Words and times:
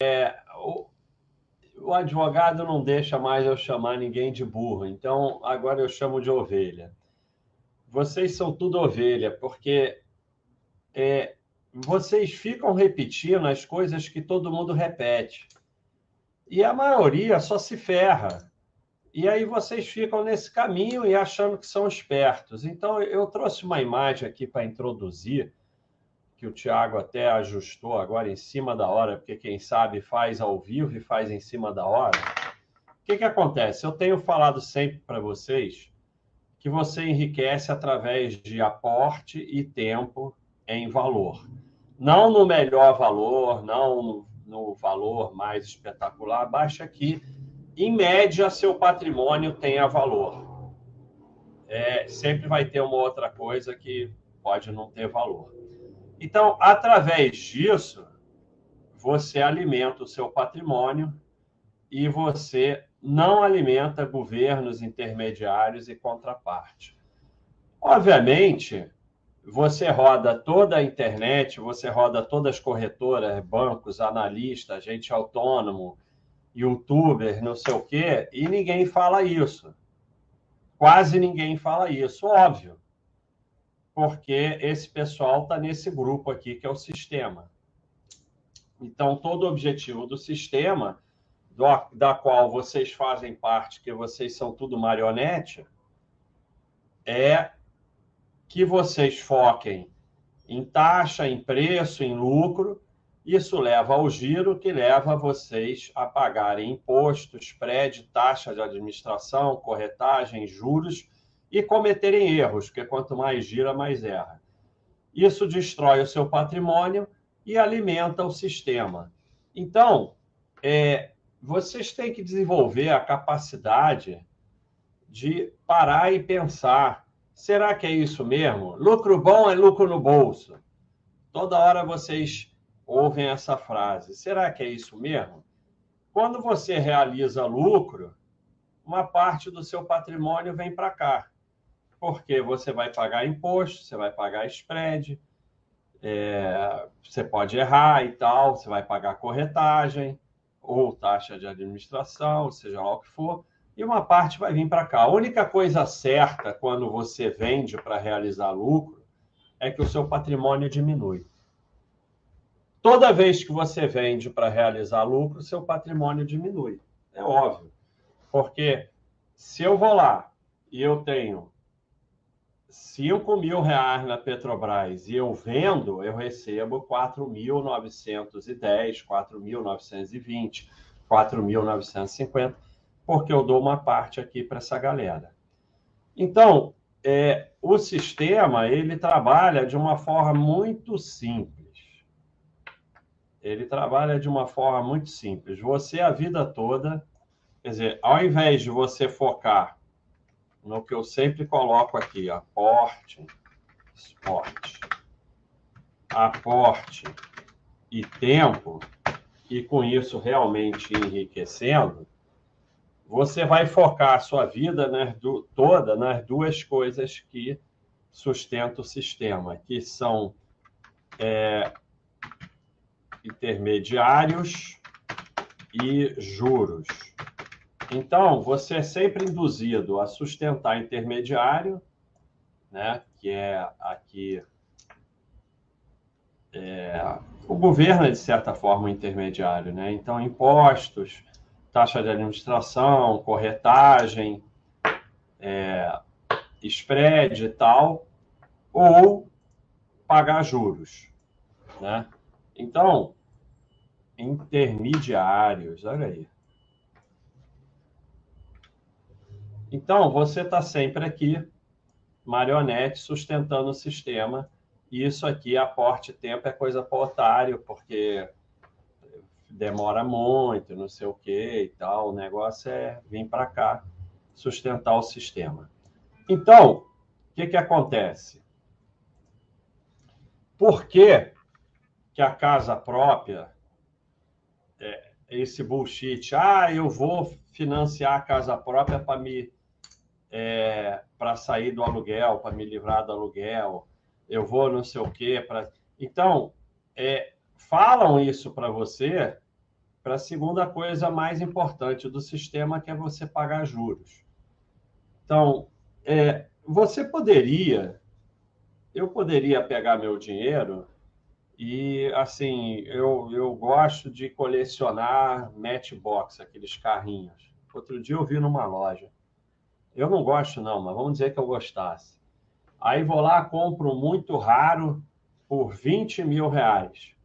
é, 0.00 0.38
o, 0.56 0.86
o 1.80 1.92
advogado 1.92 2.64
não 2.64 2.82
deixa 2.82 3.18
mais 3.18 3.44
eu 3.44 3.56
chamar 3.56 3.98
ninguém 3.98 4.32
de 4.32 4.44
burro, 4.44 4.86
então 4.86 5.44
agora 5.44 5.80
eu 5.80 5.88
chamo 5.88 6.20
de 6.20 6.30
ovelha. 6.30 6.94
Vocês 7.88 8.36
são 8.36 8.52
tudo 8.52 8.78
ovelha, 8.78 9.30
porque 9.30 10.00
é, 10.94 11.36
vocês 11.72 12.32
ficam 12.32 12.72
repetindo 12.74 13.46
as 13.46 13.64
coisas 13.64 14.08
que 14.08 14.22
todo 14.22 14.52
mundo 14.52 14.72
repete. 14.72 15.48
E 16.50 16.62
a 16.62 16.72
maioria 16.72 17.40
só 17.40 17.58
se 17.58 17.76
ferra. 17.76 18.50
E 19.12 19.28
aí 19.28 19.44
vocês 19.44 19.88
ficam 19.88 20.22
nesse 20.22 20.52
caminho 20.52 21.04
e 21.04 21.14
achando 21.14 21.58
que 21.58 21.66
são 21.66 21.88
espertos. 21.88 22.64
Então, 22.64 23.02
eu 23.02 23.26
trouxe 23.26 23.64
uma 23.64 23.80
imagem 23.80 24.28
aqui 24.28 24.46
para 24.46 24.64
introduzir, 24.64 25.52
que 26.38 26.46
o 26.46 26.52
Tiago 26.52 26.96
até 26.96 27.28
ajustou 27.28 27.98
agora 27.98 28.30
em 28.30 28.36
cima 28.36 28.76
da 28.76 28.88
hora, 28.88 29.16
porque 29.16 29.34
quem 29.34 29.58
sabe 29.58 30.00
faz 30.00 30.40
ao 30.40 30.56
vivo 30.60 30.96
e 30.96 31.00
faz 31.00 31.32
em 31.32 31.40
cima 31.40 31.74
da 31.74 31.84
hora. 31.84 32.16
O 32.88 33.04
que, 33.04 33.18
que 33.18 33.24
acontece? 33.24 33.84
Eu 33.84 33.90
tenho 33.90 34.18
falado 34.18 34.60
sempre 34.60 34.98
para 34.98 35.18
vocês 35.18 35.90
que 36.60 36.70
você 36.70 37.02
enriquece 37.02 37.72
através 37.72 38.40
de 38.40 38.60
aporte 38.60 39.40
e 39.40 39.64
tempo 39.64 40.36
em 40.66 40.88
valor. 40.88 41.44
Não 41.98 42.30
no 42.30 42.46
melhor 42.46 42.96
valor, 42.96 43.64
não 43.64 44.24
no 44.46 44.74
valor 44.74 45.34
mais 45.34 45.64
espetacular, 45.64 46.46
baixa 46.46 46.86
que, 46.86 47.20
em 47.76 47.92
média, 47.92 48.48
seu 48.48 48.76
patrimônio 48.76 49.54
tenha 49.54 49.88
valor. 49.88 50.72
É, 51.66 52.06
sempre 52.06 52.46
vai 52.46 52.64
ter 52.64 52.80
uma 52.80 52.96
outra 52.96 53.28
coisa 53.28 53.74
que 53.74 54.12
pode 54.40 54.70
não 54.70 54.88
ter 54.88 55.08
valor. 55.08 55.52
Então, 56.20 56.56
através 56.60 57.36
disso, 57.36 58.06
você 58.96 59.40
alimenta 59.40 60.02
o 60.02 60.06
seu 60.06 60.28
patrimônio 60.28 61.12
e 61.90 62.08
você 62.08 62.84
não 63.00 63.42
alimenta 63.42 64.04
governos 64.04 64.82
intermediários 64.82 65.88
e 65.88 65.94
contraparte. 65.94 66.98
Obviamente, 67.80 68.90
você 69.44 69.88
roda 69.88 70.36
toda 70.36 70.76
a 70.76 70.82
internet, 70.82 71.60
você 71.60 71.88
roda 71.88 72.22
todas 72.22 72.56
as 72.56 72.60
corretoras, 72.60 73.42
bancos, 73.44 74.00
analistas, 74.00 74.84
gente 74.84 75.12
autônomo, 75.12 75.96
youtuber, 76.54 77.42
não 77.42 77.54
sei 77.54 77.72
o 77.72 77.80
quê, 77.80 78.28
e 78.32 78.48
ninguém 78.48 78.84
fala 78.84 79.22
isso. 79.22 79.72
Quase 80.76 81.18
ninguém 81.18 81.56
fala 81.56 81.90
isso, 81.90 82.26
óbvio. 82.26 82.78
Porque 83.98 84.56
esse 84.60 84.88
pessoal 84.88 85.42
está 85.42 85.58
nesse 85.58 85.90
grupo 85.90 86.30
aqui, 86.30 86.54
que 86.54 86.64
é 86.64 86.70
o 86.70 86.76
sistema. 86.76 87.50
Então, 88.80 89.16
todo 89.16 89.42
o 89.42 89.48
objetivo 89.48 90.06
do 90.06 90.16
sistema, 90.16 91.02
do, 91.50 91.64
da 91.92 92.14
qual 92.14 92.48
vocês 92.48 92.92
fazem 92.92 93.34
parte, 93.34 93.80
que 93.80 93.92
vocês 93.92 94.36
são 94.36 94.52
tudo 94.52 94.78
marionete, 94.78 95.66
é 97.04 97.50
que 98.46 98.64
vocês 98.64 99.18
foquem 99.18 99.90
em 100.48 100.64
taxa, 100.64 101.26
em 101.26 101.42
preço, 101.42 102.04
em 102.04 102.14
lucro. 102.14 102.80
Isso 103.26 103.58
leva 103.58 103.94
ao 103.94 104.08
giro, 104.08 104.60
que 104.60 104.70
leva 104.70 105.16
vocês 105.16 105.90
a 105.92 106.06
pagarem 106.06 106.70
impostos, 106.70 107.46
spread, 107.46 108.04
taxa 108.12 108.54
de 108.54 108.62
administração, 108.62 109.56
corretagem, 109.56 110.46
juros 110.46 111.08
e 111.50 111.62
cometerem 111.62 112.36
erros, 112.38 112.66
porque 112.66 112.84
quanto 112.84 113.16
mais 113.16 113.44
gira, 113.44 113.72
mais 113.72 114.04
erra. 114.04 114.40
Isso 115.14 115.46
destrói 115.46 116.00
o 116.00 116.06
seu 116.06 116.28
patrimônio 116.28 117.08
e 117.44 117.56
alimenta 117.56 118.24
o 118.24 118.30
sistema. 118.30 119.12
Então, 119.54 120.14
é, 120.62 121.12
vocês 121.42 121.92
têm 121.92 122.12
que 122.12 122.22
desenvolver 122.22 122.90
a 122.90 123.00
capacidade 123.00 124.24
de 125.08 125.52
parar 125.66 126.12
e 126.12 126.22
pensar 126.22 127.08
Será 127.38 127.72
que 127.72 127.86
é 127.86 127.90
isso 127.92 128.24
mesmo? 128.24 128.74
Lucro 128.74 129.16
bom 129.16 129.48
é 129.48 129.54
lucro 129.54 129.88
no 129.88 130.00
bolso. 130.00 130.58
Toda 131.30 131.56
hora 131.56 131.84
vocês 131.84 132.52
ouvem 132.84 133.28
essa 133.28 133.56
frase. 133.56 134.12
Será 134.16 134.50
que 134.50 134.60
é 134.60 134.68
isso 134.68 134.98
mesmo? 134.98 135.44
Quando 136.12 136.42
você 136.42 136.80
realiza 136.80 137.46
lucro, 137.46 138.12
uma 138.84 139.04
parte 139.04 139.52
do 139.52 139.62
seu 139.62 139.84
patrimônio 139.84 140.52
vem 140.52 140.74
para 140.74 140.90
cá. 140.90 141.28
Porque 142.00 142.40
você 142.40 142.72
vai 142.72 142.92
pagar 142.92 143.26
imposto, 143.26 143.84
você 143.84 143.96
vai 143.96 144.10
pagar 144.10 144.46
spread, 144.46 145.20
é, 146.02 146.88
você 147.02 147.24
pode 147.24 147.58
errar 147.58 148.04
e 148.04 148.12
tal, 148.12 148.56
você 148.56 148.68
vai 148.68 148.82
pagar 148.82 149.16
corretagem 149.16 150.18
ou 150.62 150.94
taxa 150.94 151.38
de 151.38 151.46
administração, 151.46 152.50
seja 152.50 152.80
lá 152.80 152.94
o 152.94 153.00
que 153.00 153.08
for 153.08 153.44
e 153.78 153.84
uma 153.84 154.04
parte 154.04 154.40
vai 154.40 154.52
vir 154.52 154.68
para 154.68 154.84
cá. 154.84 155.02
A 155.02 155.08
única 155.08 155.44
coisa 155.44 155.86
certa 155.86 156.52
quando 156.52 156.90
você 156.90 157.30
vende 157.30 157.76
para 157.76 157.96
realizar 157.96 158.50
lucro 158.50 159.06
é 159.60 159.70
que 159.70 159.80
o 159.80 159.86
seu 159.86 160.08
patrimônio 160.08 160.68
diminui. 160.68 161.24
Toda 162.82 163.12
vez 163.12 163.44
que 163.44 163.52
você 163.52 163.86
vende 163.86 164.28
para 164.28 164.48
realizar 164.48 165.04
lucro, 165.04 165.40
seu 165.42 165.62
patrimônio 165.62 166.26
diminui. 166.26 166.80
É 167.14 167.22
óbvio. 167.22 167.72
Porque 168.32 168.88
se 169.36 169.62
eu 169.62 169.78
vou 169.78 169.94
lá 169.94 170.32
e 170.72 170.82
eu 170.82 171.04
tenho 171.04 171.48
5 172.68 173.36
mil 173.36 173.60
reais 173.60 174.06
na 174.06 174.18
Petrobras 174.18 175.08
e 175.08 175.16
eu 175.16 175.32
vendo, 175.32 176.04
eu 176.04 176.14
recebo 176.14 176.82
4.910, 176.82 179.06
4.920, 179.06 180.68
4.950 181.08 182.54
porque 183.08 183.32
eu 183.32 183.42
dou 183.42 183.58
uma 183.58 183.78
parte 183.78 184.20
aqui 184.20 184.44
para 184.44 184.58
essa 184.58 184.78
galera. 184.78 185.34
Então, 186.14 186.74
é, 187.02 187.52
o 187.62 187.78
sistema 187.78 188.68
ele 188.68 188.98
trabalha 188.98 189.64
de 189.64 189.78
uma 189.78 189.96
forma 189.96 190.34
muito 190.34 190.98
simples. 190.98 192.04
Ele 193.40 193.64
trabalha 193.64 194.20
de 194.20 194.28
uma 194.28 194.46
forma 194.46 194.86
muito 194.86 195.08
simples. 195.08 195.58
Você 195.58 196.00
a 196.00 196.10
vida 196.10 196.44
toda, 196.44 197.02
quer 197.62 197.70
dizer, 197.70 197.98
ao 198.02 198.22
invés 198.22 198.60
de 198.60 198.68
você 198.68 199.08
focar 199.08 199.77
no 200.64 200.82
que 200.82 200.94
eu 200.94 201.02
sempre 201.02 201.46
coloco 201.46 201.96
aqui, 201.96 202.30
aporte, 202.30 203.26
esporte, 203.94 204.80
aporte 206.08 207.04
e 207.90 208.02
tempo, 208.02 208.80
e 209.50 209.62
com 209.62 209.82
isso 209.82 210.18
realmente 210.18 210.92
enriquecendo, 210.94 212.06
você 213.06 213.46
vai 213.46 213.66
focar 213.66 214.14
a 214.14 214.18
sua 214.18 214.44
vida 214.44 214.86
do, 215.18 215.48
toda 215.54 215.96
nas 215.96 216.24
duas 216.26 216.62
coisas 216.62 217.20
que 217.30 217.58
sustentam 218.10 218.82
o 218.82 218.86
sistema, 218.86 219.56
que 219.66 219.80
são 219.80 220.34
é, 221.18 221.72
intermediários 223.24 224.78
e 225.72 226.14
juros. 226.20 226.86
Então, 227.90 228.42
você 228.42 228.76
é 228.76 228.82
sempre 228.82 229.24
induzido 229.24 230.00
a 230.00 230.06
sustentar 230.06 230.80
intermediário, 230.80 231.80
né, 232.70 233.02
que 233.18 233.30
é 233.30 233.66
aqui 233.80 234.42
é, 236.52 237.18
o 237.46 237.54
governo 237.54 238.04
é, 238.04 238.10
de 238.10 238.18
certa 238.18 238.54
forma, 238.54 238.86
um 238.86 238.88
intermediário. 238.88 239.72
Né? 239.72 239.92
Então, 239.92 240.20
impostos, 240.20 241.22
taxa 241.72 242.02
de 242.02 242.10
administração, 242.10 243.18
corretagem, 243.18 244.42
é, 245.40 245.98
spread 246.62 247.44
e 247.44 247.48
tal, 247.48 248.06
ou 248.72 249.28
pagar 250.06 250.42
juros. 250.42 251.08
Né? 251.80 252.06
Então, 252.56 253.14
intermediários, 254.18 255.84
olha 255.84 256.06
aí. 256.06 256.26
Então, 259.70 260.10
você 260.10 260.40
está 260.40 260.62
sempre 260.62 261.04
aqui, 261.04 261.46
marionete, 262.24 262.98
sustentando 262.98 263.70
o 263.70 263.74
sistema. 263.74 264.50
E 264.90 265.04
isso 265.04 265.26
aqui, 265.26 265.56
aporte 265.56 266.12
tempo, 266.12 266.48
é 266.48 266.52
coisa 266.52 266.82
para 266.82 266.98
otário, 266.98 267.58
porque 267.58 268.28
demora 269.50 270.02
muito, 270.02 270.74
não 270.74 270.88
sei 270.88 271.06
o 271.06 271.14
que 271.14 271.62
e 271.62 271.68
tal. 271.68 272.08
O 272.08 272.12
negócio 272.12 272.70
é 272.70 273.00
vir 273.06 273.26
para 273.26 273.46
cá 273.46 273.84
sustentar 274.34 274.96
o 274.96 275.02
sistema. 275.02 275.70
Então, 276.28 276.86
o 277.30 277.34
que, 277.34 277.46
que 277.46 277.56
acontece? 277.56 278.42
Por 280.56 280.86
que, 280.86 281.32
que 282.14 282.22
a 282.22 282.34
casa 282.34 282.74
própria, 282.74 283.50
é, 284.80 285.12
esse 285.28 285.62
bullshit, 285.62 286.34
ah, 286.34 286.72
eu 286.72 286.88
vou 286.88 287.36
financiar 287.52 288.14
a 288.14 288.20
casa 288.20 288.56
própria 288.56 288.98
para 288.98 289.20
me 289.20 289.52
é, 290.30 291.02
para 291.18 291.36
sair 291.36 291.72
do 291.72 291.82
aluguel, 291.82 292.38
para 292.38 292.54
me 292.54 292.64
livrar 292.64 293.06
do 293.06 293.12
aluguel, 293.12 293.86
eu 294.28 294.44
vou 294.44 294.70
não 294.70 294.84
sei 294.84 295.00
o 295.00 295.10
quê. 295.10 295.44
Pra... 295.46 295.68
Então, 295.98 296.52
é, 296.96 297.32
falam 297.56 298.20
isso 298.20 298.50
para 298.52 298.70
você 298.70 299.36
para 300.02 300.14
a 300.14 300.18
segunda 300.18 300.66
coisa 300.66 301.10
mais 301.10 301.40
importante 301.40 302.08
do 302.08 302.18
sistema, 302.18 302.80
que 302.80 302.90
é 302.90 302.94
você 302.94 303.26
pagar 303.26 303.66
juros. 303.66 304.24
Então, 305.22 305.68
é, 306.02 306.46
você 306.64 307.04
poderia, 307.04 308.00
eu 308.94 309.08
poderia 309.08 309.62
pegar 309.62 309.98
meu 309.98 310.18
dinheiro 310.18 310.88
e, 311.58 312.10
assim, 312.14 312.78
eu, 312.86 313.28
eu 313.32 313.54
gosto 313.54 314.10
de 314.10 314.30
colecionar 314.30 315.52
Matchbox, 315.54 316.40
aqueles 316.40 316.74
carrinhos. 316.76 317.54
Outro 317.74 318.00
dia 318.00 318.16
eu 318.16 318.24
vi 318.24 318.40
numa 318.40 318.64
loja. 318.64 319.10
Eu 319.98 320.08
não 320.08 320.22
gosto, 320.22 320.60
não, 320.60 320.80
mas 320.80 320.94
vamos 320.94 321.14
dizer 321.14 321.34
que 321.34 321.40
eu 321.40 321.46
gostasse. 321.46 322.16
Aí 322.80 323.02
vou 323.02 323.20
lá, 323.20 323.44
compro 323.44 323.96
muito 323.96 324.36
raro 324.36 325.02
por 325.48 325.74
20 325.74 326.22
mil 326.22 326.48
reais. 326.48 327.16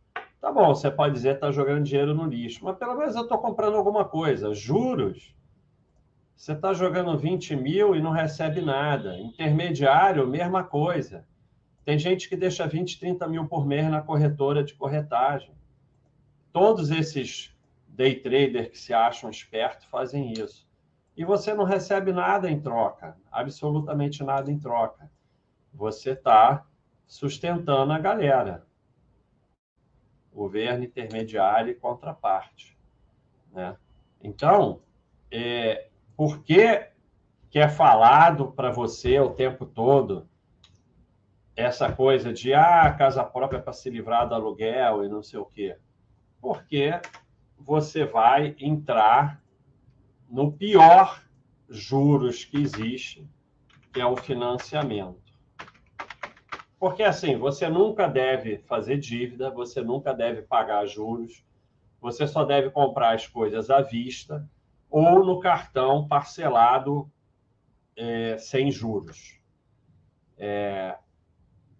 Tá 0.41 0.51
bom, 0.51 0.73
você 0.73 0.89
pode 0.89 1.13
dizer 1.13 1.33
que 1.33 1.35
está 1.35 1.51
jogando 1.51 1.83
dinheiro 1.83 2.15
no 2.15 2.25
lixo, 2.25 2.65
mas 2.65 2.75
pelo 2.75 2.95
menos 2.97 3.15
eu 3.15 3.21
estou 3.21 3.37
comprando 3.37 3.75
alguma 3.75 4.03
coisa. 4.03 4.55
Juros, 4.55 5.35
você 6.35 6.53
está 6.53 6.73
jogando 6.73 7.15
20 7.15 7.55
mil 7.55 7.95
e 7.95 8.01
não 8.01 8.09
recebe 8.09 8.59
nada. 8.59 9.19
Intermediário, 9.19 10.27
mesma 10.27 10.63
coisa. 10.63 11.27
Tem 11.85 11.99
gente 11.99 12.27
que 12.27 12.35
deixa 12.35 12.65
20, 12.65 12.99
30 12.99 13.27
mil 13.27 13.45
por 13.45 13.67
mês 13.67 13.87
na 13.87 14.01
corretora 14.01 14.63
de 14.63 14.73
corretagem. 14.73 15.51
Todos 16.51 16.89
esses 16.89 17.55
day 17.87 18.15
traders 18.15 18.69
que 18.69 18.79
se 18.79 18.95
acham 18.95 19.29
espertos 19.29 19.85
fazem 19.85 20.33
isso. 20.33 20.67
E 21.15 21.23
você 21.23 21.53
não 21.53 21.63
recebe 21.63 22.11
nada 22.11 22.49
em 22.49 22.59
troca, 22.59 23.15
absolutamente 23.31 24.23
nada 24.23 24.51
em 24.51 24.57
troca. 24.57 25.11
Você 25.73 26.11
está 26.11 26.65
sustentando 27.05 27.93
a 27.93 27.99
galera. 27.99 28.65
Governo 30.33 30.83
intermediário 30.83 31.71
e 31.71 31.75
contraparte. 31.75 32.77
Né? 33.51 33.77
Então, 34.21 34.81
é, 35.29 35.89
por 36.17 36.43
que, 36.43 36.89
que 37.49 37.59
é 37.59 37.69
falado 37.69 38.51
para 38.51 38.71
você 38.71 39.19
o 39.19 39.29
tempo 39.29 39.65
todo 39.65 40.27
essa 41.55 41.91
coisa 41.91 42.33
de 42.33 42.53
ah, 42.53 42.91
casa 42.93 43.23
própria 43.23 43.61
para 43.61 43.73
se 43.73 43.89
livrar 43.89 44.27
do 44.27 44.35
aluguel 44.35 45.05
e 45.05 45.09
não 45.09 45.21
sei 45.21 45.39
o 45.39 45.45
quê. 45.45 45.77
Porque 46.41 46.99
você 47.57 48.05
vai 48.05 48.55
entrar 48.59 49.42
no 50.33 50.51
pior 50.51 51.23
juros 51.69 52.43
que 52.43 52.57
existe, 52.57 53.29
que 53.93 54.01
é 54.01 54.05
o 54.05 54.17
financiamento. 54.17 55.21
Porque 56.79 57.03
assim, 57.03 57.37
você 57.37 57.69
nunca 57.69 58.07
deve 58.07 58.57
fazer 58.57 58.97
dívida, 58.97 59.51
você 59.51 59.81
nunca 59.81 60.11
deve 60.11 60.41
pagar 60.41 60.87
juros, 60.87 61.45
você 62.01 62.25
só 62.25 62.43
deve 62.43 62.71
comprar 62.71 63.13
as 63.13 63.27
coisas 63.27 63.69
à 63.69 63.81
vista 63.81 64.49
ou 64.89 65.23
no 65.23 65.39
cartão 65.39 66.07
parcelado 66.07 67.07
é, 67.95 68.35
sem 68.39 68.71
juros. 68.71 69.39
É, 70.35 70.97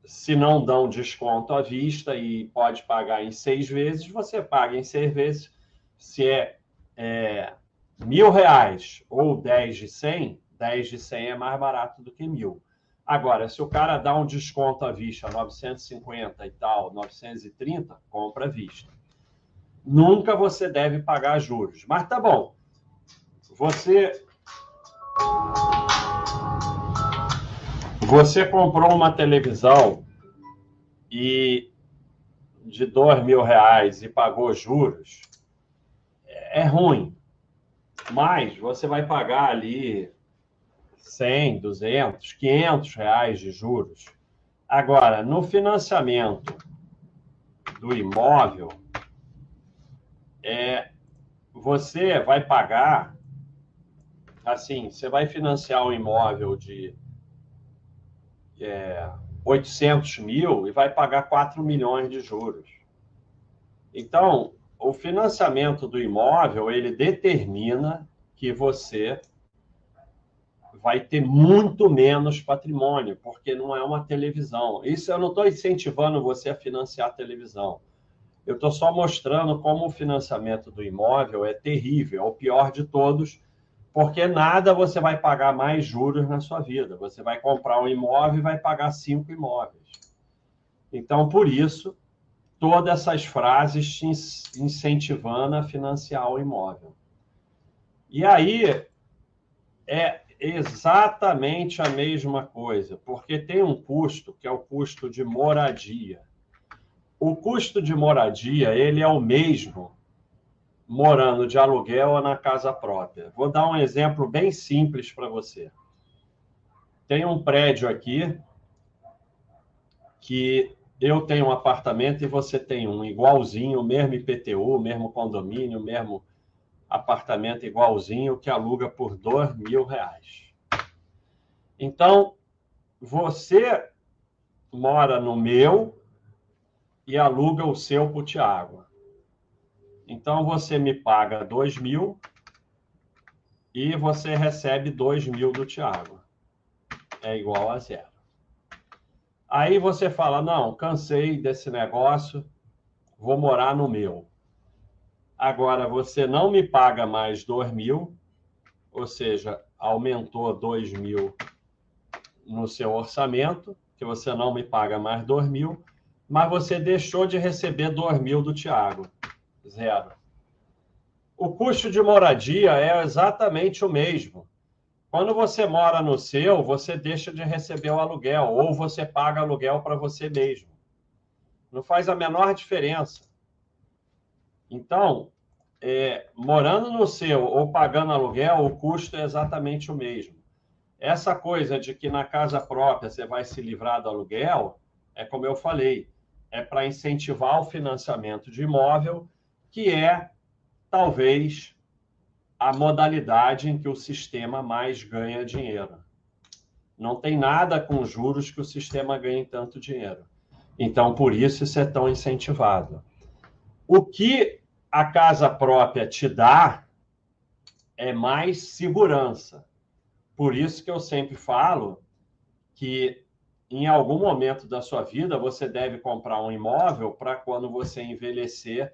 se 0.06 0.36
não 0.36 0.64
dão 0.64 0.88
desconto 0.88 1.54
à 1.54 1.64
vista 1.64 2.16
e 2.16 2.46
pode 2.50 2.84
pagar 2.84 3.24
em 3.24 3.32
seis 3.32 3.68
vezes, 3.68 4.08
você 4.08 4.44
paga 4.44 4.78
em 4.78 4.84
seis 4.84 5.12
vezes. 5.12 5.52
Se 5.98 6.30
é, 6.30 6.60
é 6.96 7.56
mil 8.00 8.32
reais 8.32 9.04
ou 9.10 9.42
dez 9.42 9.78
de 9.78 9.88
cem, 9.88 10.40
dez 10.58 10.90
de 10.90 10.98
cem 10.98 11.28
é 11.28 11.38
mais 11.38 11.60
barato 11.60 12.02
do 12.02 12.12
que 12.12 12.28
mil. 12.28 12.62
Agora, 13.06 13.50
se 13.50 13.62
o 13.62 13.68
cara 13.68 13.98
dá 13.98 14.16
um 14.16 14.26
desconto 14.26 14.86
à 14.86 14.92
vista, 14.92 15.30
950 15.30 16.46
e 16.48 16.52
tal, 16.52 16.94
930, 16.94 17.98
compra 18.10 18.46
à 18.46 18.48
vista. 18.48 18.92
Nunca 19.86 20.36
você 20.36 20.70
deve 20.70 21.00
pagar 21.00 21.40
juros. 21.40 21.86
Mas 21.86 22.08
tá 22.08 22.20
bom. 22.20 22.56
Você 23.52 24.26
Você 28.08 28.46
comprou 28.46 28.94
uma 28.94 29.12
televisão 29.12 30.06
e 31.12 31.72
de 32.66 32.86
dois 32.86 33.24
mil 33.24 33.42
reais 33.42 34.04
e 34.04 34.10
pagou 34.10 34.54
juros, 34.54 35.22
é 36.28 36.64
ruim. 36.64 37.16
Mas 38.12 38.58
você 38.58 38.88
vai 38.88 39.06
pagar 39.06 39.50
ali 39.50 40.12
100, 40.98 41.60
200, 41.60 42.34
500 42.34 42.96
reais 42.96 43.40
de 43.40 43.52
juros. 43.52 44.06
Agora, 44.68 45.22
no 45.22 45.44
financiamento 45.44 46.56
do 47.80 47.94
imóvel, 47.96 48.70
é, 50.42 50.90
você 51.54 52.20
vai 52.20 52.44
pagar, 52.44 53.16
assim, 54.46 54.90
você 54.90 55.08
vai 55.08 55.28
financiar 55.28 55.86
um 55.86 55.94
imóvel 55.94 56.56
de 56.56 56.96
é, 58.60 59.10
800 59.46 60.20
mil 60.20 60.68
e 60.68 60.72
vai 60.72 60.90
pagar 60.90 61.24
4 61.24 61.62
milhões 61.64 62.10
de 62.10 62.22
juros. 62.22 62.70
Então, 63.94 64.54
o 64.84 64.94
financiamento 64.94 65.88
do 65.88 66.00
imóvel, 66.00 66.70
ele 66.70 66.96
determina 66.96 68.08
que 68.36 68.52
você 68.52 69.20
vai 70.82 71.00
ter 71.00 71.22
muito 71.22 71.90
menos 71.90 72.42
patrimônio, 72.42 73.18
porque 73.24 73.56
não 73.56 73.74
é 73.74 73.82
uma 73.82 74.04
televisão. 74.04 74.82
Isso 74.84 75.12
eu 75.12 75.18
não 75.18 75.30
estou 75.30 75.48
incentivando 75.48 76.22
você 76.22 76.50
a 76.50 76.56
financiar 76.56 77.08
a 77.08 77.14
televisão. 77.14 77.80
Eu 78.46 78.56
estou 78.56 78.70
só 78.70 78.94
mostrando 78.94 79.60
como 79.60 79.86
o 79.86 79.90
financiamento 79.90 80.70
do 80.70 80.84
imóvel 80.84 81.46
é 81.46 81.54
terrível, 81.54 82.22
é 82.22 82.28
o 82.28 82.34
pior 82.34 82.70
de 82.70 82.84
todos, 82.84 83.42
porque 83.94 84.28
nada 84.28 84.74
você 84.74 85.00
vai 85.00 85.18
pagar 85.18 85.56
mais 85.56 85.86
juros 85.86 86.28
na 86.28 86.42
sua 86.42 86.60
vida. 86.60 86.98
Você 86.98 87.24
vai 87.24 87.40
comprar 87.40 87.82
um 87.82 87.88
imóvel 87.88 88.40
e 88.40 88.44
vai 88.44 88.58
pagar 88.58 88.92
cinco 88.92 89.32
imóveis. 89.32 89.90
Então, 90.92 91.30
por 91.30 91.48
isso, 91.48 91.96
todas 92.60 93.02
essas 93.02 93.26
frases 93.26 93.94
te 93.96 94.06
incentivando 94.06 95.56
a 95.56 95.64
financiar 95.64 96.30
o 96.32 96.40
imóvel. 96.40 96.96
E 98.10 98.26
aí 98.26 98.86
é 99.88 100.22
exatamente 100.40 101.82
a 101.82 101.90
mesma 101.90 102.46
coisa, 102.46 102.98
porque 102.98 103.40
tem 103.40 103.64
um 103.64 103.82
custo 103.82 104.34
que 104.34 104.48
é 104.48 104.52
o 104.52 104.60
custo 104.60 105.10
de 105.10 105.24
moradia. 105.24 106.22
O 107.20 107.36
custo 107.36 107.82
de 107.82 107.96
moradia 107.96 108.74
ele 108.76 109.02
é 109.02 109.08
o 109.08 109.20
mesmo 109.20 109.98
morando 110.88 111.48
de 111.48 111.58
aluguel 111.58 112.10
ou 112.10 112.22
na 112.22 112.38
casa 112.38 112.72
própria. 112.74 113.32
Vou 113.36 113.50
dar 113.50 113.68
um 113.68 113.76
exemplo 113.76 114.28
bem 114.28 114.52
simples 114.52 115.12
para 115.12 115.28
você. 115.28 115.72
Tem 117.08 117.26
um 117.26 117.42
prédio 117.42 117.90
aqui 117.90 118.38
que 120.20 120.76
eu 121.06 121.22
tenho 121.22 121.48
um 121.48 121.52
apartamento 121.52 122.24
e 122.24 122.28
você 122.28 122.58
tem 122.58 122.88
um 122.88 123.04
igualzinho, 123.04 123.84
mesmo 123.84 124.14
IPTU, 124.14 124.80
mesmo 124.80 125.12
condomínio, 125.12 125.80
mesmo 125.80 126.24
apartamento 126.90 127.66
igualzinho 127.66 128.38
que 128.38 128.50
aluga 128.50 128.88
por 128.90 129.18
dois 129.18 129.54
mil 129.58 129.84
reais. 129.84 130.44
Então, 131.78 132.36
você 133.02 133.90
mora 134.72 135.20
no 135.20 135.36
meu 135.36 136.02
e 137.06 137.18
aluga 137.18 137.66
o 137.66 137.76
seu 137.76 138.10
para 138.10 138.20
o 138.20 138.24
Tiago. 138.24 138.86
Então 140.08 140.46
você 140.46 140.78
me 140.78 140.94
paga 140.94 141.44
2 141.44 141.78
mil 141.78 142.20
e 143.74 143.96
você 143.96 144.36
recebe 144.36 144.90
2 144.90 145.28
mil 145.28 145.52
do 145.52 145.66
Tiago. 145.66 146.20
É 147.22 147.38
igual 147.38 147.70
a 147.70 147.80
zero. 147.80 148.13
Aí 149.54 149.78
você 149.78 150.10
fala: 150.10 150.42
não, 150.42 150.74
cansei 150.74 151.38
desse 151.38 151.70
negócio, 151.70 152.44
vou 153.20 153.38
morar 153.38 153.76
no 153.76 153.88
meu. 153.88 154.28
Agora 155.38 155.88
você 155.88 156.26
não 156.26 156.50
me 156.50 156.64
paga 156.64 157.06
mais 157.06 157.44
2 157.44 157.72
mil, 157.72 158.18
ou 158.92 159.06
seja, 159.06 159.62
aumentou 159.78 160.52
2 160.56 160.94
mil 160.94 161.36
no 162.48 162.68
seu 162.68 162.94
orçamento, 162.94 163.78
que 163.96 164.04
você 164.04 164.34
não 164.34 164.52
me 164.52 164.64
paga 164.64 164.98
mais 164.98 165.24
2 165.24 165.48
mil, 165.48 165.84
mas 166.28 166.50
você 166.50 166.80
deixou 166.80 167.28
de 167.28 167.38
receber 167.38 167.92
2 167.92 168.20
mil 168.20 168.42
do 168.42 168.56
Tiago. 168.56 169.06
Zero. 169.70 170.14
O 171.38 171.54
custo 171.54 171.92
de 171.92 172.02
moradia 172.02 172.72
é 172.72 173.04
exatamente 173.04 173.86
o 173.86 173.90
mesmo. 173.90 174.50
Quando 175.14 175.32
você 175.32 175.68
mora 175.68 176.02
no 176.02 176.18
seu, 176.18 176.64
você 176.64 176.98
deixa 176.98 177.32
de 177.32 177.44
receber 177.44 177.92
o 177.92 178.00
aluguel 178.00 178.46
ou 178.46 178.74
você 178.74 179.06
paga 179.06 179.42
aluguel 179.42 179.80
para 179.84 179.96
você 179.96 180.28
mesmo. 180.28 180.68
Não 181.72 181.84
faz 181.84 182.10
a 182.10 182.16
menor 182.16 182.52
diferença. 182.56 183.22
Então, 184.72 185.32
é, 185.80 186.32
morando 186.36 186.92
no 186.92 187.06
seu 187.06 187.46
ou 187.46 187.72
pagando 187.72 188.12
aluguel, 188.12 188.66
o 188.66 188.76
custo 188.76 189.16
é 189.16 189.24
exatamente 189.24 189.92
o 189.92 189.96
mesmo. 189.96 190.36
Essa 191.00 191.36
coisa 191.36 191.80
de 191.80 191.94
que 191.94 192.10
na 192.10 192.24
casa 192.24 192.60
própria 192.60 193.12
você 193.12 193.24
vai 193.24 193.44
se 193.44 193.62
livrar 193.62 194.02
do 194.02 194.10
aluguel, 194.10 194.80
é 195.14 195.24
como 195.24 195.46
eu 195.46 195.56
falei, 195.56 196.10
é 196.50 196.64
para 196.64 196.88
incentivar 196.88 197.62
o 197.62 197.66
financiamento 197.66 198.50
de 198.50 198.64
imóvel 198.64 199.30
que 199.70 199.92
é 199.92 200.32
talvez 200.90 201.73
a 202.70 202.72
modalidade 202.72 203.70
em 203.70 203.78
que 203.78 203.90
o 203.90 203.96
sistema 203.96 204.64
mais 204.64 205.04
ganha 205.04 205.44
dinheiro. 205.44 205.98
Não 206.98 207.18
tem 207.18 207.38
nada 207.38 207.78
com 207.78 208.06
juros 208.06 208.50
que 208.50 208.62
o 208.62 208.64
sistema 208.64 209.18
ganhe 209.18 209.44
tanto 209.44 209.82
dinheiro. 209.82 210.24
Então, 210.80 211.14
por 211.14 211.34
isso, 211.34 211.66
isso 211.66 211.78
é 211.78 211.86
tão 211.86 212.08
incentivado. 212.08 213.04
O 213.86 214.06
que 214.06 214.62
a 214.90 215.04
casa 215.04 215.50
própria 215.50 216.08
te 216.08 216.30
dá 216.30 216.86
é 217.98 218.14
mais 218.14 218.70
segurança. 218.70 219.66
Por 220.34 220.56
isso 220.56 220.86
que 220.86 220.92
eu 220.92 221.02
sempre 221.02 221.36
falo 221.36 222.02
que 222.76 223.26
em 223.70 223.88
algum 223.88 224.20
momento 224.20 224.68
da 224.68 224.82
sua 224.82 225.02
vida 225.02 225.38
você 225.38 225.68
deve 225.68 225.98
comprar 225.98 226.42
um 226.42 226.52
imóvel 226.52 227.12
para 227.12 227.36
quando 227.36 227.70
você 227.70 228.02
envelhecer 228.02 228.94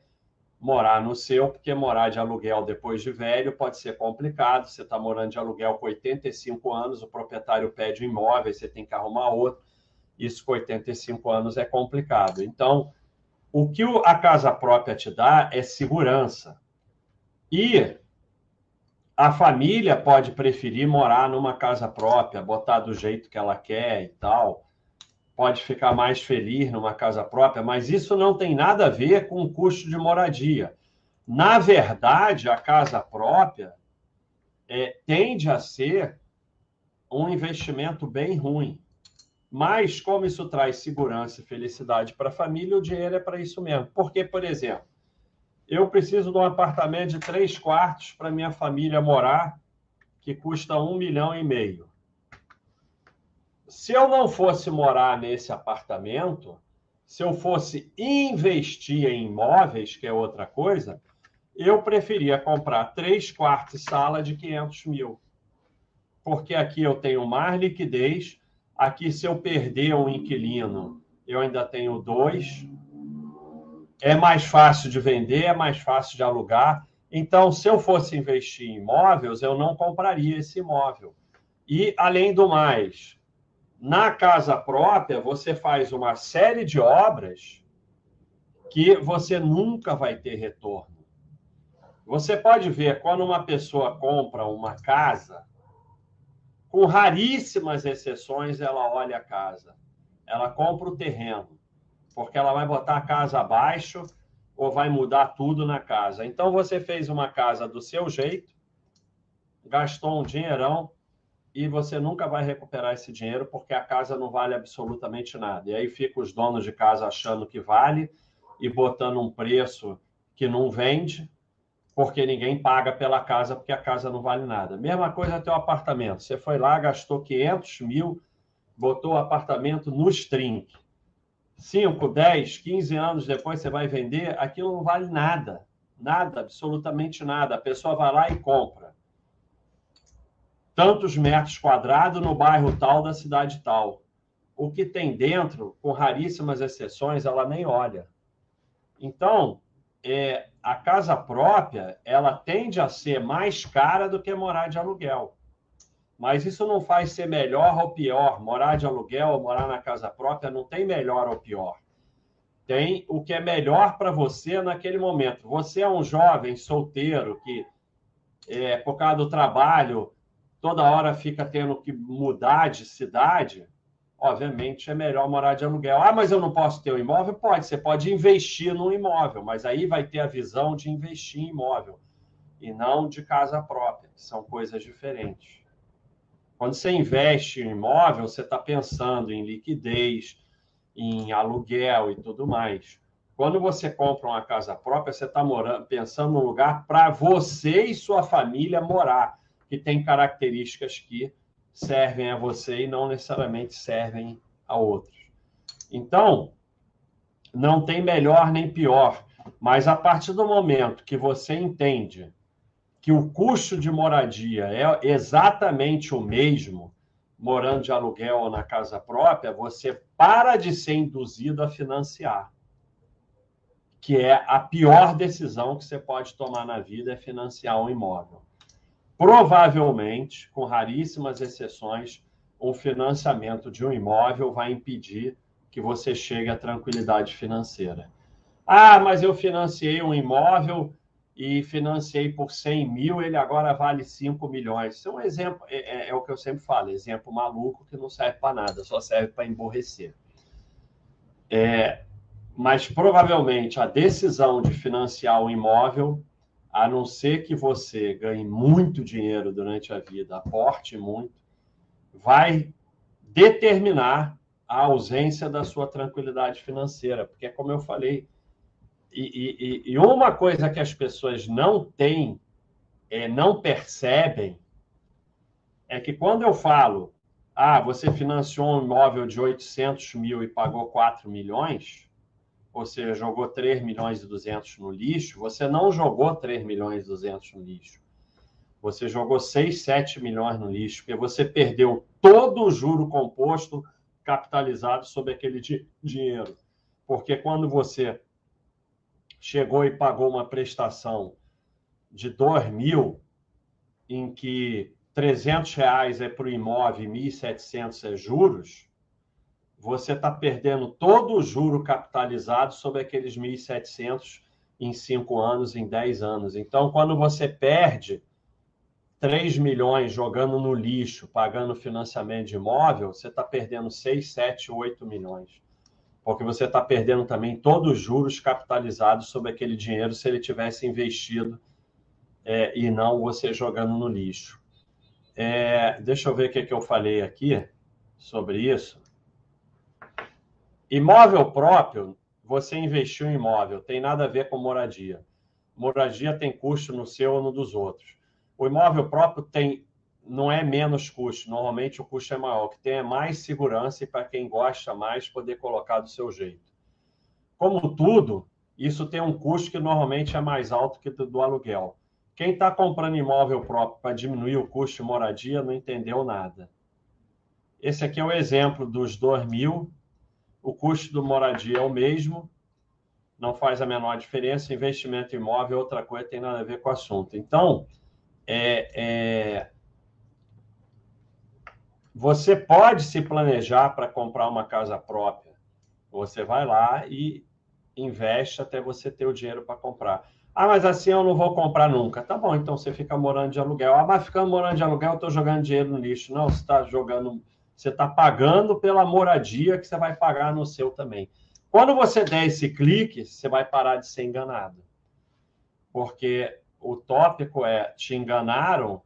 morar 0.59 1.01
no 1.01 1.15
seu, 1.15 1.49
porque 1.49 1.73
morar 1.73 2.09
de 2.09 2.19
aluguel 2.19 2.65
depois 2.65 3.01
de 3.01 3.11
velho 3.11 3.55
pode 3.55 3.77
ser 3.77 3.97
complicado. 3.97 4.67
Você 4.67 4.81
está 4.81 4.99
morando 4.99 5.31
de 5.31 5.39
aluguel 5.39 5.75
com 5.75 5.85
85 5.85 6.73
anos, 6.73 7.01
o 7.01 7.07
proprietário 7.07 7.71
pede 7.71 8.05
um 8.05 8.09
imóvel, 8.09 8.53
você 8.53 8.67
tem 8.67 8.85
que 8.85 8.93
arrumar 8.93 9.29
outro. 9.29 9.63
Isso 10.17 10.45
com 10.45 10.51
85 10.51 11.31
anos 11.31 11.55
é 11.55 11.63
complicado. 11.63 12.43
Então, 12.43 12.91
o 13.53 13.69
que 13.69 13.83
a 14.03 14.15
casa 14.15 14.51
própria 14.51 14.95
te 14.95 15.09
dá 15.09 15.49
é 15.53 15.61
segurança. 15.61 16.59
E 17.49 17.97
a 19.15 19.31
família 19.31 19.95
pode 19.95 20.33
preferir 20.33 20.87
morar 20.87 21.29
numa 21.29 21.53
casa 21.53 21.87
própria, 21.87 22.41
botar 22.41 22.81
do 22.81 22.93
jeito 22.93 23.29
que 23.29 23.37
ela 23.37 23.55
quer 23.55 24.03
e 24.03 24.09
tal 24.09 24.68
pode 25.39 25.63
ficar 25.63 25.95
mais 25.95 26.21
feliz 26.21 26.69
numa 26.69 26.93
casa 26.93 27.23
própria, 27.23 27.63
mas 27.63 27.89
isso 27.89 28.17
não 28.17 28.33
tem 28.33 28.53
nada 28.53 28.87
a 28.87 28.89
ver 28.89 29.29
com 29.29 29.41
o 29.41 29.49
custo 29.49 29.89
de 29.89 29.95
moradia. 29.95 30.75
Na 31.25 31.57
verdade, 31.57 32.49
a 32.49 32.57
casa 32.57 32.99
própria 32.99 33.73
é, 34.67 34.97
tende 35.05 35.49
a 35.49 35.57
ser 35.57 36.19
um 37.09 37.29
investimento 37.29 38.05
bem 38.05 38.35
ruim. 38.35 38.77
Mas, 39.49 40.01
como 40.01 40.25
isso 40.25 40.45
traz 40.49 40.79
segurança 40.79 41.39
e 41.39 41.45
felicidade 41.45 42.15
para 42.15 42.27
a 42.27 42.33
família, 42.33 42.77
o 42.77 42.81
dinheiro 42.81 43.15
é 43.15 43.19
para 43.21 43.39
isso 43.39 43.61
mesmo. 43.61 43.87
Porque, 43.95 44.25
por 44.25 44.43
exemplo, 44.43 44.83
eu 45.69 45.87
preciso 45.89 46.33
de 46.33 46.37
um 46.37 46.43
apartamento 46.43 47.11
de 47.11 47.19
três 47.19 47.57
quartos 47.57 48.11
para 48.11 48.29
minha 48.29 48.51
família 48.51 48.99
morar, 48.99 49.57
que 50.19 50.35
custa 50.35 50.77
um 50.77 50.97
milhão 50.97 51.33
e 51.33 51.45
meio 51.45 51.88
se 53.69 53.93
eu 53.93 54.07
não 54.07 54.27
fosse 54.27 54.69
morar 54.71 55.19
nesse 55.19 55.51
apartamento, 55.51 56.59
se 57.05 57.23
eu 57.23 57.33
fosse 57.33 57.91
investir 57.97 59.05
em 59.05 59.27
imóveis, 59.27 59.95
que 59.95 60.07
é 60.07 60.11
outra 60.13 60.45
coisa, 60.45 61.01
eu 61.55 61.81
preferia 61.81 62.39
comprar 62.39 62.93
três 62.93 63.31
quartos 63.31 63.75
e 63.75 63.79
sala 63.79 64.23
de 64.23 64.35
500 64.35 64.85
mil. 64.85 65.19
Porque 66.23 66.55
aqui 66.55 66.81
eu 66.81 66.95
tenho 66.95 67.25
mais 67.25 67.59
liquidez. 67.59 68.39
Aqui, 68.75 69.11
se 69.11 69.25
eu 69.25 69.37
perder 69.37 69.93
um 69.93 70.09
inquilino, 70.09 71.01
eu 71.27 71.39
ainda 71.39 71.65
tenho 71.65 71.99
dois. 71.99 72.65
É 74.01 74.15
mais 74.15 74.45
fácil 74.45 74.89
de 74.89 74.99
vender, 74.99 75.45
é 75.45 75.53
mais 75.53 75.77
fácil 75.77 76.15
de 76.15 76.23
alugar. 76.23 76.87
Então, 77.11 77.51
se 77.51 77.67
eu 77.67 77.79
fosse 77.79 78.17
investir 78.17 78.69
em 78.69 78.77
imóveis, 78.77 79.41
eu 79.41 79.57
não 79.57 79.75
compraria 79.75 80.37
esse 80.37 80.59
imóvel. 80.59 81.13
E, 81.67 81.93
além 81.97 82.33
do 82.33 82.47
mais, 82.47 83.18
na 83.79 84.11
casa 84.11 84.57
própria, 84.57 85.21
você 85.21 85.55
faz 85.55 85.93
uma 85.93 86.15
série 86.15 86.65
de 86.65 86.79
obras 86.79 87.63
que 88.69 88.95
você 88.97 89.39
nunca 89.39 89.95
vai 89.95 90.15
ter 90.15 90.35
retorno. 90.35 90.97
Você 92.05 92.35
pode 92.35 92.69
ver 92.69 93.01
quando 93.01 93.23
uma 93.23 93.45
pessoa 93.45 93.97
compra 93.97 94.45
uma 94.45 94.75
casa, 94.75 95.45
com 96.69 96.85
raríssimas 96.85 97.85
exceções, 97.85 98.61
ela 98.61 98.93
olha 98.93 99.17
a 99.17 99.23
casa. 99.23 99.75
Ela 100.27 100.49
compra 100.49 100.89
o 100.89 100.95
terreno, 100.95 101.59
porque 102.13 102.37
ela 102.37 102.53
vai 102.53 102.67
botar 102.67 102.97
a 102.97 103.01
casa 103.01 103.39
abaixo 103.39 104.05
ou 104.55 104.71
vai 104.71 104.89
mudar 104.89 105.29
tudo 105.29 105.65
na 105.65 105.79
casa. 105.79 106.25
Então 106.25 106.51
você 106.51 106.79
fez 106.79 107.09
uma 107.09 107.29
casa 107.29 107.67
do 107.67 107.81
seu 107.81 108.09
jeito, 108.09 108.53
gastou 109.65 110.19
um 110.19 110.23
dinheirão, 110.23 110.91
e 111.59 111.67
você 111.67 111.99
nunca 111.99 112.25
vai 112.25 112.41
recuperar 112.41 112.93
esse 112.93 113.11
dinheiro 113.11 113.45
porque 113.45 113.73
a 113.73 113.83
casa 113.83 114.15
não 114.15 114.31
vale 114.31 114.55
absolutamente 114.55 115.37
nada. 115.37 115.69
E 115.69 115.75
aí 115.75 115.89
fica 115.89 116.21
os 116.21 116.31
donos 116.31 116.63
de 116.63 116.71
casa 116.71 117.05
achando 117.05 117.45
que 117.45 117.59
vale 117.59 118.09
e 118.61 118.69
botando 118.69 119.19
um 119.19 119.29
preço 119.29 119.99
que 120.37 120.47
não 120.47 120.71
vende, 120.71 121.29
porque 121.93 122.25
ninguém 122.25 122.61
paga 122.61 122.93
pela 122.93 123.19
casa 123.19 123.57
porque 123.57 123.73
a 123.73 123.77
casa 123.77 124.09
não 124.09 124.21
vale 124.21 124.45
nada. 124.45 124.77
Mesma 124.77 125.11
coisa 125.11 125.41
teu 125.41 125.53
apartamento. 125.53 126.23
Você 126.23 126.37
foi 126.37 126.57
lá, 126.57 126.79
gastou 126.79 127.21
500 127.23 127.81
mil, 127.81 128.21
botou 128.77 129.15
o 129.15 129.17
apartamento 129.17 129.91
no 129.91 130.07
string. 130.07 130.65
5, 131.57 132.07
10, 132.07 132.57
15 132.59 132.95
anos 132.95 133.25
depois 133.27 133.59
você 133.59 133.69
vai 133.69 133.85
vender, 133.85 134.33
aquilo 134.39 134.71
não 134.71 134.81
vale 134.81 135.07
nada. 135.07 135.67
Nada, 135.99 136.39
absolutamente 136.39 137.25
nada. 137.25 137.55
A 137.55 137.59
pessoa 137.59 137.97
vai 137.97 138.13
lá 138.13 138.29
e 138.29 138.39
compra 138.39 138.88
tantos 140.79 141.17
metros 141.17 141.57
quadrados 141.57 142.21
no 142.21 142.33
bairro 142.33 142.73
tal 142.77 143.03
da 143.03 143.11
cidade 143.11 143.61
tal. 143.61 144.01
O 144.55 144.71
que 144.71 144.85
tem 144.85 145.13
dentro, 145.13 145.75
com 145.81 145.91
raríssimas 145.91 146.61
exceções, 146.61 147.25
ela 147.25 147.45
nem 147.45 147.65
olha. 147.65 148.07
Então, 148.97 149.59
é, 150.01 150.47
a 150.63 150.75
casa 150.75 151.17
própria, 151.17 151.99
ela 152.05 152.31
tende 152.31 152.79
a 152.79 152.87
ser 152.87 153.19
mais 153.19 153.65
cara 153.65 154.07
do 154.07 154.21
que 154.21 154.33
morar 154.33 154.69
de 154.69 154.79
aluguel. 154.79 155.35
Mas 156.17 156.45
isso 156.45 156.65
não 156.65 156.79
faz 156.79 157.11
ser 157.11 157.27
melhor 157.27 157.77
ou 157.77 157.89
pior. 157.89 158.41
Morar 158.41 158.77
de 158.77 158.85
aluguel 158.85 159.31
ou 159.31 159.41
morar 159.41 159.67
na 159.67 159.79
casa 159.79 160.09
própria 160.09 160.49
não 160.49 160.63
tem 160.63 160.85
melhor 160.85 161.27
ou 161.27 161.39
pior. 161.39 161.75
Tem 162.65 163.03
o 163.09 163.21
que 163.21 163.33
é 163.33 163.41
melhor 163.41 163.97
para 163.97 164.11
você 164.11 164.61
naquele 164.61 164.97
momento. 164.97 165.45
Você 165.45 165.81
é 165.81 165.89
um 165.89 166.05
jovem 166.05 166.55
solteiro 166.55 167.37
que, 167.43 167.65
é, 168.47 168.77
por 168.77 168.95
causa 168.95 169.17
do 169.17 169.29
trabalho, 169.29 170.13
toda 170.61 170.83
hora 170.83 171.13
fica 171.13 171.45
tendo 171.45 171.81
que 171.81 171.91
mudar 171.91 172.69
de 172.69 172.85
cidade, 172.85 173.67
obviamente 174.17 174.91
é 174.91 174.95
melhor 174.95 175.29
morar 175.29 175.55
de 175.55 175.65
aluguel. 175.65 176.01
Ah, 176.01 176.11
mas 176.11 176.31
eu 176.31 176.39
não 176.39 176.51
posso 176.51 176.83
ter 176.83 176.93
um 176.93 176.97
imóvel? 176.97 177.33
Pode, 177.33 177.65
você 177.65 177.77
pode 177.77 178.13
investir 178.13 178.73
no 178.73 178.91
imóvel, 178.91 179.43
mas 179.43 179.65
aí 179.65 179.85
vai 179.85 180.05
ter 180.05 180.19
a 180.19 180.27
visão 180.27 180.75
de 180.75 180.89
investir 180.89 181.41
em 181.41 181.49
imóvel 181.49 181.99
e 182.61 182.73
não 182.73 183.07
de 183.07 183.23
casa 183.23 183.61
própria, 183.61 184.09
são 184.15 184.43
coisas 184.43 184.83
diferentes. 184.83 185.63
Quando 186.57 186.73
você 186.73 186.91
investe 186.91 187.61
em 187.61 187.71
imóvel, 187.71 188.27
você 188.27 188.41
está 188.41 188.57
pensando 188.57 189.31
em 189.31 189.45
liquidez, 189.45 190.43
em 190.93 191.31
aluguel 191.31 192.11
e 192.11 192.15
tudo 192.15 192.45
mais. 192.45 192.99
Quando 193.37 193.61
você 193.61 193.89
compra 193.89 194.27
uma 194.27 194.41
casa 194.41 194.75
própria, 194.75 195.13
você 195.13 195.23
está 195.23 195.41
pensando 195.87 196.33
num 196.33 196.43
lugar 196.43 196.85
para 196.85 197.09
você 197.09 197.85
e 197.85 197.95
sua 197.95 198.21
família 198.21 198.81
morar 198.81 199.39
que 199.69 199.77
tem 199.77 200.03
características 200.03 200.97
que 200.97 201.31
servem 201.71 202.31
a 202.31 202.37
você 202.37 202.85
e 202.85 202.87
não 202.87 203.07
necessariamente 203.07 203.75
servem 203.75 204.41
a 204.67 204.75
outros. 204.75 205.15
Então, 205.91 206.53
não 207.53 207.85
tem 207.85 208.01
melhor 208.01 208.51
nem 208.51 208.69
pior, 208.69 209.23
mas 209.59 209.87
a 209.87 209.95
partir 209.95 210.33
do 210.33 210.47
momento 210.47 211.03
que 211.03 211.15
você 211.15 211.53
entende 211.53 212.33
que 212.99 213.11
o 213.11 213.29
custo 213.29 213.77
de 213.79 213.91
moradia 213.91 214.65
é 214.65 215.07
exatamente 215.07 216.13
o 216.13 216.19
mesmo, 216.19 216.93
morando 217.37 217.83
de 217.83 217.91
aluguel 217.91 218.39
ou 218.39 218.49
na 218.49 218.63
casa 218.63 218.99
própria, 218.99 219.53
você 219.53 220.01
para 220.17 220.57
de 220.57 220.73
ser 220.73 220.95
induzido 220.95 221.63
a 221.63 221.69
financiar. 221.69 222.51
Que 224.01 224.17
é 224.17 224.43
a 224.47 224.59
pior 224.59 225.15
decisão 225.15 225.77
que 225.77 225.85
você 225.85 225.97
pode 225.97 226.33
tomar 226.33 226.65
na 226.65 226.79
vida 226.79 227.13
é 227.13 227.15
financiar 227.15 227.81
um 227.81 227.89
imóvel 227.89 228.48
provavelmente, 229.19 230.49
com 230.53 230.63
raríssimas 230.63 231.41
exceções, 231.41 232.23
o 232.57 232.73
financiamento 232.73 233.69
de 233.69 233.85
um 233.85 233.91
imóvel 233.91 234.53
vai 234.53 234.71
impedir 234.71 235.37
que 235.69 235.81
você 235.81 236.15
chegue 236.15 236.49
à 236.49 236.55
tranquilidade 236.57 237.35
financeira. 237.35 238.09
Ah, 238.65 238.97
mas 238.97 239.21
eu 239.21 239.33
financiei 239.33 240.01
um 240.01 240.13
imóvel 240.13 240.95
e 241.35 241.61
financiei 241.63 242.31
por 242.31 242.49
100 242.49 242.89
mil, 242.89 243.21
ele 243.21 243.35
agora 243.35 243.73
vale 243.73 244.05
5 244.05 244.47
milhões. 244.47 244.95
Isso 244.95 245.09
é 245.09 245.11
um 245.11 245.19
exemplo, 245.19 245.65
é, 245.67 246.07
é, 246.07 246.09
é 246.09 246.15
o 246.15 246.21
que 246.21 246.31
eu 246.31 246.37
sempre 246.37 246.63
falo, 246.63 246.89
exemplo 246.89 247.33
maluco 247.33 247.85
que 247.89 247.97
não 247.97 248.09
serve 248.09 248.39
para 248.39 248.53
nada, 248.53 248.85
só 248.85 249.01
serve 249.01 249.33
para 249.33 249.45
emborrecer. 249.45 250.15
É, 251.49 252.03
mas 252.55 252.87
provavelmente 252.87 253.81
a 253.81 253.85
decisão 253.85 254.61
de 254.61 254.73
financiar 254.73 255.41
um 255.43 255.49
imóvel 255.49 256.23
a 256.71 256.87
não 256.87 257.05
ser 257.05 257.43
que 257.43 257.55
você 257.55 258.13
ganhe 258.13 258.45
muito 258.45 259.03
dinheiro 259.03 259.51
durante 259.51 259.91
a 259.91 259.99
vida, 259.99 260.37
aporte 260.37 260.97
muito, 260.97 261.33
vai 262.13 262.73
determinar 263.21 264.37
a 264.67 264.81
ausência 264.81 265.49
da 265.49 265.63
sua 265.63 265.87
tranquilidade 265.87 266.61
financeira. 266.61 267.25
Porque, 267.25 267.49
como 267.49 267.71
eu 267.71 267.79
falei, 267.79 268.27
e, 269.11 269.83
e, 269.85 269.91
e 269.93 269.97
uma 269.97 270.31
coisa 270.31 270.69
que 270.69 270.79
as 270.79 270.93
pessoas 270.93 271.47
não 271.47 271.83
têm, 271.83 272.39
é, 273.09 273.27
não 273.27 273.61
percebem, 273.61 274.59
é 275.87 275.99
que 275.99 276.13
quando 276.13 276.43
eu 276.43 276.53
falo, 276.53 277.13
ah, 277.55 277.81
você 277.81 278.11
financiou 278.11 278.79
um 278.79 278.83
imóvel 278.83 279.25
de 279.25 279.41
800 279.41 280.13
mil 280.15 280.43
e 280.43 280.47
pagou 280.47 280.85
4 280.87 281.27
milhões, 281.29 282.08
seja, 282.85 283.13
jogou 283.13 283.47
3 283.47 283.81
milhões 283.81 284.21
e 284.21 284.27
200 284.27 284.77
no 284.79 284.91
lixo, 284.91 285.39
você 285.39 285.67
não 285.67 285.91
jogou 285.91 286.35
3 286.35 286.63
milhões 286.65 287.05
e 287.05 287.07
200 287.07 287.53
no 287.53 287.63
lixo. 287.63 288.01
Você 288.81 289.09
jogou 289.09 289.39
6, 289.39 289.81
7 289.81 290.21
milhões 290.21 290.59
no 290.59 290.71
lixo, 290.71 291.03
porque 291.03 291.15
você 291.15 291.43
perdeu 291.43 292.05
todo 292.21 292.63
o 292.63 292.71
juro 292.71 293.07
composto 293.07 293.83
capitalizado 294.23 295.05
sobre 295.05 295.33
aquele 295.33 295.59
dinheiro. 296.01 296.57
Porque 297.05 297.35
quando 297.35 297.67
você 297.67 298.21
chegou 299.39 299.85
e 299.85 299.91
pagou 299.91 300.29
uma 300.29 300.47
prestação 300.47 301.35
de 302.11 302.29
2 302.29 302.71
mil, 302.71 303.21
em 304.07 304.33
que 304.33 304.93
300 305.13 305.75
reais 305.75 306.21
é 306.21 306.29
para 306.29 306.45
o 306.45 306.49
imóvel 306.49 307.15
e 307.15 307.29
1.700 307.29 308.13
é 308.13 308.15
juros, 308.15 308.88
você 309.79 310.11
está 310.11 310.29
perdendo 310.29 310.89
todo 310.89 311.35
o 311.35 311.41
juro 311.41 311.83
capitalizado 311.83 312.73
sobre 312.73 313.01
aqueles 313.01 313.37
1.700 313.37 314.41
em 314.79 314.93
5 314.93 315.39
anos, 315.39 315.75
em 315.75 315.87
10 315.87 316.21
anos. 316.21 316.55
Então, 316.55 316.91
quando 316.91 317.15
você 317.15 317.47
perde 317.47 318.21
3 319.19 319.57
milhões 319.57 320.11
jogando 320.11 320.59
no 320.59 320.73
lixo, 320.73 321.27
pagando 321.27 321.75
financiamento 321.75 322.47
de 322.47 322.55
imóvel, 322.55 323.13
você 323.13 323.27
está 323.27 323.43
perdendo 323.43 323.89
6, 323.89 324.31
7, 324.31 324.71
8 324.71 325.05
milhões. 325.05 325.61
Porque 326.23 326.43
você 326.43 326.65
está 326.65 326.81
perdendo 326.81 327.25
também 327.25 327.57
todos 327.57 327.93
os 327.93 327.99
juros 327.99 328.39
capitalizados 328.39 329.27
sobre 329.27 329.51
aquele 329.51 329.75
dinheiro 329.75 330.13
se 330.13 330.27
ele 330.27 330.39
tivesse 330.39 330.85
investido 330.85 331.59
é, 332.45 332.77
e 332.77 332.89
não 332.91 333.19
você 333.19 333.53
jogando 333.53 333.97
no 333.97 334.07
lixo. 334.07 334.59
É, 335.35 336.01
deixa 336.01 336.29
eu 336.29 336.35
ver 336.35 336.49
o 336.49 336.51
que, 336.51 336.63
que 336.63 336.73
eu 336.73 336.81
falei 336.81 337.21
aqui 337.21 337.65
sobre 338.17 338.59
isso. 338.59 339.01
Imóvel 340.91 341.51
próprio, 341.51 342.17
você 342.43 342.75
investiu 342.77 343.27
em 343.27 343.35
imóvel, 343.35 343.79
tem 343.81 344.01
nada 344.01 344.23
a 344.23 344.27
ver 344.27 344.49
com 344.49 344.57
moradia. 344.57 345.23
Moradia 345.75 346.37
tem 346.37 346.51
custo 346.51 346.91
no 346.91 347.05
seu 347.05 347.33
ou 347.33 347.43
no 347.43 347.51
dos 347.51 347.75
outros. 347.75 348.17
O 348.57 348.65
imóvel 348.65 349.07
próprio 349.07 349.43
tem 349.43 349.85
não 350.25 350.51
é 350.51 350.63
menos 350.63 351.09
custo, 351.09 351.49
normalmente 351.49 352.01
o 352.01 352.05
custo 352.05 352.33
é 352.33 352.37
maior, 352.37 352.65
o 352.65 352.69
que 352.69 352.79
tem 352.79 352.93
é 352.93 353.03
mais 353.03 353.39
segurança 353.39 354.03
e 354.03 354.07
para 354.07 354.25
quem 354.25 354.47
gosta 354.47 354.93
mais 354.93 355.27
poder 355.27 355.55
colocar 355.57 355.99
do 356.01 356.09
seu 356.09 356.31
jeito. 356.31 356.71
Como 357.57 357.95
tudo, 357.95 358.47
isso 358.77 359.07
tem 359.07 359.21
um 359.21 359.33
custo 359.33 359.71
que 359.71 359.79
normalmente 359.79 360.37
é 360.37 360.41
mais 360.41 360.71
alto 360.71 360.99
que 360.99 361.09
do, 361.09 361.25
do 361.25 361.41
aluguel. 361.41 361.97
Quem 362.35 362.53
está 362.53 362.71
comprando 362.71 363.17
imóvel 363.17 363.61
próprio 363.61 364.01
para 364.01 364.15
diminuir 364.15 364.57
o 364.57 364.67
custo 364.67 364.97
de 364.97 365.03
moradia 365.03 365.61
não 365.61 365.73
entendeu 365.73 366.23
nada. 366.23 366.69
Esse 367.81 368.05
aqui 368.05 368.19
é 368.19 368.23
o 368.23 368.31
exemplo 368.31 368.85
dos 368.85 369.17
2 369.17 369.45
mil. 369.45 369.91
O 370.61 370.73
custo 370.73 371.13
do 371.13 371.23
moradia 371.23 371.77
é 371.77 371.81
o 371.81 371.89
mesmo, 371.89 372.49
não 373.37 373.53
faz 373.53 373.81
a 373.81 373.85
menor 373.85 374.17
diferença. 374.17 374.73
Investimento 374.73 375.35
imóvel 375.35 375.77
é 375.77 375.81
outra 375.81 376.03
coisa, 376.03 376.27
tem 376.27 376.39
nada 376.39 376.59
a 376.59 376.63
ver 376.63 376.81
com 376.81 376.89
o 376.89 376.91
assunto. 376.91 377.37
Então, 377.37 377.85
é, 378.45 378.91
é, 378.93 379.71
você 382.13 382.55
pode 382.55 383.03
se 383.03 383.21
planejar 383.21 383.89
para 383.89 384.07
comprar 384.07 384.49
uma 384.49 384.65
casa 384.65 384.97
própria. 384.97 385.53
Você 386.11 386.43
vai 386.43 386.65
lá 386.65 387.05
e 387.07 387.45
investe 387.95 388.61
até 388.61 388.81
você 388.81 389.11
ter 389.11 389.25
o 389.25 389.33
dinheiro 389.33 389.63
para 389.63 389.75
comprar. 389.75 390.27
Ah, 390.53 390.67
mas 390.67 390.83
assim 390.83 391.11
eu 391.11 391.23
não 391.23 391.35
vou 391.35 391.53
comprar 391.55 391.87
nunca. 391.87 392.21
Tá 392.21 392.37
bom, 392.37 392.55
então 392.55 392.77
você 392.77 392.91
fica 392.91 393.17
morando 393.17 393.51
de 393.51 393.59
aluguel. 393.59 393.95
Ah, 393.95 394.05
mas 394.05 394.25
ficando 394.25 394.49
morando 394.49 394.75
de 394.75 394.83
aluguel, 394.83 395.11
eu 395.11 395.15
estou 395.15 395.29
jogando 395.29 395.63
dinheiro 395.63 395.89
no 395.89 395.97
lixo. 395.97 396.33
Não, 396.33 396.49
você 396.49 396.61
está 396.61 396.83
jogando, 396.83 397.41
você 397.79 397.87
está 397.87 398.09
pagando 398.09 398.77
pela 398.77 399.05
moradia 399.05 399.77
que 399.77 399.87
você 399.87 399.97
vai 399.97 400.13
pagar 400.13 400.53
no 400.53 400.65
seu 400.65 400.91
também. 400.91 401.29
Quando 401.71 401.95
você 401.95 402.25
der 402.25 402.45
esse 402.45 402.73
clique, 402.73 403.23
você 403.23 403.47
vai 403.47 403.63
parar 403.63 403.95
de 403.95 404.05
ser 404.05 404.25
enganado. 404.25 404.83
Porque 405.89 406.59
o 406.77 406.97
tópico 406.97 407.65
é 407.65 407.85
te 407.93 408.13
enganaram, 408.13 409.01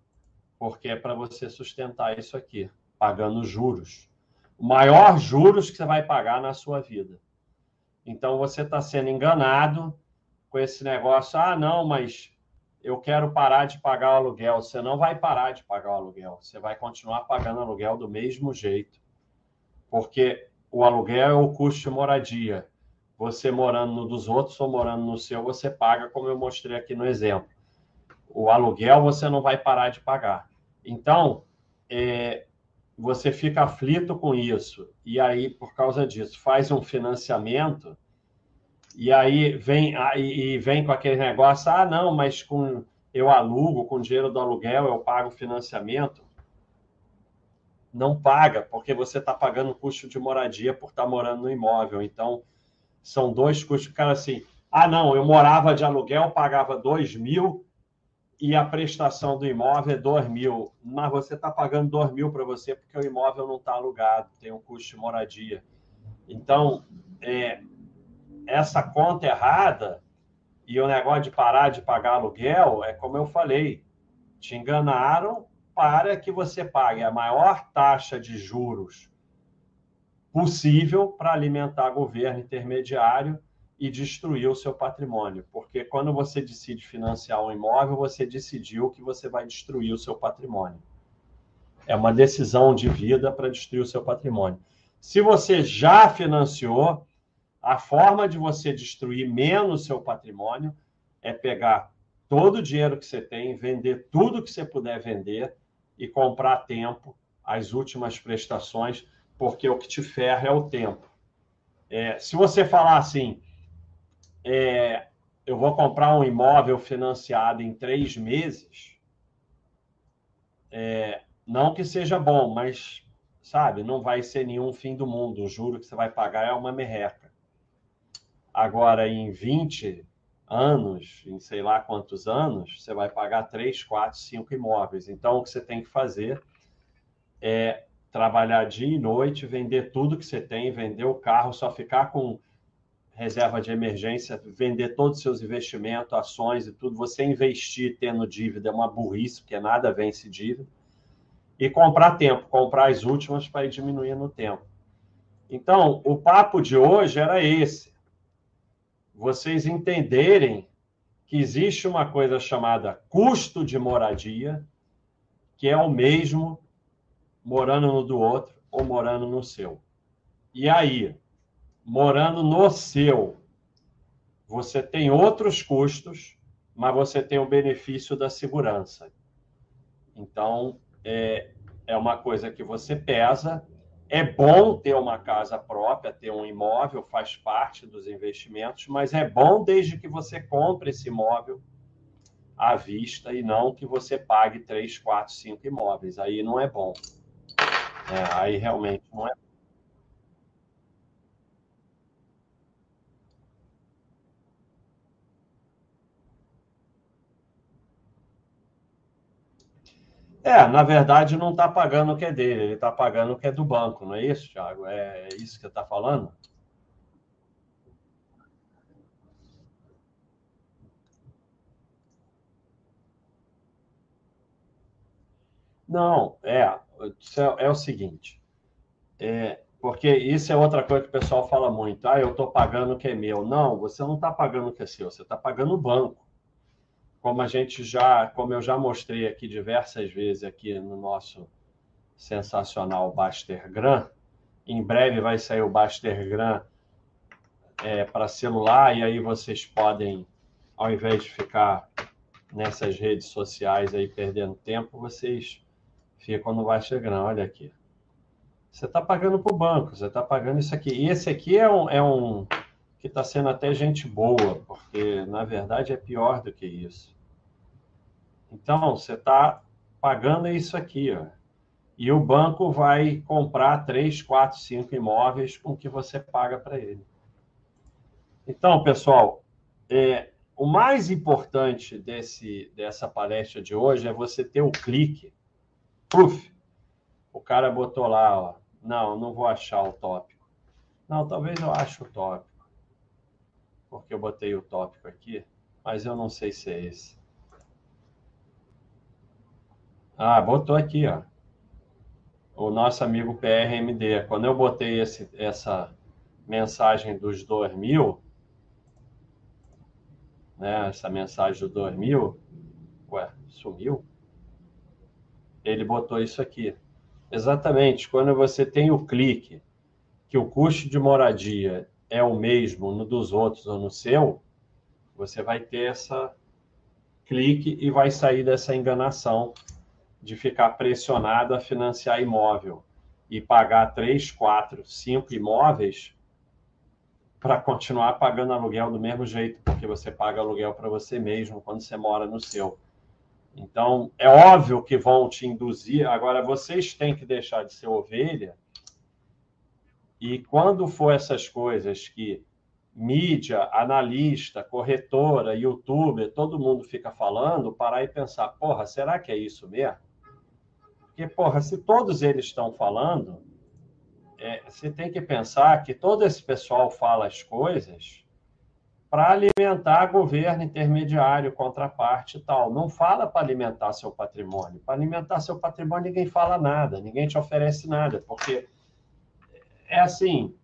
porque 0.57 0.87
é 0.89 0.95
para 0.95 1.13
você 1.13 1.51
sustentar 1.51 2.17
isso 2.17 2.35
aqui, 2.35 2.67
pagando 2.97 3.43
juros. 3.43 4.09
O 4.57 4.65
maior 4.65 5.19
juros 5.19 5.69
que 5.69 5.77
você 5.77 5.85
vai 5.85 6.01
pagar 6.01 6.41
na 6.41 6.55
sua 6.55 6.81
vida. 6.81 7.21
Então 8.03 8.39
você 8.39 8.63
está 8.63 8.81
sendo 8.81 9.07
enganado 9.07 9.93
com 10.49 10.57
esse 10.57 10.83
negócio, 10.83 11.39
ah, 11.39 11.55
não, 11.55 11.85
mas 11.85 12.32
eu 12.83 12.97
quero 12.97 13.31
parar 13.31 13.65
de 13.65 13.79
pagar 13.79 14.11
o 14.11 14.15
aluguel. 14.15 14.61
Você 14.61 14.81
não 14.81 14.97
vai 14.97 15.17
parar 15.17 15.51
de 15.51 15.63
pagar 15.63 15.91
o 15.91 15.95
aluguel, 15.95 16.37
você 16.41 16.59
vai 16.59 16.75
continuar 16.75 17.21
pagando 17.21 17.61
aluguel 17.61 17.97
do 17.97 18.09
mesmo 18.09 18.53
jeito. 18.53 18.99
Porque 19.89 20.47
o 20.69 20.83
aluguel 20.83 21.29
é 21.29 21.33
o 21.33 21.53
custo 21.53 21.81
de 21.81 21.89
moradia. 21.89 22.67
Você 23.17 23.51
morando 23.51 23.93
no 23.93 24.07
dos 24.07 24.27
outros 24.27 24.59
ou 24.59 24.69
morando 24.69 25.05
no 25.05 25.17
seu, 25.17 25.41
você 25.43 25.69
paga, 25.69 26.09
como 26.09 26.27
eu 26.27 26.37
mostrei 26.37 26.75
aqui 26.75 26.93
no 26.93 27.05
exemplo. 27.05 27.47
O 28.27 28.49
aluguel 28.49 29.01
você 29.01 29.29
não 29.29 29.41
vai 29.41 29.57
parar 29.57 29.89
de 29.89 30.01
pagar. 30.01 30.49
Então, 30.83 31.45
é, 31.89 32.47
você 32.97 33.31
fica 33.31 33.63
aflito 33.63 34.17
com 34.17 34.35
isso. 34.35 34.89
E 35.05 35.19
aí, 35.19 35.49
por 35.49 35.73
causa 35.73 36.05
disso, 36.05 36.39
faz 36.39 36.71
um 36.71 36.81
financiamento 36.81 37.95
e 38.95 39.11
aí 39.11 39.57
vem, 39.57 39.95
e 40.15 40.57
vem 40.57 40.85
com 40.85 40.91
aquele 40.91 41.15
negócio, 41.17 41.71
ah, 41.71 41.85
não, 41.85 42.13
mas 42.13 42.43
com 42.43 42.83
eu 43.13 43.29
alugo, 43.29 43.85
com 43.85 44.01
dinheiro 44.01 44.31
do 44.31 44.39
aluguel, 44.39 44.85
eu 44.85 44.97
pago 44.99 45.29
financiamento. 45.29 46.23
Não 47.93 48.19
paga, 48.19 48.63
porque 48.63 48.93
você 48.93 49.19
está 49.19 49.33
pagando 49.33 49.75
custo 49.75 50.09
de 50.09 50.17
moradia 50.17 50.73
por 50.73 50.89
estar 50.89 51.03
tá 51.03 51.09
morando 51.09 51.43
no 51.43 51.51
imóvel. 51.51 52.01
Então, 52.01 52.41
são 53.03 53.31
dois 53.31 53.63
custos. 53.63 53.93
Cara, 53.93 54.13
assim, 54.13 54.43
ah, 54.71 54.87
não, 54.87 55.15
eu 55.15 55.23
morava 55.23 55.75
de 55.75 55.83
aluguel, 55.83 56.31
pagava 56.31 56.75
dois 56.75 57.15
mil 57.15 57.63
e 58.41 58.55
a 58.55 58.65
prestação 58.65 59.37
do 59.37 59.45
imóvel 59.45 59.93
é 59.93 59.97
dois 59.97 60.27
mil. 60.27 60.71
Mas 60.83 61.11
você 61.11 61.35
está 61.35 61.51
pagando 61.51 61.91
dois 61.91 62.11
mil 62.11 62.31
para 62.31 62.43
você 62.43 62.75
porque 62.75 62.97
o 62.97 63.05
imóvel 63.05 63.47
não 63.47 63.57
está 63.57 63.73
alugado, 63.73 64.29
tem 64.41 64.51
um 64.51 64.59
custo 64.59 64.89
de 64.89 64.97
moradia. 64.97 65.63
Então, 66.27 66.83
é, 67.21 67.61
essa 68.47 68.83
conta 68.83 69.25
errada 69.25 70.03
e 70.67 70.79
o 70.79 70.87
negócio 70.87 71.23
de 71.23 71.31
parar 71.31 71.69
de 71.69 71.81
pagar 71.81 72.13
aluguel, 72.13 72.83
é 72.83 72.93
como 72.93 73.17
eu 73.17 73.27
falei, 73.27 73.83
te 74.39 74.55
enganaram 74.55 75.45
para 75.75 76.15
que 76.17 76.31
você 76.31 76.63
pague 76.63 77.03
a 77.03 77.11
maior 77.11 77.69
taxa 77.73 78.19
de 78.19 78.37
juros 78.37 79.11
possível 80.33 81.09
para 81.09 81.31
alimentar 81.31 81.91
governo 81.91 82.39
intermediário 82.39 83.37
e 83.79 83.89
destruir 83.89 84.49
o 84.49 84.55
seu 84.55 84.73
patrimônio. 84.73 85.45
Porque 85.51 85.85
quando 85.85 86.11
você 86.11 86.41
decide 86.41 86.87
financiar 86.87 87.43
um 87.43 87.51
imóvel, 87.51 87.95
você 87.95 88.25
decidiu 88.25 88.89
que 88.89 89.01
você 89.01 89.29
vai 89.29 89.45
destruir 89.45 89.93
o 89.93 89.97
seu 89.97 90.15
patrimônio. 90.15 90.81
É 91.85 91.95
uma 91.95 92.11
decisão 92.11 92.73
de 92.73 92.89
vida 92.89 93.31
para 93.31 93.49
destruir 93.49 93.81
o 93.81 93.85
seu 93.85 94.01
patrimônio. 94.01 94.59
Se 94.99 95.21
você 95.21 95.61
já 95.61 96.09
financiou, 96.09 97.05
a 97.63 97.79
forma 97.79 98.27
de 98.27 98.37
você 98.37 98.73
destruir 98.73 99.27
menos 99.27 99.85
seu 99.85 100.01
patrimônio 100.01 100.75
é 101.21 101.31
pegar 101.31 101.93
todo 102.27 102.57
o 102.57 102.61
dinheiro 102.61 102.97
que 102.97 103.05
você 103.05 103.21
tem, 103.21 103.55
vender 103.55 104.09
tudo 104.11 104.43
que 104.43 104.51
você 104.51 104.65
puder 104.65 104.99
vender 104.99 105.55
e 105.97 106.05
comprar 106.05 106.53
a 106.53 106.57
tempo 106.57 107.17
as 107.41 107.71
últimas 107.71 108.19
prestações, 108.19 109.07
porque 109.37 109.69
o 109.69 109.77
que 109.77 109.87
te 109.87 110.01
ferra 110.01 110.49
é 110.49 110.51
o 110.51 110.69
tempo. 110.69 111.09
É, 111.89 112.19
se 112.19 112.35
você 112.35 112.65
falar 112.65 112.97
assim, 112.97 113.41
é, 114.43 115.07
eu 115.45 115.57
vou 115.57 115.73
comprar 115.73 116.17
um 116.17 116.23
imóvel 116.23 116.77
financiado 116.77 117.61
em 117.61 117.73
três 117.73 118.17
meses, 118.17 118.97
é, 120.69 121.21
não 121.47 121.73
que 121.73 121.85
seja 121.85 122.19
bom, 122.19 122.53
mas 122.53 123.05
sabe, 123.41 123.83
não 123.83 124.01
vai 124.01 124.21
ser 124.21 124.45
nenhum 124.45 124.73
fim 124.73 124.95
do 124.95 125.07
mundo. 125.07 125.43
O 125.43 125.47
juro 125.47 125.79
que 125.79 125.85
você 125.85 125.95
vai 125.95 126.09
pagar 126.09 126.47
é 126.47 126.51
uma 126.51 126.71
merreca. 126.71 127.22
Agora, 128.53 129.07
em 129.07 129.31
20 129.31 130.05
anos, 130.47 131.23
em 131.25 131.39
sei 131.39 131.63
lá 131.63 131.79
quantos 131.79 132.27
anos, 132.27 132.81
você 132.81 132.93
vai 132.93 133.09
pagar 133.09 133.43
3, 133.43 133.83
4, 133.83 134.19
5 134.19 134.53
imóveis. 134.53 135.09
Então, 135.09 135.37
o 135.37 135.43
que 135.43 135.49
você 135.49 135.59
tem 135.59 135.81
que 135.81 135.89
fazer 135.89 136.41
é 137.41 137.85
trabalhar 138.11 138.65
dia 138.65 138.87
e 138.87 138.99
noite, 138.99 139.47
vender 139.47 139.91
tudo 139.91 140.17
que 140.17 140.25
você 140.25 140.39
tem, 140.39 140.71
vender 140.71 141.03
o 141.03 141.15
carro, 141.15 141.51
só 141.51 141.71
ficar 141.71 142.11
com 142.11 142.39
reserva 143.15 143.59
de 143.59 143.71
emergência, 143.71 144.41
vender 144.45 144.95
todos 144.95 145.17
os 145.17 145.23
seus 145.23 145.41
investimentos, 145.41 146.13
ações 146.13 146.67
e 146.67 146.73
tudo. 146.73 146.95
Você 146.95 147.23
investir 147.23 147.97
tendo 147.99 148.27
dívida 148.27 148.69
é 148.69 148.71
uma 148.71 148.87
burrice, 148.87 149.41
porque 149.41 149.59
nada 149.59 149.91
vence 149.91 150.29
dívida. 150.29 150.67
E 151.57 151.69
comprar 151.69 152.17
tempo, 152.17 152.47
comprar 152.49 152.89
as 152.89 153.03
últimas 153.03 153.47
para 153.47 153.65
ir 153.65 153.69
diminuindo 153.69 154.25
o 154.25 154.29
tempo. 154.29 154.63
Então, 155.49 156.01
o 156.03 156.17
papo 156.17 156.61
de 156.61 156.75
hoje 156.75 157.19
era 157.19 157.43
esse 157.43 157.92
vocês 159.23 159.65
entenderem 159.65 160.67
que 161.25 161.37
existe 161.37 161.87
uma 161.87 162.11
coisa 162.11 162.41
chamada 162.41 163.01
custo 163.07 163.63
de 163.63 163.79
moradia, 163.79 164.67
que 165.55 165.69
é 165.69 165.77
o 165.77 165.89
mesmo 165.89 166.59
morando 167.41 167.87
no 167.87 168.03
do 168.03 168.19
outro 168.19 168.53
ou 168.69 168.83
morando 168.83 169.25
no 169.25 169.41
seu. 169.41 169.81
E 170.53 170.67
aí, 170.67 171.15
morando 171.85 172.43
no 172.43 172.69
seu, 172.69 173.37
você 174.45 174.83
tem 174.83 175.09
outros 175.09 175.61
custos, 175.63 176.37
mas 176.75 176.93
você 176.93 177.23
tem 177.23 177.39
o 177.39 177.47
benefício 177.47 178.17
da 178.17 178.29
segurança. 178.29 179.09
Então, 180.13 180.81
é, 181.01 181.51
é 181.87 181.95
uma 181.95 182.17
coisa 182.17 182.51
que 182.51 182.61
você 182.61 182.93
pesa. 182.93 183.65
É 184.13 184.21
bom 184.21 184.77
ter 184.77 184.95
uma 184.95 185.17
casa 185.17 185.57
própria, 185.57 186.13
ter 186.13 186.31
um 186.31 186.45
imóvel, 186.45 187.01
faz 187.01 187.35
parte 187.35 187.87
dos 187.87 188.05
investimentos, 188.05 188.87
mas 188.87 189.11
é 189.11 189.27
bom 189.27 189.63
desde 189.63 189.97
que 189.97 190.07
você 190.07 190.39
compre 190.39 190.91
esse 190.91 191.07
imóvel 191.07 191.59
à 192.55 192.75
vista 192.75 193.33
e 193.33 193.41
não 193.41 193.73
que 193.73 193.87
você 193.87 194.15
pague 194.15 194.59
três, 194.59 194.99
quatro, 194.99 195.33
cinco 195.33 195.65
imóveis. 195.65 196.19
Aí 196.19 196.43
não 196.43 196.59
é 196.59 196.69
bom. 196.69 196.93
É, 197.57 198.35
aí 198.35 198.57
realmente 198.57 199.03
não 199.11 199.27
é 199.27 199.31
É, 210.43 210.67
na 210.67 210.83
verdade, 210.83 211.37
não 211.37 211.51
está 211.51 211.67
pagando 211.69 212.11
o 212.13 212.17
que 212.17 212.25
é 212.25 212.31
dele, 212.31 212.63
ele 212.63 212.73
está 212.73 212.91
pagando 212.91 213.33
o 213.33 213.37
que 213.37 213.47
é 213.47 213.51
do 213.51 213.63
banco, 213.63 214.05
não 214.05 214.13
é 214.15 214.25
isso, 214.25 214.51
Thiago? 214.51 214.85
É 214.85 215.29
isso 215.37 215.55
que 215.55 215.61
você 215.61 215.67
está 215.67 215.85
falando? 215.85 216.31
Não, 225.87 226.37
é, 226.43 226.61
é, 226.61 226.79
é 227.65 227.69
o 227.69 227.75
seguinte, 227.75 228.41
é, 229.19 229.61
porque 229.81 230.09
isso 230.15 230.51
é 230.51 230.55
outra 230.55 230.83
coisa 230.83 231.03
que 231.03 231.09
o 231.09 231.11
pessoal 231.21 231.47
fala 231.49 231.71
muito. 231.71 232.07
Ah, 232.07 232.19
eu 232.19 232.31
estou 232.31 232.51
pagando 232.51 232.93
o 232.93 232.97
que 232.97 233.09
é 233.09 233.15
meu. 233.15 233.45
Não, 233.45 233.77
você 233.77 234.03
não 234.03 234.15
está 234.15 234.31
pagando 234.31 234.69
o 234.69 234.73
que 234.73 234.83
é 234.83 234.85
seu, 234.85 235.11
você 235.11 235.23
está 235.23 235.37
pagando 235.37 235.73
o 235.73 235.77
banco 235.77 236.22
como 237.23 237.41
a 237.41 237.47
gente 237.47 237.85
já, 237.85 238.27
como 238.27 238.53
eu 238.53 238.61
já 238.61 238.77
mostrei 238.77 239.25
aqui 239.25 239.47
diversas 239.47 240.11
vezes 240.11 240.43
aqui 240.43 240.77
no 240.77 240.97
nosso 240.97 241.47
sensacional 242.17 243.13
Bastergram, 243.13 244.09
em 244.67 244.83
breve 244.83 245.21
vai 245.21 245.37
sair 245.37 245.61
o 245.61 245.69
Bastergram 245.69 246.61
é, 247.81 248.03
para 248.03 248.27
celular 248.27 248.97
e 248.97 249.03
aí 249.03 249.21
vocês 249.21 249.65
podem, 249.65 250.27
ao 250.75 250.91
invés 250.91 251.23
de 251.23 251.29
ficar 251.29 251.89
nessas 252.51 252.99
redes 252.99 253.27
sociais 253.27 253.95
aí 253.95 254.09
perdendo 254.09 254.55
tempo, 254.55 254.99
vocês 254.99 255.63
ficam 256.17 256.53
no 256.53 256.65
Bastergram. 256.65 257.23
Olha 257.23 257.45
aqui. 257.45 257.71
Você 258.69 258.85
está 258.85 259.01
pagando 259.01 259.39
para 259.39 259.53
o 259.53 259.57
banco, 259.57 259.95
você 259.95 260.07
está 260.07 260.21
pagando 260.21 260.59
isso 260.59 260.75
aqui. 260.75 260.89
E 260.89 261.09
esse 261.09 261.29
aqui 261.29 261.57
é 261.57 261.71
um, 261.71 261.89
é 261.89 262.03
um 262.03 262.45
que 263.03 263.07
está 263.07 263.21
sendo 263.21 263.49
até 263.49 263.73
gente 263.73 264.07
boa, 264.07 264.63
porque 264.65 265.25
na 265.25 265.43
verdade 265.43 265.91
é 265.91 265.97
pior 265.97 266.41
do 266.41 266.53
que 266.53 266.65
isso. 266.65 267.13
Então, 268.49 268.95
você 268.95 269.15
está 269.15 269.61
pagando 269.99 270.47
isso 270.47 270.77
aqui, 270.77 271.11
ó. 271.11 271.25
E 271.97 272.09
o 272.13 272.19
banco 272.21 272.71
vai 272.71 273.17
comprar 273.27 273.85
três, 273.85 274.21
quatro, 274.21 274.57
cinco 274.57 274.95
imóveis 274.95 275.57
com 275.57 275.75
que 275.75 275.89
você 275.89 276.17
paga 276.17 276.57
para 276.57 276.79
ele. 276.79 277.05
Então, 278.47 278.81
pessoal, 278.83 279.43
é, 279.89 280.29
o 280.55 280.65
mais 280.65 281.11
importante 281.11 281.97
desse, 281.97 282.71
dessa 282.73 283.05
palestra 283.05 283.61
de 283.61 283.75
hoje 283.75 284.07
é 284.07 284.13
você 284.13 284.45
ter 284.45 284.61
o 284.61 284.71
clique. 284.71 285.33
Puf! 286.07 286.53
O 287.33 287.41
cara 287.41 287.69
botou 287.69 288.07
lá, 288.07 288.39
ó. 288.39 288.55
Não, 288.81 289.19
não 289.19 289.33
vou 289.33 289.45
achar 289.45 289.83
o 289.83 289.91
tópico. 289.91 290.47
Não, 291.05 291.27
talvez 291.27 291.59
eu 291.59 291.69
ache 291.69 292.01
o 292.01 292.05
tópico. 292.05 292.52
Porque 293.93 294.11
eu 294.11 294.17
botei 294.17 294.55
o 294.55 294.61
tópico 294.63 295.07
aqui, 295.07 295.45
mas 295.85 296.03
eu 296.03 296.15
não 296.15 296.27
sei 296.27 296.51
se 296.51 296.71
é 296.71 296.83
esse. 296.83 297.15
Ah, 300.17 300.41
botou 300.41 300.75
aqui, 300.75 301.05
ó. 301.05 301.21
O 302.55 302.71
nosso 302.71 303.03
amigo 303.03 303.35
PRMD. 303.35 304.23
Quando 304.27 304.45
eu 304.45 304.57
botei 304.57 304.99
esse, 304.99 305.29
essa 305.35 305.95
mensagem 306.47 307.19
dos 307.19 307.43
2000, 307.43 308.19
né, 310.57 310.89
essa 310.89 311.07
mensagem 311.07 311.61
do 311.61 311.69
2000, 311.69 312.41
ué, 313.11 313.31
sumiu? 313.47 314.03
Ele 315.63 315.85
botou 315.85 316.19
isso 316.19 316.41
aqui. 316.41 316.75
Exatamente, 317.31 318.09
quando 318.09 318.33
você 318.33 318.65
tem 318.65 318.89
o 318.89 319.05
clique 319.05 319.61
que 320.27 320.37
o 320.37 320.49
custo 320.49 320.89
de 320.89 320.97
moradia 320.97 321.87
é 322.13 322.21
o 322.21 322.35
mesmo 322.35 322.91
no 322.91 323.03
dos 323.03 323.33
outros 323.33 323.65
ou 323.65 323.79
no 323.79 323.89
seu, 323.89 324.39
você 325.15 325.41
vai 325.41 325.59
ter 325.59 325.89
essa 325.89 326.31
clique 327.25 327.75
e 327.81 327.89
vai 327.89 328.11
sair 328.11 328.43
dessa 328.43 328.75
enganação 328.75 329.51
de 330.21 330.35
ficar 330.35 330.69
pressionado 330.77 331.55
a 331.55 331.59
financiar 331.59 332.21
imóvel 332.21 332.83
e 333.27 333.41
pagar 333.41 333.95
três, 333.95 334.29
quatro, 334.29 334.85
cinco 334.85 335.33
imóveis 335.33 336.15
para 337.39 337.59
continuar 337.59 338.13
pagando 338.13 338.53
aluguel 338.53 338.91
do 338.91 338.99
mesmo 338.99 339.25
jeito, 339.25 339.59
porque 339.63 339.87
você 339.87 340.11
paga 340.11 340.39
aluguel 340.39 340.71
para 340.75 340.87
você 340.87 341.17
mesmo 341.17 341.61
quando 341.61 341.81
você 341.81 341.97
mora 341.97 342.27
no 342.27 342.39
seu. 342.39 342.77
Então, 343.55 344.11
é 344.19 344.29
óbvio 344.29 344.83
que 344.83 344.97
vão 344.97 345.27
te 345.27 345.47
induzir. 345.47 346.07
Agora, 346.07 346.43
vocês 346.43 346.93
têm 346.93 347.15
que 347.15 347.25
deixar 347.25 347.63
de 347.63 347.73
ser 347.73 347.87
ovelha. 347.87 348.55
E 350.25 350.39
quando 350.39 350.87
for 350.87 351.13
essas 351.13 351.49
coisas 351.49 352.07
que 352.07 352.41
mídia, 352.95 353.67
analista, 353.73 354.63
corretora, 354.63 355.53
youtuber, 355.53 356.31
todo 356.31 356.57
mundo 356.57 356.85
fica 356.85 357.11
falando, 357.11 357.73
parar 357.73 358.05
e 358.05 358.07
pensar: 358.07 358.47
porra, 358.57 358.85
será 358.85 359.19
que 359.19 359.33
é 359.33 359.35
isso 359.35 359.67
mesmo? 359.67 359.97
Porque, 360.97 361.27
porra, 361.27 361.59
se 361.59 361.77
todos 361.77 362.21
eles 362.21 362.45
estão 362.45 362.71
falando, 362.71 363.41
é, 364.37 364.63
você 364.65 364.89
tem 364.89 365.11
que 365.11 365.19
pensar 365.19 365.83
que 365.83 365.93
todo 365.93 366.23
esse 366.23 366.41
pessoal 366.41 366.89
fala 366.89 367.27
as 367.27 367.43
coisas 367.43 368.23
para 369.09 369.29
alimentar 369.29 370.05
governo 370.05 370.63
intermediário, 370.63 371.51
contraparte 371.51 372.37
e 372.37 372.41
tal. 372.41 372.71
Não 372.71 372.87
fala 372.87 373.27
para 373.27 373.45
alimentar 373.45 373.91
seu 373.91 374.09
patrimônio. 374.09 374.79
Para 374.85 374.95
alimentar 374.95 375.41
seu 375.41 375.59
patrimônio, 375.59 376.05
ninguém 376.05 376.27
fala 376.27 376.57
nada, 376.57 377.01
ninguém 377.01 377.27
te 377.27 377.37
oferece 377.37 377.89
nada, 377.89 378.23
porque 378.25 378.69
é 379.93 379.99
assim: 380.01 380.55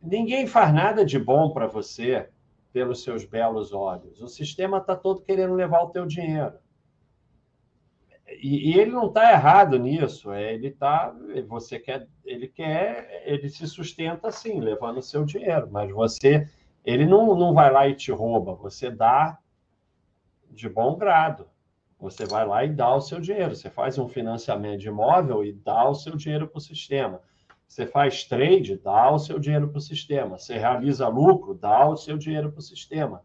ninguém 0.00 0.46
faz 0.46 0.72
nada 0.72 1.04
de 1.04 1.18
bom 1.18 1.50
para 1.50 1.66
você 1.66 2.28
pelos 2.72 3.02
seus 3.02 3.24
belos 3.24 3.72
olhos. 3.72 4.22
O 4.22 4.28
sistema 4.28 4.78
está 4.78 4.96
todo 4.96 5.22
querendo 5.22 5.54
levar 5.54 5.82
o 5.82 5.90
teu 5.90 6.06
dinheiro 6.06 6.54
e, 8.40 8.70
e, 8.70 8.78
ele 8.78 8.90
não 8.90 9.08
está 9.08 9.30
errado 9.30 9.78
nisso. 9.78 10.32
É, 10.32 10.54
ele 10.54 10.70
tá, 10.70 11.14
você 11.46 11.78
quer, 11.78 12.08
ele 12.24 12.48
quer, 12.48 13.22
ele 13.26 13.48
se 13.48 13.66
sustenta 13.66 14.28
assim, 14.28 14.60
levando 14.60 14.98
o 14.98 15.02
seu 15.02 15.24
dinheiro. 15.24 15.68
Mas 15.70 15.90
você, 15.90 16.48
ele 16.84 17.04
não, 17.04 17.34
não 17.36 17.52
vai 17.52 17.70
lá 17.70 17.88
e 17.88 17.94
te 17.94 18.12
rouba. 18.12 18.54
Você 18.54 18.90
dá 18.90 19.38
de 20.50 20.68
bom 20.68 20.96
grado. 20.96 21.48
Você 21.98 22.26
vai 22.26 22.46
lá 22.46 22.64
e 22.64 22.70
dá 22.70 22.94
o 22.94 23.00
seu 23.00 23.20
dinheiro. 23.20 23.54
Você 23.54 23.70
faz 23.70 23.98
um 23.98 24.08
financiamento 24.08 24.80
de 24.80 24.88
imóvel 24.88 25.44
e 25.44 25.52
dá 25.52 25.88
o 25.88 25.94
seu 25.94 26.16
dinheiro 26.16 26.48
para 26.48 26.58
o 26.58 26.60
sistema. 26.60 27.20
Você 27.72 27.86
faz 27.86 28.24
trade, 28.24 28.76
dá 28.76 29.10
o 29.10 29.18
seu 29.18 29.38
dinheiro 29.38 29.66
para 29.66 29.78
o 29.78 29.80
sistema. 29.80 30.36
Você 30.36 30.58
realiza 30.58 31.08
lucro, 31.08 31.54
dá 31.54 31.88
o 31.88 31.96
seu 31.96 32.18
dinheiro 32.18 32.52
para 32.52 32.58
o 32.58 32.62
sistema. 32.62 33.24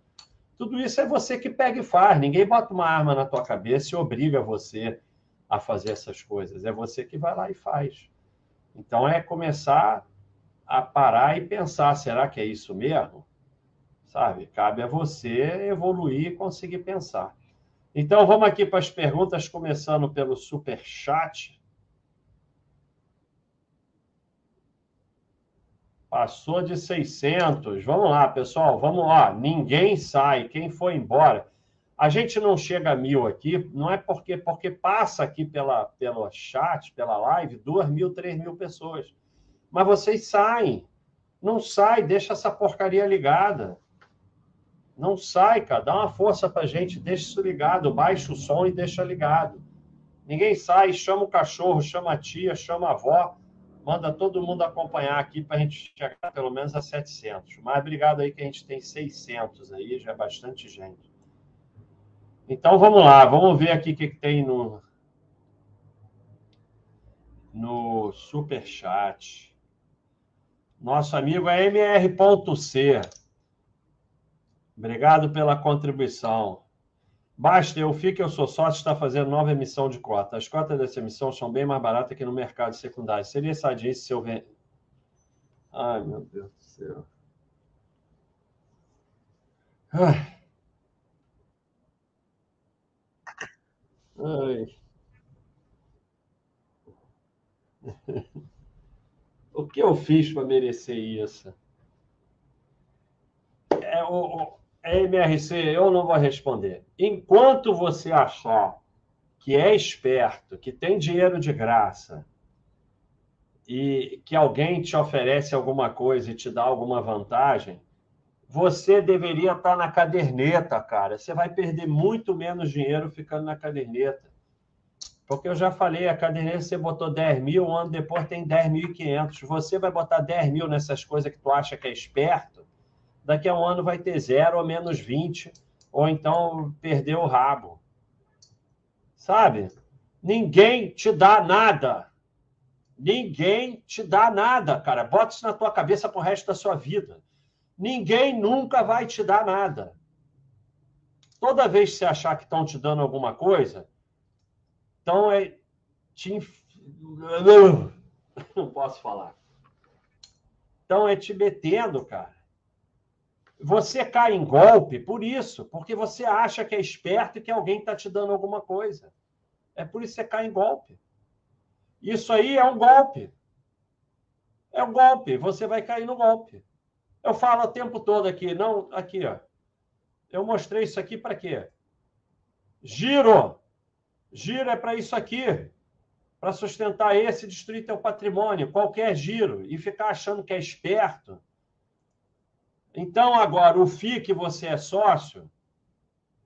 Tudo 0.57 0.79
isso 0.79 1.01
é 1.01 1.05
você 1.05 1.37
que 1.37 1.49
pega 1.49 1.81
e 1.81 1.83
faz. 1.83 2.17
Ninguém 2.17 2.47
bota 2.47 2.73
uma 2.73 2.85
arma 2.85 3.13
na 3.13 3.25
tua 3.25 3.43
cabeça 3.43 3.93
e 3.93 3.97
obriga 3.97 4.41
você 4.41 5.01
a 5.49 5.59
fazer 5.59 5.91
essas 5.91 6.23
coisas. 6.23 6.63
É 6.63 6.71
você 6.71 7.03
que 7.03 7.17
vai 7.17 7.35
lá 7.35 7.51
e 7.51 7.53
faz. 7.53 8.09
Então 8.73 9.05
é 9.05 9.21
começar 9.21 10.07
a 10.65 10.81
parar 10.81 11.37
e 11.37 11.41
pensar: 11.41 11.93
será 11.95 12.25
que 12.29 12.39
é 12.39 12.45
isso 12.45 12.73
mesmo? 12.73 13.27
Sabe? 14.05 14.47
Cabe 14.47 14.81
a 14.81 14.87
você 14.87 15.67
evoluir 15.67 16.27
e 16.27 16.35
conseguir 16.37 16.77
pensar. 16.77 17.35
Então 17.93 18.25
vamos 18.25 18.47
aqui 18.47 18.65
para 18.65 18.79
as 18.79 18.89
perguntas, 18.89 19.49
começando 19.49 20.09
pelo 20.09 20.37
super 20.37 20.79
chat. 20.79 21.56
Passou 26.17 26.63
de 26.63 26.75
600. 26.75 27.85
Vamos 27.85 28.09
lá, 28.09 28.27
pessoal. 28.27 28.79
Vamos 28.79 29.05
lá. 29.05 29.31
Ninguém 29.31 29.95
sai. 29.95 30.47
Quem 30.47 30.67
foi 30.67 30.95
embora? 30.95 31.47
A 31.95 32.09
gente 32.09 32.39
não 32.39 32.57
chega 32.57 32.89
a 32.89 32.95
mil 32.95 33.27
aqui, 33.27 33.69
não 33.71 33.91
é 33.91 33.97
porque 33.97 34.35
porque 34.35 34.71
passa 34.71 35.23
aqui 35.23 35.45
pela 35.45 35.85
pelo 35.85 36.27
chat, 36.31 36.91
pela 36.93 37.17
live, 37.17 37.57
duas 37.57 37.87
mil, 37.87 38.15
três 38.15 38.35
mil 38.35 38.55
pessoas. 38.55 39.13
Mas 39.69 39.85
vocês 39.85 40.27
saem. 40.27 40.87
Não 41.39 41.59
sai, 41.59 42.01
deixa 42.01 42.33
essa 42.33 42.49
porcaria 42.49 43.05
ligada. 43.05 43.77
Não 44.97 45.15
sai, 45.15 45.61
cara. 45.61 45.83
Dá 45.83 45.93
uma 45.93 46.09
força 46.09 46.49
pra 46.49 46.65
gente, 46.65 46.99
deixa 46.99 47.25
isso 47.25 47.41
ligado, 47.43 47.93
baixa 47.93 48.33
o 48.33 48.35
som 48.35 48.65
e 48.65 48.71
deixa 48.71 49.03
ligado. 49.03 49.61
Ninguém 50.25 50.55
sai, 50.55 50.93
chama 50.93 51.25
o 51.25 51.27
cachorro, 51.27 51.79
chama 51.79 52.11
a 52.11 52.17
tia, 52.17 52.55
chama 52.55 52.87
a 52.87 52.93
avó, 52.93 53.37
manda 53.87 54.11
todo 54.11 54.45
mundo 54.45 54.63
acompanhar 54.63 55.17
aqui 55.17 55.41
para 55.41 55.55
a 55.55 55.59
gente 55.61 55.93
chegar 55.95 56.33
pelo 56.33 56.51
menos 56.51 56.75
a 56.75 56.81
700. 56.81 57.57
Mas 57.63 57.79
obrigado 57.79 58.19
aí 58.19 58.33
que 58.33 58.41
a 58.41 58.45
gente 58.45 58.65
tem 58.65 58.81
600 58.81 59.71
aí, 59.71 59.97
já 59.99 60.11
é 60.11 60.13
bastante 60.13 60.67
gente. 60.67 61.09
Então 62.49 62.77
vamos 62.77 62.99
lá, 62.99 63.25
vamos 63.25 63.57
ver 63.57 63.71
aqui 63.71 63.93
o 63.93 63.95
que, 63.95 64.09
que 64.09 64.17
tem 64.17 64.45
no, 64.45 64.81
no 67.53 68.11
super 68.11 68.67
chat. 68.67 69.55
Nosso 70.81 71.15
amigo 71.15 71.47
é 71.47 71.67
mr.c. 71.67 72.99
Obrigado 74.77 75.29
pela 75.29 75.55
contribuição. 75.55 76.61
Basta, 77.37 77.79
eu 77.79 77.93
fico, 77.93 78.21
eu 78.21 78.29
sou 78.29 78.47
sócio, 78.47 78.79
está 78.79 78.95
fazendo 78.95 79.29
nova 79.29 79.51
emissão 79.51 79.87
de 79.89 79.99
cota. 79.99 80.37
As 80.37 80.47
cotas 80.47 80.77
dessa 80.79 80.99
emissão 80.99 81.31
são 81.31 81.51
bem 81.51 81.65
mais 81.65 81.81
baratas 81.81 82.17
que 82.17 82.25
no 82.25 82.31
mercado 82.31 82.73
secundário. 82.75 83.23
Seria 83.23 83.53
sadio 83.53 83.93
se 83.93 84.11
eu 84.11 84.21
vender. 84.21 84.47
Ai, 85.71 86.03
meu 86.03 86.21
Deus 86.21 86.51
do 86.51 86.63
céu. 86.63 87.05
Ai. 89.93 90.37
Ai. 94.19 94.67
O 99.53 99.65
que 99.67 99.81
eu 99.81 99.95
fiz 99.95 100.31
para 100.31 100.45
merecer 100.45 100.95
isso? 100.95 101.51
É, 103.81 104.03
o, 104.03 104.56
MRC, 104.83 105.55
eu 105.55 105.91
não 105.91 106.05
vou 106.05 106.15
responder. 106.15 106.83
Enquanto 106.97 107.75
você 107.75 108.11
achar 108.11 108.77
que 109.39 109.55
é 109.55 109.75
esperto, 109.75 110.57
que 110.57 110.71
tem 110.71 110.97
dinheiro 110.97 111.39
de 111.39 111.53
graça 111.53 112.25
e 113.67 114.21
que 114.25 114.35
alguém 114.35 114.81
te 114.81 114.95
oferece 114.95 115.55
alguma 115.55 115.89
coisa 115.89 116.31
e 116.31 116.35
te 116.35 116.49
dá 116.49 116.63
alguma 116.63 117.01
vantagem, 117.01 117.81
você 118.47 119.01
deveria 119.01 119.51
estar 119.51 119.75
na 119.75 119.91
caderneta, 119.91 120.79
cara. 120.79 121.17
Você 121.17 121.33
vai 121.33 121.49
perder 121.49 121.85
muito 121.85 122.33
menos 122.35 122.71
dinheiro 122.71 123.09
ficando 123.09 123.43
na 123.43 123.55
caderneta. 123.55 124.27
Porque 125.25 125.47
eu 125.47 125.55
já 125.55 125.71
falei, 125.71 126.07
a 126.07 126.15
caderneta 126.15 126.61
você 126.61 126.77
botou 126.77 127.13
10 127.13 127.41
mil, 127.41 127.65
um 127.65 127.75
ano 127.75 127.91
depois 127.91 128.27
tem 128.27 128.45
10.500. 128.45 129.45
Você 129.45 129.79
vai 129.79 129.91
botar 129.91 130.19
10 130.19 130.51
mil 130.51 130.67
nessas 130.67 131.05
coisas 131.05 131.31
que 131.31 131.39
tu 131.39 131.51
acha 131.51 131.75
que 131.75 131.87
é 131.87 131.91
esperto, 131.91 132.66
daqui 133.27 133.49
a 133.49 133.53
um 133.53 133.65
ano 133.65 133.83
vai 133.83 133.99
ter 133.99 134.17
zero 134.21 134.57
ou 134.57 134.65
menos 134.65 135.01
20, 135.01 135.51
ou 135.91 136.07
então 136.07 136.73
perdeu 136.79 137.19
o 137.19 137.27
rabo. 137.27 137.77
Sabe? 139.17 139.69
Ninguém 140.23 140.91
te 140.91 141.11
dá 141.11 141.43
nada. 141.43 142.09
Ninguém 142.97 143.83
te 143.85 144.01
dá 144.01 144.31
nada, 144.31 144.79
cara. 144.79 145.03
Bota 145.03 145.35
isso 145.35 145.45
na 145.45 145.51
tua 145.51 145.69
cabeça 145.69 146.07
pro 146.07 146.21
resto 146.21 146.47
da 146.47 146.55
sua 146.55 146.75
vida. 146.75 147.21
Ninguém 147.77 148.39
nunca 148.39 148.81
vai 148.81 149.05
te 149.05 149.21
dar 149.21 149.45
nada. 149.45 149.93
Toda 151.37 151.67
vez 151.67 151.91
que 151.91 151.97
você 151.97 152.05
achar 152.05 152.37
que 152.37 152.45
estão 152.45 152.65
te 152.65 152.79
dando 152.79 153.01
alguma 153.01 153.35
coisa, 153.35 153.89
então 155.01 155.29
é. 155.29 155.57
Te... 156.15 156.39
Não 158.55 158.71
posso 158.71 159.01
falar. 159.01 159.35
Então 160.85 161.05
é 161.05 161.17
te 161.17 161.33
metendo, 161.33 162.05
cara. 162.05 162.36
Você 163.59 164.05
cai 164.05 164.33
em 164.33 164.45
golpe 164.45 164.99
por 164.99 165.23
isso, 165.23 165.65
porque 165.65 165.95
você 165.95 166.23
acha 166.23 166.63
que 166.63 166.75
é 166.75 166.79
esperto 166.79 167.37
e 167.37 167.41
que 167.41 167.51
alguém 167.51 167.79
está 167.79 167.95
te 167.95 168.09
dando 168.09 168.31
alguma 168.31 168.61
coisa. 168.61 169.11
É 169.75 169.83
por 169.83 170.03
isso 170.03 170.15
que 170.15 170.21
você 170.21 170.27
cai 170.27 170.45
em 170.45 170.51
golpe. 170.51 170.99
Isso 172.01 172.31
aí 172.31 172.55
é 172.55 172.63
um 172.63 172.77
golpe. 172.77 173.33
É 174.71 174.83
um 174.83 174.93
golpe. 174.93 175.37
Você 175.37 175.65
vai 175.65 175.81
cair 175.81 176.05
no 176.05 176.15
golpe. 176.15 176.63
Eu 177.23 177.33
falo 177.33 177.63
o 177.63 177.71
tempo 177.71 177.99
todo 177.99 178.27
aqui, 178.27 178.53
não, 178.53 178.89
aqui, 178.91 179.25
ó. 179.25 179.39
Eu 180.29 180.45
mostrei 180.45 180.83
isso 180.83 180.99
aqui 180.99 181.17
para 181.17 181.35
quê? 181.35 181.67
Giro. 182.83 183.59
Giro 184.31 184.69
é 184.69 184.75
para 184.75 184.93
isso 184.93 185.15
aqui. 185.15 185.69
Para 186.39 186.51
sustentar 186.51 187.15
esse 187.15 187.45
e 187.45 187.49
destruir 187.49 187.87
teu 187.87 187.97
patrimônio. 187.97 188.71
Qualquer 188.71 189.15
giro. 189.15 189.65
E 189.65 189.77
ficar 189.79 190.09
achando 190.09 190.43
que 190.43 190.53
é 190.53 190.59
esperto 190.59 191.41
então, 192.99 193.35
agora, 193.35 193.79
o 193.79 193.85
FI 193.85 194.21
que 194.21 194.33
você 194.33 194.65
é 194.65 194.75
sócio 194.75 195.47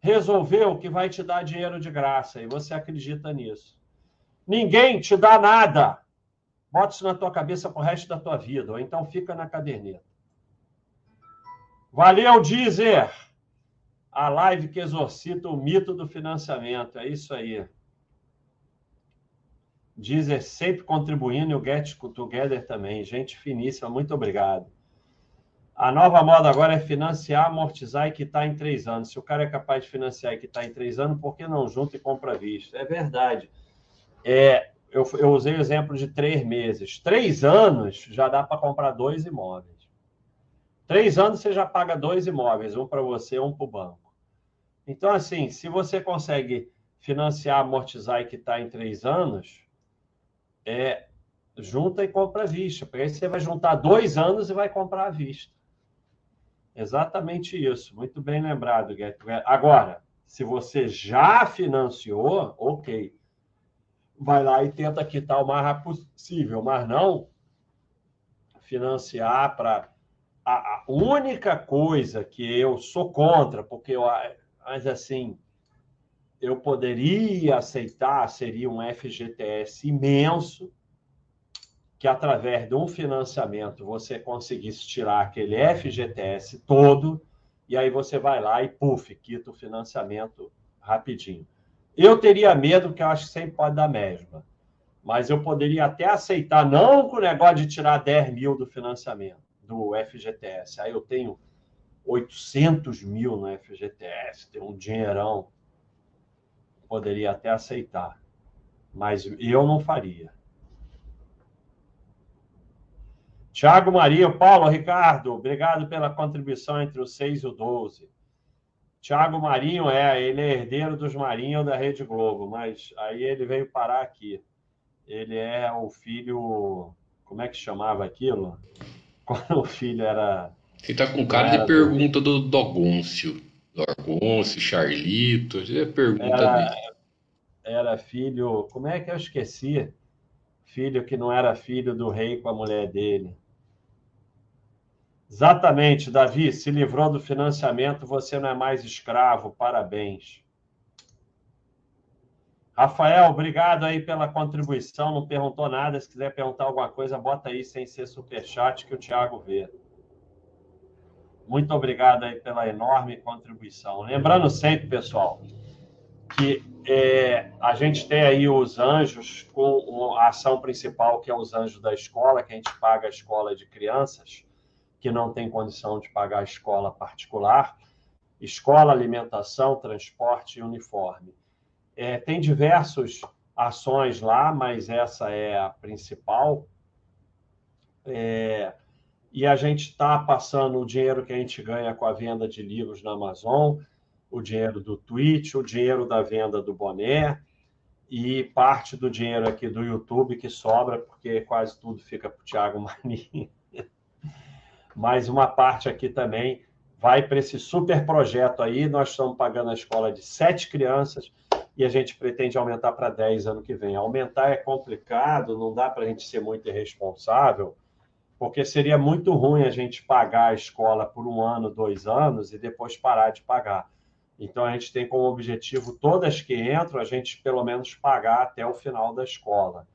resolveu 0.01 0.77
que 0.77 0.89
vai 0.89 1.07
te 1.07 1.23
dar 1.23 1.43
dinheiro 1.43 1.79
de 1.79 1.89
graça 1.89 2.41
e 2.41 2.45
você 2.45 2.73
acredita 2.73 3.31
nisso. 3.31 3.79
Ninguém 4.45 4.99
te 4.99 5.15
dá 5.15 5.39
nada. 5.39 6.01
Bota 6.69 6.93
isso 6.93 7.05
na 7.05 7.15
tua 7.15 7.31
cabeça 7.31 7.69
pro 7.69 7.81
resto 7.81 8.09
da 8.09 8.19
tua 8.19 8.35
vida, 8.35 8.73
ou 8.73 8.79
então 8.79 9.05
fica 9.05 9.33
na 9.33 9.47
caderneta. 9.47 10.03
Valeu, 11.89 12.41
Dizer! 12.41 13.09
A 14.11 14.27
live 14.27 14.67
que 14.67 14.81
exorcita 14.81 15.47
o 15.47 15.55
mito 15.55 15.93
do 15.93 16.05
financiamento. 16.05 16.99
É 16.99 17.07
isso 17.07 17.33
aí. 17.33 17.65
Dizer 19.95 20.41
sempre 20.41 20.83
contribuindo 20.83 21.51
e 21.51 21.55
o 21.55 21.63
Get 21.63 21.95
Together 22.13 22.67
também. 22.67 23.05
Gente 23.05 23.37
finíssima, 23.37 23.89
muito 23.89 24.13
obrigado. 24.13 24.69
A 25.81 25.91
nova 25.91 26.21
moda 26.21 26.47
agora 26.47 26.75
é 26.75 26.79
financiar, 26.79 27.47
amortizar 27.47 28.07
e 28.07 28.11
quitar 28.11 28.45
em 28.45 28.55
três 28.55 28.87
anos. 28.87 29.09
Se 29.09 29.17
o 29.17 29.21
cara 29.23 29.41
é 29.41 29.49
capaz 29.49 29.83
de 29.83 29.89
financiar 29.89 30.31
e 30.31 30.37
quitar 30.37 30.63
em 30.63 30.71
três 30.71 30.99
anos, 30.99 31.19
por 31.19 31.35
que 31.35 31.47
não 31.47 31.67
junta 31.67 31.95
e 31.95 31.99
compra 31.99 32.33
à 32.33 32.37
vista? 32.37 32.77
É 32.77 32.85
verdade. 32.85 33.49
É, 34.23 34.73
eu, 34.91 35.03
eu 35.17 35.31
usei 35.31 35.55
o 35.55 35.59
exemplo 35.59 35.97
de 35.97 36.07
três 36.07 36.45
meses. 36.45 36.99
Três 36.99 37.43
anos 37.43 38.07
já 38.11 38.29
dá 38.29 38.43
para 38.43 38.61
comprar 38.61 38.91
dois 38.91 39.25
imóveis. 39.25 39.89
Três 40.85 41.17
anos 41.17 41.39
você 41.39 41.51
já 41.51 41.65
paga 41.65 41.95
dois 41.95 42.27
imóveis, 42.27 42.77
um 42.77 42.85
para 42.85 43.01
você, 43.01 43.39
um 43.39 43.51
para 43.51 43.65
o 43.65 43.67
banco. 43.67 44.13
Então, 44.85 45.09
assim, 45.09 45.49
se 45.49 45.67
você 45.67 45.99
consegue 45.99 46.71
financiar, 46.99 47.59
amortizar 47.59 48.21
e 48.21 48.25
quitar 48.25 48.61
em 48.61 48.69
três 48.69 49.03
anos, 49.03 49.65
é 50.63 51.07
junta 51.57 52.03
e 52.03 52.07
compra 52.07 52.43
à 52.43 52.45
vista. 52.45 52.85
Porque 52.85 53.01
aí 53.01 53.09
você 53.09 53.27
vai 53.27 53.39
juntar 53.39 53.73
dois 53.73 54.15
anos 54.15 54.47
e 54.51 54.53
vai 54.53 54.69
comprar 54.69 55.07
à 55.07 55.09
vista. 55.09 55.59
Exatamente 56.75 57.57
isso. 57.57 57.95
Muito 57.95 58.21
bem 58.21 58.41
lembrado, 58.41 58.95
Gueto. 58.95 59.25
Agora, 59.45 60.01
se 60.25 60.43
você 60.43 60.87
já 60.87 61.45
financiou, 61.45 62.55
ok. 62.57 63.13
Vai 64.17 64.43
lá 64.43 64.63
e 64.63 64.71
tenta 64.71 65.03
quitar 65.03 65.43
o 65.43 65.47
mais 65.47 65.63
rápido 65.63 66.05
possível, 66.13 66.61
mas 66.61 66.87
não 66.87 67.27
financiar 68.61 69.55
para. 69.55 69.89
A, 70.43 70.53
a, 70.53 70.83
única 70.87 71.55
coisa 71.55 72.23
que 72.23 72.43
eu 72.57 72.77
sou 72.77 73.11
contra, 73.11 73.63
porque 73.63 73.91
eu. 73.91 74.03
Mas 74.63 74.87
assim, 74.87 75.37
eu 76.39 76.59
poderia 76.59 77.57
aceitar 77.57 78.27
seria 78.27 78.69
um 78.69 78.81
FGTS 78.81 79.87
imenso 79.87 80.71
que 82.01 82.07
através 82.07 82.67
de 82.67 82.73
um 82.73 82.87
financiamento 82.87 83.85
você 83.85 84.17
conseguisse 84.17 84.87
tirar 84.87 85.21
aquele 85.21 85.55
FGTS 85.75 86.57
todo, 86.65 87.21
e 87.69 87.77
aí 87.77 87.91
você 87.91 88.17
vai 88.17 88.41
lá 88.41 88.63
e, 88.63 88.69
puf, 88.69 89.13
quita 89.13 89.51
o 89.51 89.53
financiamento 89.53 90.51
rapidinho. 90.79 91.45
Eu 91.95 92.17
teria 92.17 92.55
medo, 92.55 92.91
que 92.91 93.03
eu 93.03 93.07
acho 93.07 93.27
que 93.27 93.31
sempre 93.31 93.51
pode 93.51 93.75
dar 93.75 93.87
mesma, 93.87 94.43
mas 95.03 95.29
eu 95.29 95.43
poderia 95.43 95.85
até 95.85 96.05
aceitar, 96.05 96.65
não 96.65 97.07
com 97.07 97.17
o 97.17 97.21
negócio 97.21 97.57
de 97.57 97.67
tirar 97.67 97.99
10 97.99 98.33
mil 98.33 98.57
do 98.57 98.65
financiamento, 98.65 99.37
do 99.61 99.91
FGTS. 100.09 100.81
Aí 100.81 100.91
eu 100.91 101.01
tenho 101.01 101.37
800 102.03 103.03
mil 103.03 103.37
no 103.37 103.47
FGTS, 103.59 104.49
tem 104.49 104.59
um 104.59 104.75
dinheirão, 104.75 105.49
poderia 106.89 107.29
até 107.29 107.51
aceitar, 107.51 108.19
mas 108.91 109.23
eu 109.37 109.67
não 109.67 109.79
faria. 109.79 110.40
Tiago 113.61 113.91
Marinho, 113.91 114.39
Paulo, 114.39 114.67
Ricardo, 114.67 115.35
obrigado 115.35 115.87
pela 115.87 116.09
contribuição 116.09 116.81
entre 116.81 116.99
o 116.99 117.05
6 117.05 117.43
e 117.43 117.45
o 117.45 117.51
12. 117.51 118.09
Tiago 118.99 119.39
Marinho 119.39 119.87
é, 119.87 120.19
ele 120.19 120.41
é 120.41 120.53
herdeiro 120.53 120.97
dos 120.97 121.13
Marinho 121.13 121.63
da 121.63 121.77
Rede 121.77 122.03
Globo, 122.03 122.49
mas 122.49 122.91
aí 122.97 123.21
ele 123.21 123.45
veio 123.45 123.67
parar 123.67 124.01
aqui. 124.01 124.41
Ele 125.07 125.35
é 125.35 125.71
o 125.71 125.87
filho. 125.91 126.95
Como 127.23 127.43
é 127.43 127.47
que 127.47 127.55
chamava 127.55 128.03
aquilo? 128.03 128.57
Quando 129.23 129.59
o 129.59 129.63
filho 129.63 130.05
era. 130.05 130.49
Você 130.79 130.95
tá 130.95 131.13
com 131.13 131.27
cara 131.27 131.57
de 131.57 131.67
pergunta 131.67 132.19
do 132.19 132.39
Dogoncio. 132.39 133.39
Dogoncio, 133.75 134.59
Charlito, 134.59 135.59
é 135.59 135.85
pergunta 135.85 136.25
era, 136.25 136.75
era 137.63 137.97
filho. 137.99 138.67
Como 138.71 138.87
é 138.87 138.99
que 138.99 139.11
eu 139.11 139.17
esqueci? 139.17 139.87
Filho 140.65 141.05
que 141.05 141.15
não 141.15 141.31
era 141.31 141.53
filho 141.53 141.93
do 141.93 142.09
rei 142.09 142.37
com 142.37 142.49
a 142.49 142.55
mulher 142.55 142.91
dele. 142.91 143.39
Exatamente, 145.31 146.11
Davi. 146.11 146.51
Se 146.51 146.69
livrou 146.69 147.09
do 147.09 147.17
financiamento, 147.17 148.05
você 148.05 148.37
não 148.37 148.49
é 148.49 148.53
mais 148.53 148.83
escravo. 148.83 149.51
Parabéns. 149.51 150.43
Rafael, 152.75 153.31
obrigado 153.31 153.85
aí 153.85 154.01
pela 154.01 154.27
contribuição. 154.27 155.13
Não 155.13 155.25
perguntou 155.25 155.69
nada. 155.69 156.01
Se 156.01 156.09
quiser 156.09 156.35
perguntar 156.35 156.65
alguma 156.65 156.89
coisa, 156.89 157.17
bota 157.17 157.47
aí 157.47 157.63
sem 157.63 157.87
ser 157.87 158.07
superchat 158.07 158.85
que 158.85 158.93
o 158.93 158.97
Thiago 158.97 159.39
vê. 159.39 159.69
Muito 161.47 161.73
obrigado 161.73 162.23
aí 162.23 162.35
pela 162.35 162.67
enorme 162.67 163.15
contribuição. 163.15 164.01
Lembrando 164.01 164.49
sempre, 164.49 164.85
pessoal, 164.87 165.41
que 166.35 166.61
é, 166.85 167.51
a 167.61 167.73
gente 167.73 168.05
tem 168.05 168.21
aí 168.21 168.49
os 168.49 168.77
anjos 168.77 169.43
com 169.53 170.13
a 170.17 170.27
ação 170.27 170.59
principal, 170.59 171.21
que 171.21 171.31
é 171.31 171.33
os 171.33 171.53
anjos 171.53 171.81
da 171.81 171.93
escola, 171.93 172.43
que 172.43 172.51
a 172.51 172.55
gente 172.57 172.77
paga 172.79 173.07
a 173.07 173.09
escola 173.09 173.55
de 173.55 173.65
crianças 173.65 174.45
que 175.01 175.11
não 175.11 175.33
tem 175.33 175.49
condição 175.49 175.99
de 175.99 176.09
pagar 176.09 176.39
a 176.39 176.43
escola 176.43 176.91
particular, 176.91 177.75
escola, 178.39 178.93
alimentação, 178.93 179.75
transporte 179.75 180.59
e 180.59 180.63
uniforme. 180.63 181.33
É, 181.95 182.17
tem 182.17 182.39
diversas 182.39 183.19
ações 183.55 184.21
lá, 184.21 184.53
mas 184.53 184.89
essa 184.89 185.29
é 185.31 185.57
a 185.57 185.69
principal. 185.69 186.67
É, 188.05 188.73
e 189.31 189.45
a 189.45 189.55
gente 189.55 189.89
está 189.89 190.19
passando 190.19 190.79
o 190.79 190.85
dinheiro 190.85 191.25
que 191.25 191.33
a 191.33 191.37
gente 191.37 191.61
ganha 191.63 191.93
com 191.95 192.05
a 192.05 192.13
venda 192.13 192.47
de 192.47 192.61
livros 192.61 193.01
na 193.01 193.11
Amazon, 193.11 193.79
o 194.29 194.41
dinheiro 194.41 194.79
do 194.79 194.97
Twitch, 194.97 195.55
o 195.55 195.63
dinheiro 195.63 196.05
da 196.07 196.21
venda 196.21 196.61
do 196.61 196.73
boné 196.73 197.41
e 198.09 198.43
parte 198.43 198.97
do 198.97 199.09
dinheiro 199.09 199.47
aqui 199.47 199.67
do 199.69 199.83
YouTube 199.83 200.35
que 200.35 200.49
sobra, 200.49 200.99
porque 200.99 201.41
quase 201.41 201.79
tudo 201.79 202.03
fica 202.03 202.29
para 202.29 202.41
o 202.41 202.45
Thiago 202.45 202.79
Maninho. 202.79 203.49
Mas 204.95 205.29
uma 205.29 205.47
parte 205.47 205.89
aqui 205.89 206.09
também 206.09 206.61
vai 206.97 207.27
para 207.27 207.39
esse 207.39 207.57
super 207.59 208.05
projeto 208.05 208.61
aí. 208.61 208.87
Nós 208.87 209.09
estamos 209.09 209.35
pagando 209.35 209.71
a 209.71 209.73
escola 209.73 210.11
de 210.11 210.21
sete 210.21 210.69
crianças 210.69 211.31
e 211.75 211.83
a 211.83 211.89
gente 211.89 212.15
pretende 212.15 212.57
aumentar 212.57 212.91
para 212.91 213.09
10 213.09 213.47
ano 213.47 213.61
que 213.61 213.73
vem. 213.73 213.95
Aumentar 213.95 214.51
é 214.51 214.57
complicado, 214.57 215.57
não 215.57 215.73
dá 215.73 215.89
para 215.89 216.03
a 216.03 216.07
gente 216.07 216.27
ser 216.27 216.39
muito 216.39 216.67
irresponsável, 216.69 217.75
porque 218.37 218.63
seria 218.63 218.97
muito 218.97 219.33
ruim 219.33 219.63
a 219.63 219.69
gente 219.69 220.03
pagar 220.03 220.51
a 220.51 220.53
escola 220.53 221.05
por 221.05 221.25
um 221.25 221.41
ano, 221.41 221.69
dois 221.69 222.07
anos 222.07 222.53
e 222.53 222.59
depois 222.59 222.97
parar 222.97 223.31
de 223.31 223.41
pagar. 223.41 223.89
Então, 224.37 224.65
a 224.65 224.71
gente 224.71 224.91
tem 224.91 225.07
como 225.07 225.25
objetivo, 225.25 225.93
todas 225.93 226.41
que 226.41 226.55
entram, 226.55 226.99
a 226.99 227.03
gente 227.03 227.41
pelo 227.43 227.63
menos 227.63 227.93
pagar 227.93 228.41
até 228.41 228.65
o 228.65 228.73
final 228.73 229.13
da 229.13 229.23
escola. 229.23 229.87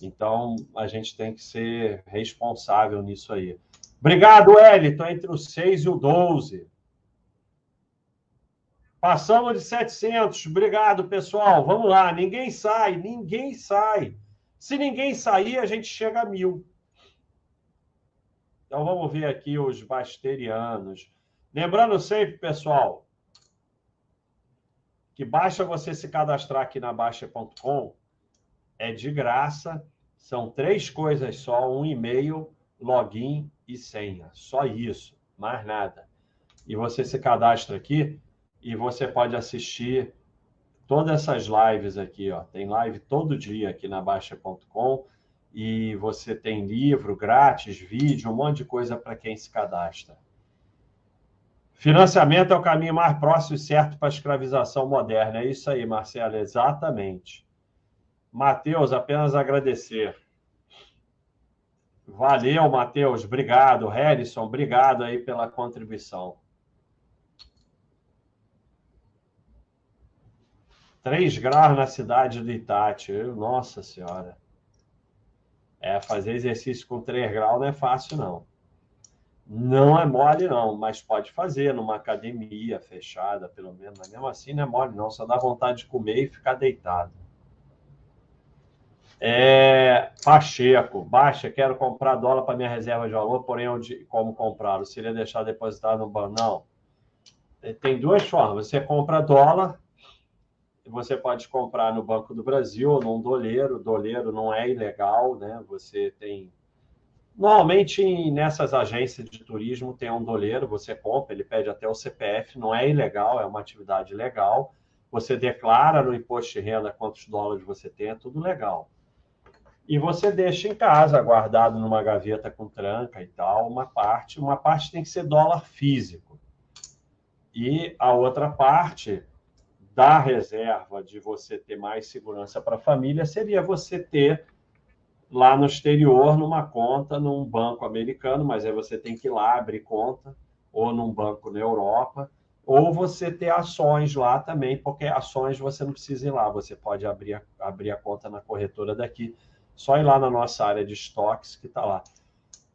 Então, 0.00 0.54
a 0.76 0.86
gente 0.86 1.16
tem 1.16 1.34
que 1.34 1.42
ser 1.42 2.04
responsável 2.06 3.02
nisso 3.02 3.32
aí. 3.32 3.58
Obrigado, 4.00 4.52
Wellington, 4.52 5.06
entre 5.06 5.30
o 5.30 5.36
6 5.36 5.84
e 5.84 5.88
o 5.88 5.94
12. 5.94 6.66
Passamos 8.98 9.54
de 9.54 9.60
700. 9.60 10.46
Obrigado, 10.46 11.08
pessoal. 11.08 11.64
Vamos 11.64 11.88
lá. 11.88 12.10
Ninguém 12.12 12.50
sai, 12.50 12.96
ninguém 12.96 13.54
sai. 13.54 14.16
Se 14.58 14.76
ninguém 14.76 15.14
sair, 15.14 15.58
a 15.58 15.66
gente 15.66 15.86
chega 15.86 16.22
a 16.22 16.24
mil. 16.26 16.66
Então 18.66 18.84
vamos 18.84 19.10
ver 19.10 19.24
aqui 19.24 19.58
os 19.58 19.82
basterianos. 19.82 21.12
Lembrando 21.52 21.98
sempre, 21.98 22.38
pessoal, 22.38 23.06
que 25.14 25.24
basta 25.24 25.64
você 25.64 25.92
se 25.92 26.08
cadastrar 26.08 26.62
aqui 26.62 26.78
na 26.78 26.92
Baixa.com, 26.92 27.96
é 28.78 28.92
de 28.92 29.10
graça. 29.10 29.84
São 30.16 30.50
três 30.50 30.88
coisas 30.88 31.36
só: 31.36 31.70
um 31.70 31.84
e-mail, 31.84 32.54
login 32.80 33.50
e 33.66 33.76
senha. 33.76 34.30
Só 34.32 34.64
isso, 34.64 35.16
mais 35.36 35.64
nada. 35.64 36.08
E 36.66 36.74
você 36.74 37.04
se 37.04 37.18
cadastra 37.18 37.76
aqui 37.76 38.18
e 38.62 38.74
você 38.74 39.06
pode 39.06 39.36
assistir 39.36 40.14
todas 40.86 41.22
essas 41.22 41.46
lives 41.46 41.96
aqui. 41.96 42.30
Ó. 42.30 42.40
Tem 42.44 42.68
live 42.68 42.98
todo 42.98 43.38
dia 43.38 43.70
aqui 43.70 43.86
na 43.86 44.00
Baixa.com 44.00 45.06
e 45.52 45.94
você 45.96 46.34
tem 46.34 46.66
livro 46.66 47.16
grátis, 47.16 47.78
vídeo, 47.78 48.30
um 48.30 48.34
monte 48.34 48.58
de 48.58 48.64
coisa 48.64 48.96
para 48.96 49.16
quem 49.16 49.36
se 49.36 49.50
cadastra. 49.50 50.16
Financiamento 51.72 52.52
é 52.52 52.56
o 52.56 52.62
caminho 52.62 52.92
mais 52.92 53.18
próximo 53.18 53.56
e 53.56 53.58
certo 53.58 53.98
para 53.98 54.08
a 54.08 54.10
escravização 54.10 54.86
moderna. 54.86 55.38
É 55.38 55.46
isso 55.46 55.70
aí, 55.70 55.86
Marcelo, 55.86 56.36
exatamente. 56.36 57.46
Matheus, 58.30 58.92
apenas 58.92 59.34
agradecer. 59.34 60.14
Valeu, 62.12 62.68
Matheus, 62.68 63.24
obrigado. 63.24 63.88
Harrison, 63.88 64.42
obrigado 64.42 65.04
aí 65.04 65.18
pela 65.18 65.48
contribuição. 65.48 66.36
3 71.02 71.38
graus 71.38 71.76
na 71.76 71.86
cidade 71.86 72.42
do 72.42 72.50
Itati. 72.50 73.12
Nossa 73.12 73.82
Senhora. 73.82 74.36
É, 75.80 76.00
fazer 76.00 76.34
exercício 76.34 76.86
com 76.86 77.00
3 77.00 77.32
graus 77.32 77.58
não 77.58 77.68
é 77.68 77.72
fácil, 77.72 78.18
não. 78.18 78.46
Não 79.46 79.98
é 79.98 80.04
mole, 80.04 80.46
não, 80.46 80.76
mas 80.76 81.00
pode 81.00 81.32
fazer 81.32 81.74
numa 81.74 81.96
academia 81.96 82.78
fechada, 82.78 83.48
pelo 83.48 83.72
menos. 83.72 83.98
Mas 83.98 84.10
mesmo 84.10 84.26
assim 84.26 84.52
não 84.52 84.64
é 84.64 84.66
mole, 84.66 84.94
não. 84.94 85.10
Só 85.10 85.24
dá 85.24 85.36
vontade 85.38 85.78
de 85.78 85.86
comer 85.86 86.24
e 86.24 86.28
ficar 86.28 86.54
deitado. 86.54 87.12
É, 89.20 90.12
Pacheco, 90.24 91.04
baixa, 91.04 91.50
quero 91.50 91.76
comprar 91.76 92.16
dólar 92.16 92.42
para 92.42 92.56
minha 92.56 92.70
reserva 92.70 93.06
de 93.06 93.12
valor, 93.12 93.44
porém, 93.44 93.68
onde, 93.68 94.04
como 94.06 94.34
comprá-lo? 94.34 94.86
Seria 94.86 95.12
deixar 95.12 95.42
depositado 95.42 95.98
no 95.98 96.08
banco? 96.08 96.34
Não. 96.38 96.64
Tem 97.80 98.00
duas 98.00 98.22
formas. 98.22 98.68
Você 98.68 98.80
compra 98.80 99.20
dólar 99.20 99.78
você 100.90 101.16
pode 101.16 101.48
comprar 101.48 101.94
no 101.94 102.02
Banco 102.02 102.34
do 102.34 102.42
Brasil 102.42 102.90
ou 102.90 103.00
num 103.00 103.20
doleiro. 103.20 103.78
Doleiro 103.78 104.32
não 104.32 104.52
é 104.52 104.68
ilegal, 104.68 105.36
né? 105.36 105.62
Você 105.68 106.12
tem. 106.18 106.52
Normalmente, 107.36 108.30
nessas 108.30 108.74
agências 108.74 109.30
de 109.30 109.42
turismo, 109.42 109.96
tem 109.96 110.10
um 110.10 110.22
doleiro, 110.22 110.66
você 110.66 110.94
compra, 110.94 111.32
ele 111.32 111.44
pede 111.44 111.70
até 111.70 111.88
o 111.88 111.94
CPF, 111.94 112.58
não 112.58 112.74
é 112.74 112.88
ilegal, 112.88 113.40
é 113.40 113.46
uma 113.46 113.60
atividade 113.60 114.12
legal. 114.12 114.74
Você 115.10 115.36
declara 115.36 116.02
no 116.02 116.12
imposto 116.12 116.52
de 116.52 116.60
renda 116.60 116.92
quantos 116.92 117.26
dólares 117.26 117.64
você 117.64 117.88
tem, 117.88 118.08
é 118.08 118.14
tudo 118.14 118.40
legal. 118.40 118.90
E 119.90 119.98
você 119.98 120.30
deixa 120.30 120.68
em 120.68 120.74
casa, 120.76 121.20
guardado 121.20 121.76
numa 121.76 122.00
gaveta 122.00 122.48
com 122.48 122.68
tranca 122.68 123.20
e 123.20 123.26
tal, 123.26 123.68
uma 123.68 123.84
parte. 123.84 124.38
Uma 124.38 124.56
parte 124.56 124.92
tem 124.92 125.02
que 125.02 125.08
ser 125.08 125.24
dólar 125.24 125.62
físico. 125.62 126.38
E 127.52 127.96
a 127.98 128.12
outra 128.12 128.48
parte 128.48 129.24
da 129.92 130.20
reserva 130.20 131.02
de 131.02 131.18
você 131.18 131.58
ter 131.58 131.74
mais 131.74 132.06
segurança 132.06 132.60
para 132.60 132.76
a 132.76 132.78
família 132.78 133.26
seria 133.26 133.60
você 133.60 133.98
ter 133.98 134.46
lá 135.28 135.56
no 135.56 135.66
exterior, 135.66 136.38
numa 136.38 136.64
conta, 136.64 137.18
num 137.18 137.44
banco 137.44 137.84
americano, 137.84 138.44
mas 138.44 138.64
aí 138.64 138.70
você 138.70 138.96
tem 138.96 139.16
que 139.16 139.26
ir 139.26 139.32
lá 139.32 139.58
abrir 139.58 139.80
conta, 139.80 140.36
ou 140.72 140.94
num 140.94 141.12
banco 141.12 141.50
na 141.50 141.58
Europa, 141.58 142.30
ou 142.64 142.92
você 142.92 143.28
ter 143.28 143.50
ações 143.50 144.14
lá 144.14 144.38
também, 144.38 144.76
porque 144.76 145.06
ações 145.06 145.58
você 145.58 145.84
não 145.84 145.92
precisa 145.92 146.28
ir 146.28 146.30
lá, 146.30 146.48
você 146.48 146.76
pode 146.76 147.04
abrir 147.04 147.34
a, 147.34 147.42
abrir 147.58 147.90
a 147.90 147.96
conta 147.96 148.30
na 148.30 148.40
corretora 148.40 148.94
daqui, 148.94 149.34
só 149.80 149.96
ir 149.96 150.02
lá 150.02 150.18
na 150.18 150.28
nossa 150.28 150.66
área 150.66 150.84
de 150.84 150.92
estoques 150.92 151.56
que 151.56 151.66
está 151.66 151.82
lá. 151.82 152.04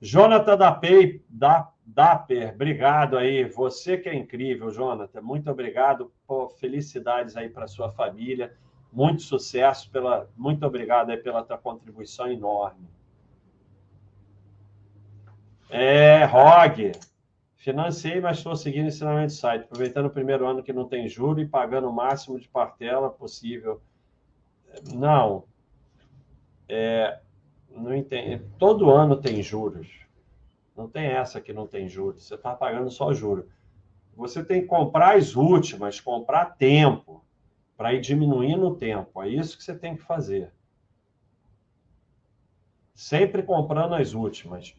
Jonathan 0.01 0.57
da 0.57 0.71
Pay, 0.71 1.23
da 1.29 1.71
Dapper, 1.85 2.51
obrigado 2.55 3.15
aí. 3.15 3.43
Você 3.43 3.95
que 3.95 4.09
é 4.09 4.15
incrível, 4.15 4.71
Jonathan. 4.71 5.21
Muito 5.21 5.51
obrigado. 5.51 6.11
Pô, 6.25 6.49
felicidades 6.49 7.37
aí 7.37 7.47
para 7.47 7.67
sua 7.67 7.91
família. 7.91 8.57
Muito 8.91 9.21
sucesso. 9.21 9.91
Pela, 9.91 10.27
muito 10.35 10.65
obrigado 10.65 11.11
aí 11.11 11.17
pela 11.17 11.43
tua 11.43 11.59
contribuição 11.59 12.27
enorme. 12.27 12.89
É, 15.69 16.25
Rog. 16.25 16.91
Financei, 17.55 18.19
mas 18.19 18.37
estou 18.37 18.55
seguindo 18.55 18.87
ensinamento 18.87 19.27
do 19.27 19.37
site, 19.37 19.65
aproveitando 19.65 20.07
o 20.07 20.11
primeiro 20.11 20.47
ano 20.47 20.63
que 20.63 20.73
não 20.73 20.87
tem 20.87 21.07
juro 21.07 21.39
e 21.39 21.47
pagando 21.47 21.87
o 21.87 21.93
máximo 21.93 22.39
de 22.39 22.49
partela 22.49 23.11
possível. 23.11 23.79
Não. 24.91 25.43
É, 26.67 27.19
não 27.69 27.95
entendo. 27.95 28.45
Todo 28.57 28.89
ano 28.89 29.17
tem 29.17 29.41
juros. 29.41 29.87
Não 30.75 30.89
tem 30.89 31.05
essa 31.05 31.39
que 31.39 31.53
não 31.53 31.67
tem 31.67 31.87
juros. 31.87 32.23
Você 32.23 32.35
está 32.35 32.53
pagando 32.53 32.89
só 32.89 33.13
juros. 33.13 33.45
Você 34.15 34.43
tem 34.43 34.61
que 34.61 34.67
comprar 34.67 35.15
as 35.15 35.35
últimas, 35.35 35.99
comprar 35.99 36.57
tempo, 36.57 37.23
para 37.77 37.93
ir 37.93 38.01
diminuindo 38.01 38.67
o 38.67 38.75
tempo. 38.75 39.21
É 39.21 39.29
isso 39.29 39.57
que 39.57 39.63
você 39.63 39.75
tem 39.75 39.95
que 39.95 40.03
fazer. 40.03 40.51
Sempre 42.93 43.43
comprando 43.43 43.95
as 43.95 44.13
últimas. 44.13 44.73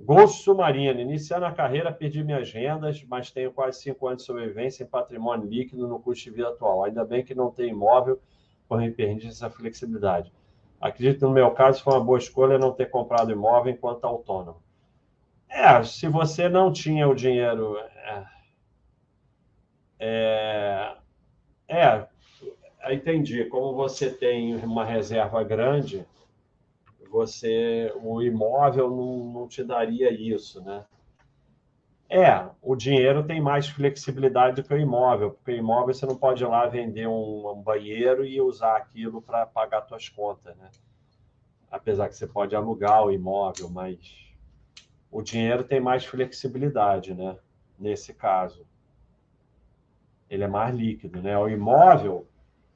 Ghost 0.00 0.42
Submarino. 0.42 1.00
Iniciando 1.00 1.44
a 1.44 1.52
carreira, 1.52 1.92
perdi 1.92 2.24
minhas 2.24 2.50
rendas, 2.50 3.04
mas 3.04 3.30
tenho 3.30 3.52
quase 3.52 3.82
cinco 3.82 4.06
anos 4.06 4.22
de 4.22 4.26
sobrevivência 4.26 4.82
em 4.82 4.86
patrimônio 4.86 5.46
líquido 5.46 5.86
no 5.86 6.00
custo 6.00 6.24
de 6.24 6.30
vida 6.30 6.48
atual. 6.48 6.84
Ainda 6.84 7.04
bem 7.04 7.22
que 7.22 7.34
não 7.34 7.50
tem 7.50 7.70
imóvel, 7.70 8.18
por 8.66 8.78
me 8.78 8.90
permite 8.90 9.26
essa 9.26 9.50
flexibilidade. 9.50 10.32
Acredito 10.80 11.26
no 11.26 11.32
meu 11.32 11.50
caso 11.50 11.82
foi 11.82 11.92
uma 11.92 12.04
boa 12.04 12.18
escolha 12.18 12.58
não 12.58 12.72
ter 12.72 12.86
comprado 12.86 13.30
imóvel 13.30 13.72
enquanto 13.72 14.04
autônomo. 14.04 14.62
É, 15.48 15.82
se 15.84 16.08
você 16.08 16.48
não 16.48 16.72
tinha 16.72 17.06
o 17.08 17.14
dinheiro. 17.14 17.76
É, 17.78 18.26
é, 19.98 20.96
é, 21.68 22.94
entendi. 22.94 23.44
Como 23.44 23.74
você 23.74 24.10
tem 24.10 24.56
uma 24.56 24.84
reserva 24.84 25.42
grande, 25.42 26.06
você 27.10 27.92
o 28.02 28.22
imóvel 28.22 28.88
não, 28.88 29.40
não 29.40 29.48
te 29.48 29.62
daria 29.62 30.10
isso, 30.10 30.62
né? 30.62 30.86
É, 32.12 32.44
o 32.60 32.74
dinheiro 32.74 33.22
tem 33.22 33.40
mais 33.40 33.68
flexibilidade 33.68 34.56
do 34.56 34.66
que 34.66 34.74
o 34.74 34.76
imóvel, 34.76 35.30
porque 35.30 35.52
o 35.52 35.56
imóvel 35.56 35.94
você 35.94 36.04
não 36.04 36.16
pode 36.16 36.42
ir 36.42 36.46
lá 36.48 36.66
vender 36.66 37.06
um, 37.06 37.62
banheiro 37.64 38.24
e 38.24 38.40
usar 38.40 38.78
aquilo 38.78 39.22
para 39.22 39.46
pagar 39.46 39.82
suas 39.82 40.08
contas, 40.08 40.56
né? 40.56 40.68
Apesar 41.70 42.08
que 42.08 42.16
você 42.16 42.26
pode 42.26 42.56
alugar 42.56 43.04
o 43.04 43.12
imóvel, 43.12 43.70
mas 43.70 44.34
o 45.08 45.22
dinheiro 45.22 45.62
tem 45.62 45.78
mais 45.78 46.04
flexibilidade, 46.04 47.14
né? 47.14 47.36
Nesse 47.78 48.12
caso. 48.12 48.66
Ele 50.28 50.42
é 50.42 50.48
mais 50.48 50.74
líquido, 50.74 51.22
né? 51.22 51.38
O 51.38 51.48
imóvel, 51.48 52.26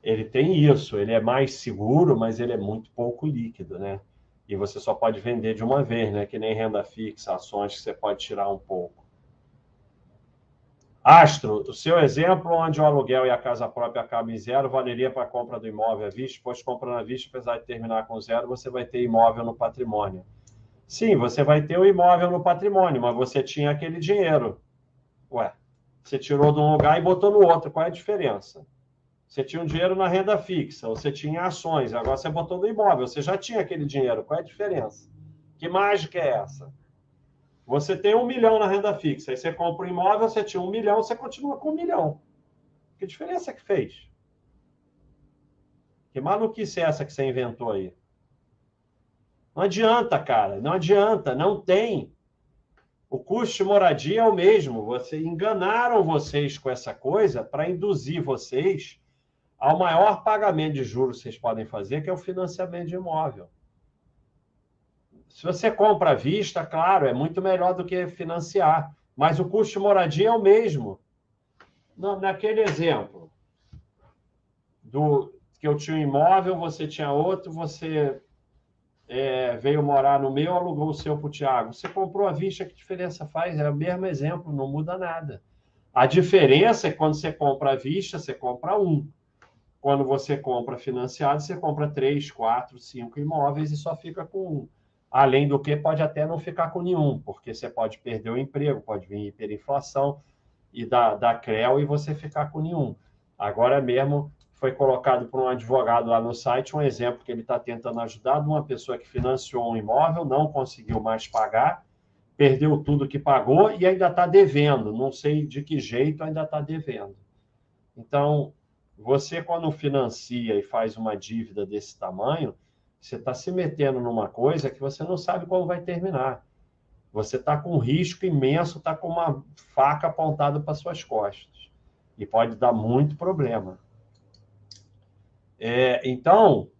ele 0.00 0.24
tem 0.24 0.64
isso, 0.64 0.96
ele 0.96 1.10
é 1.10 1.20
mais 1.20 1.54
seguro, 1.54 2.16
mas 2.16 2.38
ele 2.38 2.52
é 2.52 2.56
muito 2.56 2.88
pouco 2.92 3.26
líquido, 3.26 3.80
né? 3.80 4.00
E 4.48 4.54
você 4.54 4.78
só 4.78 4.94
pode 4.94 5.18
vender 5.18 5.54
de 5.54 5.64
uma 5.64 5.82
vez, 5.82 6.12
né? 6.12 6.24
Que 6.24 6.38
nem 6.38 6.54
renda 6.54 6.84
fixa, 6.84 7.34
ações 7.34 7.74
que 7.74 7.80
você 7.80 7.92
pode 7.92 8.20
tirar 8.20 8.48
um 8.48 8.58
pouco. 8.58 9.03
Astro, 11.06 11.62
o 11.68 11.74
seu 11.74 11.98
exemplo 11.98 12.50
onde 12.50 12.80
o 12.80 12.84
aluguel 12.86 13.26
e 13.26 13.30
a 13.30 13.36
casa 13.36 13.68
própria 13.68 14.00
acabam 14.00 14.34
em 14.34 14.38
zero 14.38 14.70
valeria 14.70 15.10
para 15.10 15.24
a 15.24 15.26
compra 15.26 15.60
do 15.60 15.68
imóvel 15.68 16.06
à 16.06 16.08
vista, 16.08 16.40
pois 16.42 16.62
comprando 16.62 16.96
à 16.96 17.02
vista, 17.02 17.28
apesar 17.28 17.58
de 17.58 17.66
terminar 17.66 18.06
com 18.06 18.18
zero, 18.18 18.48
você 18.48 18.70
vai 18.70 18.86
ter 18.86 19.02
imóvel 19.02 19.44
no 19.44 19.54
patrimônio. 19.54 20.24
Sim, 20.88 21.14
você 21.14 21.44
vai 21.44 21.60
ter 21.60 21.78
o 21.78 21.84
imóvel 21.84 22.30
no 22.30 22.42
patrimônio, 22.42 23.02
mas 23.02 23.14
você 23.14 23.42
tinha 23.42 23.70
aquele 23.70 24.00
dinheiro. 24.00 24.58
Ué, 25.30 25.52
você 26.02 26.18
tirou 26.18 26.50
de 26.50 26.60
um 26.60 26.72
lugar 26.72 26.98
e 26.98 27.02
botou 27.02 27.30
no 27.30 27.46
outro, 27.46 27.70
qual 27.70 27.84
é 27.84 27.88
a 27.88 27.92
diferença? 27.92 28.66
Você 29.28 29.44
tinha 29.44 29.60
um 29.60 29.66
dinheiro 29.66 29.94
na 29.94 30.08
renda 30.08 30.38
fixa, 30.38 30.88
você 30.88 31.12
tinha 31.12 31.42
ações, 31.42 31.92
agora 31.92 32.16
você 32.16 32.30
botou 32.30 32.56
no 32.56 32.66
imóvel, 32.66 33.06
você 33.06 33.20
já 33.20 33.36
tinha 33.36 33.60
aquele 33.60 33.84
dinheiro, 33.84 34.24
qual 34.24 34.40
é 34.40 34.42
a 34.42 34.46
diferença? 34.46 35.06
Que 35.58 35.68
mágica 35.68 36.18
é 36.18 36.30
essa? 36.30 36.72
Você 37.66 37.96
tem 37.96 38.14
um 38.14 38.26
milhão 38.26 38.58
na 38.58 38.66
renda 38.66 38.94
fixa, 38.94 39.30
aí 39.30 39.36
você 39.36 39.52
compra 39.52 39.86
um 39.86 39.90
imóvel, 39.90 40.28
você 40.28 40.44
tinha 40.44 40.60
um 40.60 40.70
milhão, 40.70 41.02
você 41.02 41.16
continua 41.16 41.56
com 41.56 41.70
um 41.70 41.74
milhão. 41.74 42.20
Que 42.98 43.06
diferença 43.06 43.52
que 43.52 43.62
fez? 43.62 44.08
Que 46.12 46.20
maluquice 46.20 46.80
é 46.80 46.84
essa 46.84 47.04
que 47.04 47.12
você 47.12 47.24
inventou 47.24 47.72
aí? 47.72 47.92
Não 49.54 49.62
adianta, 49.62 50.18
cara, 50.18 50.60
não 50.60 50.72
adianta, 50.72 51.34
não 51.34 51.60
tem. 51.60 52.12
O 53.08 53.18
custo 53.18 53.56
de 53.56 53.64
moradia 53.64 54.20
é 54.20 54.24
o 54.24 54.34
mesmo. 54.34 54.84
Você 54.84 55.20
enganaram 55.20 56.04
vocês 56.04 56.58
com 56.58 56.68
essa 56.68 56.92
coisa 56.92 57.42
para 57.44 57.68
induzir 57.70 58.22
vocês 58.22 59.00
ao 59.56 59.78
maior 59.78 60.24
pagamento 60.24 60.74
de 60.74 60.84
juros 60.84 61.18
que 61.18 61.22
vocês 61.22 61.38
podem 61.38 61.64
fazer, 61.64 62.02
que 62.02 62.10
é 62.10 62.12
o 62.12 62.18
financiamento 62.18 62.88
de 62.88 62.96
imóvel. 62.96 63.48
Se 65.34 65.44
você 65.44 65.68
compra 65.68 66.12
à 66.12 66.14
vista, 66.14 66.64
claro, 66.64 67.08
é 67.08 67.12
muito 67.12 67.42
melhor 67.42 67.74
do 67.74 67.84
que 67.84 68.06
financiar, 68.06 68.94
mas 69.16 69.40
o 69.40 69.44
custo 69.44 69.72
de 69.72 69.78
moradia 69.80 70.28
é 70.28 70.30
o 70.30 70.40
mesmo. 70.40 71.00
naquele 71.96 72.60
exemplo 72.60 73.28
do 74.80 75.34
que 75.58 75.66
eu 75.66 75.76
tinha 75.76 75.96
um 75.96 76.00
imóvel, 76.00 76.56
você 76.56 76.86
tinha 76.86 77.10
outro, 77.10 77.50
você 77.50 78.22
é, 79.08 79.56
veio 79.56 79.82
morar 79.82 80.20
no 80.20 80.32
meu, 80.32 80.54
alugou 80.54 80.90
o 80.90 80.94
seu 80.94 81.18
para 81.18 81.26
o 81.26 81.30
Tiago. 81.30 81.74
Você 81.74 81.88
comprou 81.88 82.28
à 82.28 82.32
vista, 82.32 82.64
que 82.64 82.72
diferença 82.72 83.26
faz? 83.26 83.58
É 83.58 83.68
o 83.68 83.74
mesmo 83.74 84.06
exemplo, 84.06 84.52
não 84.52 84.68
muda 84.68 84.96
nada. 84.96 85.42
A 85.92 86.06
diferença 86.06 86.86
é 86.86 86.92
que 86.92 86.96
quando 86.96 87.14
você 87.14 87.32
compra 87.32 87.72
à 87.72 87.76
vista, 87.76 88.20
você 88.20 88.32
compra 88.32 88.78
um. 88.78 89.08
Quando 89.80 90.04
você 90.04 90.36
compra 90.36 90.78
financiado, 90.78 91.42
você 91.42 91.56
compra 91.56 91.90
três, 91.90 92.30
quatro, 92.30 92.78
cinco 92.78 93.18
imóveis 93.18 93.72
e 93.72 93.76
só 93.76 93.96
fica 93.96 94.24
com 94.24 94.46
um. 94.46 94.68
Além 95.14 95.46
do 95.46 95.60
que, 95.60 95.76
pode 95.76 96.02
até 96.02 96.26
não 96.26 96.40
ficar 96.40 96.72
com 96.72 96.82
nenhum, 96.82 97.20
porque 97.20 97.54
você 97.54 97.70
pode 97.70 97.98
perder 97.98 98.30
o 98.30 98.36
emprego, 98.36 98.80
pode 98.80 99.06
vir 99.06 99.28
hiperinflação 99.28 100.20
e 100.72 100.84
dar, 100.84 101.14
dar 101.14 101.40
CREL 101.40 101.78
e 101.78 101.84
você 101.84 102.16
ficar 102.16 102.50
com 102.50 102.60
nenhum. 102.60 102.96
Agora 103.38 103.80
mesmo 103.80 104.32
foi 104.54 104.72
colocado 104.72 105.26
por 105.26 105.40
um 105.40 105.46
advogado 105.46 106.10
lá 106.10 106.20
no 106.20 106.34
site 106.34 106.74
um 106.74 106.82
exemplo 106.82 107.24
que 107.24 107.30
ele 107.30 107.42
está 107.42 107.60
tentando 107.60 108.00
ajudar 108.00 108.40
de 108.40 108.48
uma 108.48 108.64
pessoa 108.64 108.98
que 108.98 109.06
financiou 109.06 109.70
um 109.70 109.76
imóvel, 109.76 110.24
não 110.24 110.50
conseguiu 110.50 110.98
mais 110.98 111.28
pagar, 111.28 111.86
perdeu 112.36 112.76
tudo 112.82 113.06
que 113.06 113.16
pagou 113.16 113.70
e 113.70 113.86
ainda 113.86 114.08
está 114.08 114.26
devendo. 114.26 114.92
Não 114.92 115.12
sei 115.12 115.46
de 115.46 115.62
que 115.62 115.78
jeito 115.78 116.24
ainda 116.24 116.42
está 116.42 116.60
devendo. 116.60 117.14
Então, 117.96 118.52
você 118.98 119.40
quando 119.40 119.70
financia 119.70 120.58
e 120.58 120.62
faz 120.64 120.96
uma 120.96 121.16
dívida 121.16 121.64
desse 121.64 121.96
tamanho, 121.96 122.52
você 123.04 123.16
está 123.16 123.34
se 123.34 123.52
metendo 123.52 124.00
numa 124.00 124.28
coisa 124.28 124.70
que 124.70 124.80
você 124.80 125.04
não 125.04 125.18
sabe 125.18 125.44
como 125.44 125.66
vai 125.66 125.82
terminar. 125.82 126.42
Você 127.12 127.36
está 127.36 127.54
com 127.54 127.74
um 127.74 127.78
risco 127.78 128.24
imenso, 128.24 128.78
está 128.78 128.96
com 128.96 129.08
uma 129.08 129.44
faca 129.74 130.06
apontada 130.06 130.58
para 130.58 130.72
suas 130.72 131.04
costas. 131.04 131.70
E 132.16 132.24
pode 132.24 132.56
dar 132.56 132.72
muito 132.72 133.14
problema. 133.14 133.78
É, 135.60 136.00
então, 136.08 136.70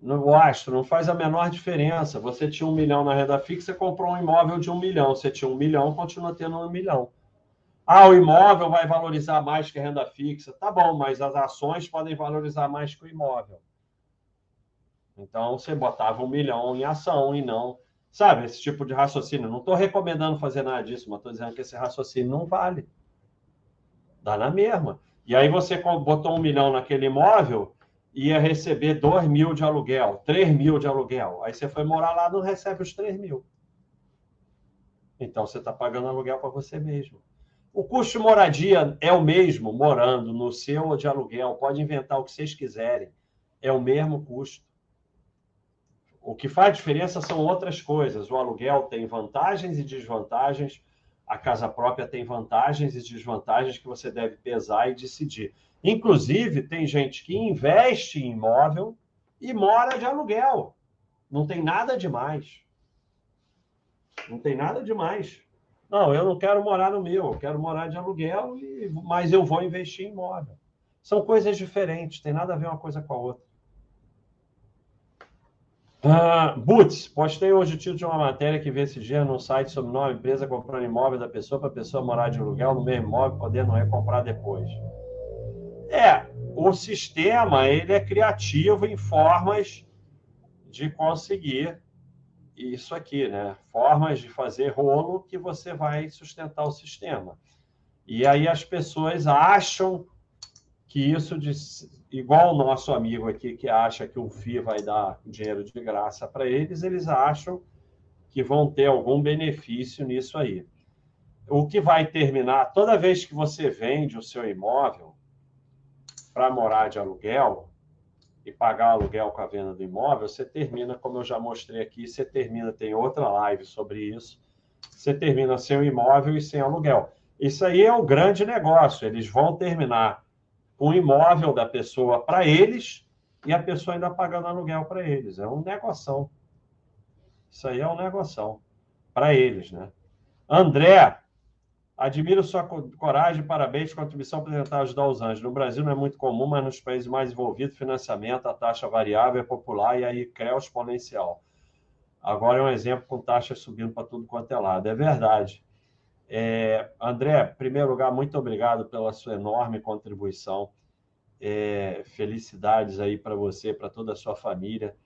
no 0.00 0.34
Astro, 0.34 0.74
não 0.74 0.82
faz 0.82 1.10
a 1.10 1.14
menor 1.14 1.50
diferença. 1.50 2.18
Você 2.20 2.48
tinha 2.48 2.66
um 2.66 2.74
milhão 2.74 3.04
na 3.04 3.12
renda 3.12 3.38
fixa, 3.38 3.74
comprou 3.74 4.14
um 4.14 4.18
imóvel 4.18 4.58
de 4.58 4.70
um 4.70 4.80
milhão. 4.80 5.14
Você 5.14 5.30
tinha 5.30 5.50
um 5.50 5.56
milhão, 5.56 5.94
continua 5.94 6.34
tendo 6.34 6.58
um 6.58 6.70
milhão. 6.70 7.10
Ah, 7.86 8.08
o 8.08 8.14
imóvel 8.14 8.70
vai 8.70 8.86
valorizar 8.86 9.42
mais 9.42 9.70
que 9.70 9.78
a 9.78 9.82
renda 9.82 10.06
fixa. 10.06 10.54
Tá 10.54 10.70
bom, 10.70 10.96
mas 10.96 11.20
as 11.20 11.36
ações 11.36 11.86
podem 11.86 12.16
valorizar 12.16 12.66
mais 12.66 12.94
que 12.94 13.04
o 13.04 13.08
imóvel. 13.08 13.60
Então, 15.16 15.58
você 15.58 15.74
botava 15.74 16.22
um 16.22 16.28
milhão 16.28 16.76
em 16.76 16.84
ação 16.84 17.34
e 17.34 17.42
não. 17.42 17.78
Sabe, 18.10 18.46
esse 18.46 18.60
tipo 18.60 18.84
de 18.84 18.94
raciocínio. 18.94 19.48
Não 19.48 19.58
estou 19.58 19.74
recomendando 19.74 20.38
fazer 20.38 20.62
nada 20.62 20.82
disso, 20.82 21.10
mas 21.10 21.18
estou 21.18 21.32
dizendo 21.32 21.54
que 21.54 21.60
esse 21.60 21.76
raciocínio 21.76 22.30
não 22.30 22.46
vale. 22.46 22.88
Dá 24.22 24.36
na 24.36 24.50
mesma. 24.50 24.98
E 25.26 25.36
aí 25.36 25.48
você 25.48 25.76
botou 25.76 26.36
um 26.36 26.40
milhão 26.40 26.72
naquele 26.72 27.06
imóvel, 27.06 27.74
ia 28.14 28.38
receber 28.38 28.94
dois 28.94 29.28
mil 29.28 29.52
de 29.52 29.62
aluguel, 29.62 30.22
três 30.24 30.48
mil 30.48 30.78
de 30.78 30.86
aluguel. 30.86 31.42
Aí 31.44 31.52
você 31.52 31.68
foi 31.68 31.84
morar 31.84 32.14
lá, 32.14 32.30
não 32.30 32.40
recebe 32.40 32.82
os 32.82 32.94
três 32.94 33.18
mil. 33.18 33.44
Então 35.20 35.46
você 35.46 35.58
está 35.58 35.72
pagando 35.72 36.08
aluguel 36.08 36.38
para 36.38 36.48
você 36.48 36.78
mesmo. 36.78 37.20
O 37.72 37.84
custo 37.84 38.16
de 38.16 38.24
moradia 38.24 38.96
é 39.00 39.12
o 39.12 39.20
mesmo, 39.20 39.72
morando 39.72 40.32
no 40.32 40.50
seu 40.50 40.88
ou 40.88 40.96
de 40.96 41.06
aluguel. 41.06 41.56
Pode 41.56 41.82
inventar 41.82 42.18
o 42.18 42.24
que 42.24 42.32
vocês 42.32 42.54
quiserem. 42.54 43.10
É 43.60 43.70
o 43.70 43.80
mesmo 43.80 44.24
custo. 44.24 44.64
O 46.26 46.34
que 46.34 46.48
faz 46.48 46.76
diferença 46.76 47.20
são 47.20 47.38
outras 47.38 47.80
coisas. 47.80 48.28
O 48.32 48.36
aluguel 48.36 48.82
tem 48.90 49.06
vantagens 49.06 49.78
e 49.78 49.84
desvantagens, 49.84 50.82
a 51.24 51.38
casa 51.38 51.68
própria 51.68 52.04
tem 52.04 52.24
vantagens 52.24 52.96
e 52.96 53.14
desvantagens 53.14 53.78
que 53.78 53.86
você 53.86 54.10
deve 54.10 54.34
pesar 54.38 54.90
e 54.90 54.96
decidir. 54.96 55.54
Inclusive, 55.84 56.64
tem 56.64 56.84
gente 56.84 57.24
que 57.24 57.36
investe 57.36 58.18
em 58.18 58.32
imóvel 58.32 58.98
e 59.40 59.54
mora 59.54 59.96
de 59.96 60.04
aluguel. 60.04 60.74
Não 61.30 61.46
tem 61.46 61.62
nada 61.62 61.96
demais. 61.96 62.60
Não 64.28 64.40
tem 64.40 64.56
nada 64.56 64.82
demais. 64.82 65.40
Não, 65.88 66.12
eu 66.12 66.24
não 66.24 66.36
quero 66.36 66.60
morar 66.64 66.90
no 66.90 67.00
meu, 67.00 67.26
eu 67.26 67.38
quero 67.38 67.56
morar 67.56 67.86
de 67.86 67.96
aluguel, 67.96 68.56
mas 69.04 69.32
eu 69.32 69.44
vou 69.44 69.62
investir 69.62 70.06
em 70.06 70.10
imóvel. 70.10 70.58
São 71.00 71.24
coisas 71.24 71.56
diferentes, 71.56 72.20
tem 72.20 72.32
nada 72.32 72.52
a 72.52 72.56
ver 72.56 72.66
uma 72.66 72.78
coisa 72.78 73.00
com 73.00 73.14
a 73.14 73.16
outra. 73.16 73.45
Uh, 76.04 76.60
Boots, 76.60 77.08
postei 77.08 77.52
hoje 77.52 77.74
o 77.74 77.78
título 77.78 77.96
de 77.96 78.04
uma 78.04 78.18
matéria 78.18 78.60
que 78.60 78.70
vê 78.70 78.82
esse 78.82 79.00
dia 79.00 79.24
no 79.24 79.40
site 79.40 79.70
sobre 79.70 79.90
nova 79.90 80.12
empresa 80.12 80.46
comprando 80.46 80.84
imóvel 80.84 81.18
da 81.18 81.28
pessoa 81.28 81.58
para 81.58 81.68
a 81.68 81.72
pessoa 81.72 82.04
morar 82.04 82.28
de 82.28 82.38
aluguel 82.38 82.74
no 82.74 82.84
mesmo 82.84 83.08
imóvel, 83.08 83.38
podendo 83.38 83.72
recomprar 83.72 84.22
depois. 84.22 84.68
É, 85.88 86.26
o 86.54 86.72
sistema 86.72 87.68
ele 87.68 87.92
é 87.92 88.00
criativo 88.00 88.84
em 88.86 88.96
formas 88.96 89.84
de 90.70 90.90
conseguir 90.90 91.80
isso 92.56 92.94
aqui, 92.94 93.28
né? 93.28 93.56
Formas 93.72 94.18
de 94.18 94.28
fazer 94.28 94.68
rolo 94.68 95.22
que 95.22 95.38
você 95.38 95.74
vai 95.74 96.08
sustentar 96.10 96.64
o 96.64 96.70
sistema. 96.70 97.38
E 98.06 98.26
aí 98.26 98.46
as 98.46 98.62
pessoas 98.62 99.26
acham 99.26 100.06
que 100.88 101.00
isso 101.00 101.38
de, 101.38 101.50
igual 102.10 102.54
o 102.54 102.58
nosso 102.58 102.92
amigo 102.92 103.28
aqui 103.28 103.56
que 103.56 103.68
acha 103.68 104.06
que 104.06 104.18
o 104.18 104.30
FI 104.30 104.60
vai 104.60 104.80
dar 104.82 105.20
dinheiro 105.26 105.64
de 105.64 105.72
graça 105.80 106.26
para 106.26 106.46
eles, 106.46 106.82
eles 106.82 107.08
acham 107.08 107.62
que 108.30 108.42
vão 108.42 108.70
ter 108.70 108.86
algum 108.86 109.20
benefício 109.20 110.06
nisso 110.06 110.38
aí. 110.38 110.66
O 111.48 111.66
que 111.66 111.80
vai 111.80 112.06
terminar, 112.06 112.66
toda 112.66 112.98
vez 112.98 113.24
que 113.24 113.34
você 113.34 113.70
vende 113.70 114.18
o 114.18 114.22
seu 114.22 114.48
imóvel 114.48 115.14
para 116.34 116.50
morar 116.50 116.88
de 116.88 116.98
aluguel 116.98 117.70
e 118.44 118.52
pagar 118.52 118.90
aluguel 118.90 119.30
com 119.30 119.40
a 119.40 119.46
venda 119.46 119.74
do 119.74 119.82
imóvel, 119.82 120.28
você 120.28 120.44
termina, 120.44 120.94
como 120.94 121.18
eu 121.18 121.24
já 121.24 121.38
mostrei 121.38 121.82
aqui, 121.82 122.06
você 122.06 122.24
termina, 122.24 122.72
tem 122.72 122.94
outra 122.94 123.28
live 123.28 123.64
sobre 123.64 124.14
isso, 124.14 124.40
você 124.90 125.14
termina 125.14 125.56
sem 125.58 125.78
o 125.78 125.84
imóvel 125.84 126.36
e 126.36 126.40
sem 126.40 126.60
aluguel. 126.60 127.10
Isso 127.38 127.64
aí 127.64 127.82
é 127.82 127.92
o 127.92 128.02
grande 128.02 128.44
negócio. 128.44 129.06
Eles 129.06 129.28
vão 129.28 129.56
terminar 129.56 130.25
com 130.76 130.90
o 130.90 130.94
imóvel 130.94 131.52
da 131.52 131.66
pessoa 131.66 132.22
para 132.24 132.46
eles 132.46 133.06
e 133.46 133.52
a 133.52 133.62
pessoa 133.62 133.94
ainda 133.94 134.10
pagando 134.10 134.46
aluguel 134.46 134.84
para 134.84 135.08
eles. 135.08 135.38
É 135.38 135.46
um 135.46 135.62
negócio. 135.62 136.30
Isso 137.50 137.68
aí 137.68 137.80
é 137.80 137.88
um 137.88 137.96
negócio 137.96 138.60
para 139.14 139.32
eles, 139.34 139.72
né? 139.72 139.90
André, 140.48 141.18
admiro 141.96 142.42
sua 142.42 142.62
coragem, 142.64 143.42
parabéns, 143.42 143.94
contribuição 143.94 144.44
tentar 144.44 144.80
ajudar 144.80 145.08
os 145.08 145.22
anjos. 145.22 145.42
No 145.42 145.50
Brasil 145.50 145.82
não 145.82 145.92
é 145.92 145.94
muito 145.94 146.18
comum, 146.18 146.46
mas 146.46 146.64
nos 146.64 146.80
países 146.80 147.08
mais 147.08 147.32
envolvidos, 147.32 147.78
financiamento, 147.78 148.46
a 148.46 148.54
taxa 148.54 148.88
variável 148.88 149.40
é 149.40 149.44
popular 149.44 149.98
e 149.98 150.04
aí 150.04 150.26
CREO 150.26 150.58
exponencial. 150.58 151.42
Agora 152.22 152.58
é 152.58 152.62
um 152.62 152.68
exemplo 152.68 153.06
com 153.06 153.20
taxas 153.20 153.60
subindo 153.60 153.92
para 153.92 154.06
tudo 154.06 154.26
quanto 154.26 154.52
é 154.52 154.58
lado. 154.58 154.88
É 154.88 154.94
verdade. 154.94 155.64
É, 156.28 156.90
André, 157.00 157.50
em 157.52 157.54
primeiro 157.54 157.90
lugar, 157.90 158.12
muito 158.12 158.36
obrigado 158.36 158.86
pela 158.86 159.12
sua 159.12 159.34
enorme 159.34 159.80
contribuição. 159.80 160.70
É, 161.40 162.02
felicidades 162.04 162.98
aí 162.98 163.18
para 163.18 163.34
você, 163.34 163.72
para 163.72 163.90
toda 163.90 164.12
a 164.12 164.16
sua 164.16 164.34
família, 164.34 164.96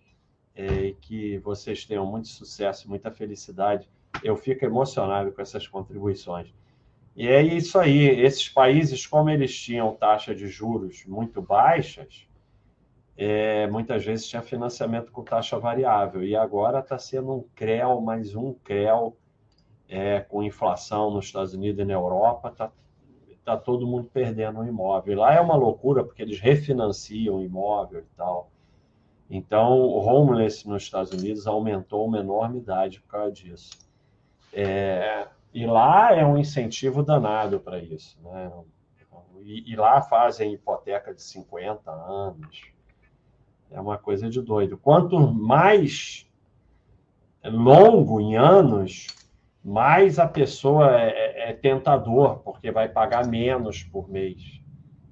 é, 0.55 0.95
que 1.01 1.39
vocês 1.39 1.85
tenham 1.85 2.07
muito 2.07 2.29
sucesso, 2.29 2.89
muita 2.89 3.11
felicidade. 3.11 3.89
Eu 4.23 4.37
fico 4.37 4.65
emocionado 4.65 5.33
com 5.33 5.43
essas 5.43 5.67
contribuições. 5.67 6.53
E 7.17 7.29
é 7.29 7.43
isso 7.43 7.79
aí. 7.79 8.09
Esses 8.21 8.49
países, 8.49 9.07
como 9.07 9.29
eles 9.31 9.57
tinham 9.59 9.95
taxa 9.95 10.35
de 10.35 10.47
juros 10.49 11.05
muito 11.07 11.43
baixas, 11.43 12.27
é, 13.17 13.67
muitas 13.67 14.05
vezes 14.05 14.27
tinha 14.27 14.41
financiamento 14.41 15.13
com 15.13 15.23
taxa 15.23 15.59
variável. 15.59 16.25
E 16.25 16.35
agora 16.35 16.79
está 16.79 16.99
sendo 16.99 17.33
um 17.33 17.45
CREL 17.55 18.01
mais 18.01 18.35
um 18.35 18.55
CREL 18.55 19.17
é, 19.91 20.21
com 20.21 20.43
inflação 20.43 21.11
nos 21.11 21.27
Estados 21.27 21.53
Unidos 21.53 21.83
e 21.83 21.85
na 21.85 21.95
Europa, 21.95 22.49
está 22.49 22.71
tá 23.45 23.57
todo 23.57 23.87
mundo 23.87 24.09
perdendo 24.13 24.61
o 24.61 24.67
imóvel. 24.67 25.19
Lá 25.19 25.35
é 25.35 25.41
uma 25.41 25.57
loucura, 25.57 26.05
porque 26.05 26.23
eles 26.23 26.39
refinanciam 26.39 27.37
o 27.37 27.43
imóvel 27.43 28.01
e 28.01 28.17
tal. 28.17 28.51
Então, 29.29 29.81
o 29.81 29.99
homeless 29.99 30.69
nos 30.69 30.85
Estados 30.85 31.11
Unidos 31.11 31.47
aumentou 31.47 32.07
uma 32.07 32.19
enormidade 32.19 33.01
por 33.01 33.09
causa 33.09 33.33
disso. 33.33 33.71
É, 34.53 35.27
e 35.53 35.67
lá 35.67 36.15
é 36.15 36.25
um 36.25 36.39
incentivo 36.39 37.03
danado 37.03 37.59
para 37.59 37.79
isso. 37.81 38.17
Né? 38.23 38.53
E, 39.41 39.73
e, 39.73 39.77
lá 39.77 40.01
fazem 40.03 40.53
hipoteca 40.53 41.13
de 41.13 41.23
50 41.23 41.91
anos. 41.91 42.71
É 43.71 43.81
uma 43.81 43.99
coisa 43.99 44.29
de 44.29 44.41
doido. 44.41 44.77
Quanto 44.77 45.19
mais 45.19 46.27
longo 47.45 48.21
em 48.21 48.37
anos, 48.37 49.07
mais 49.63 50.19
a 50.19 50.27
pessoa 50.27 50.99
é, 51.01 51.11
é, 51.11 51.51
é 51.51 51.53
tentador, 51.53 52.39
porque 52.39 52.71
vai 52.71 52.89
pagar 52.89 53.27
menos 53.27 53.83
por 53.83 54.09
mês. 54.09 54.61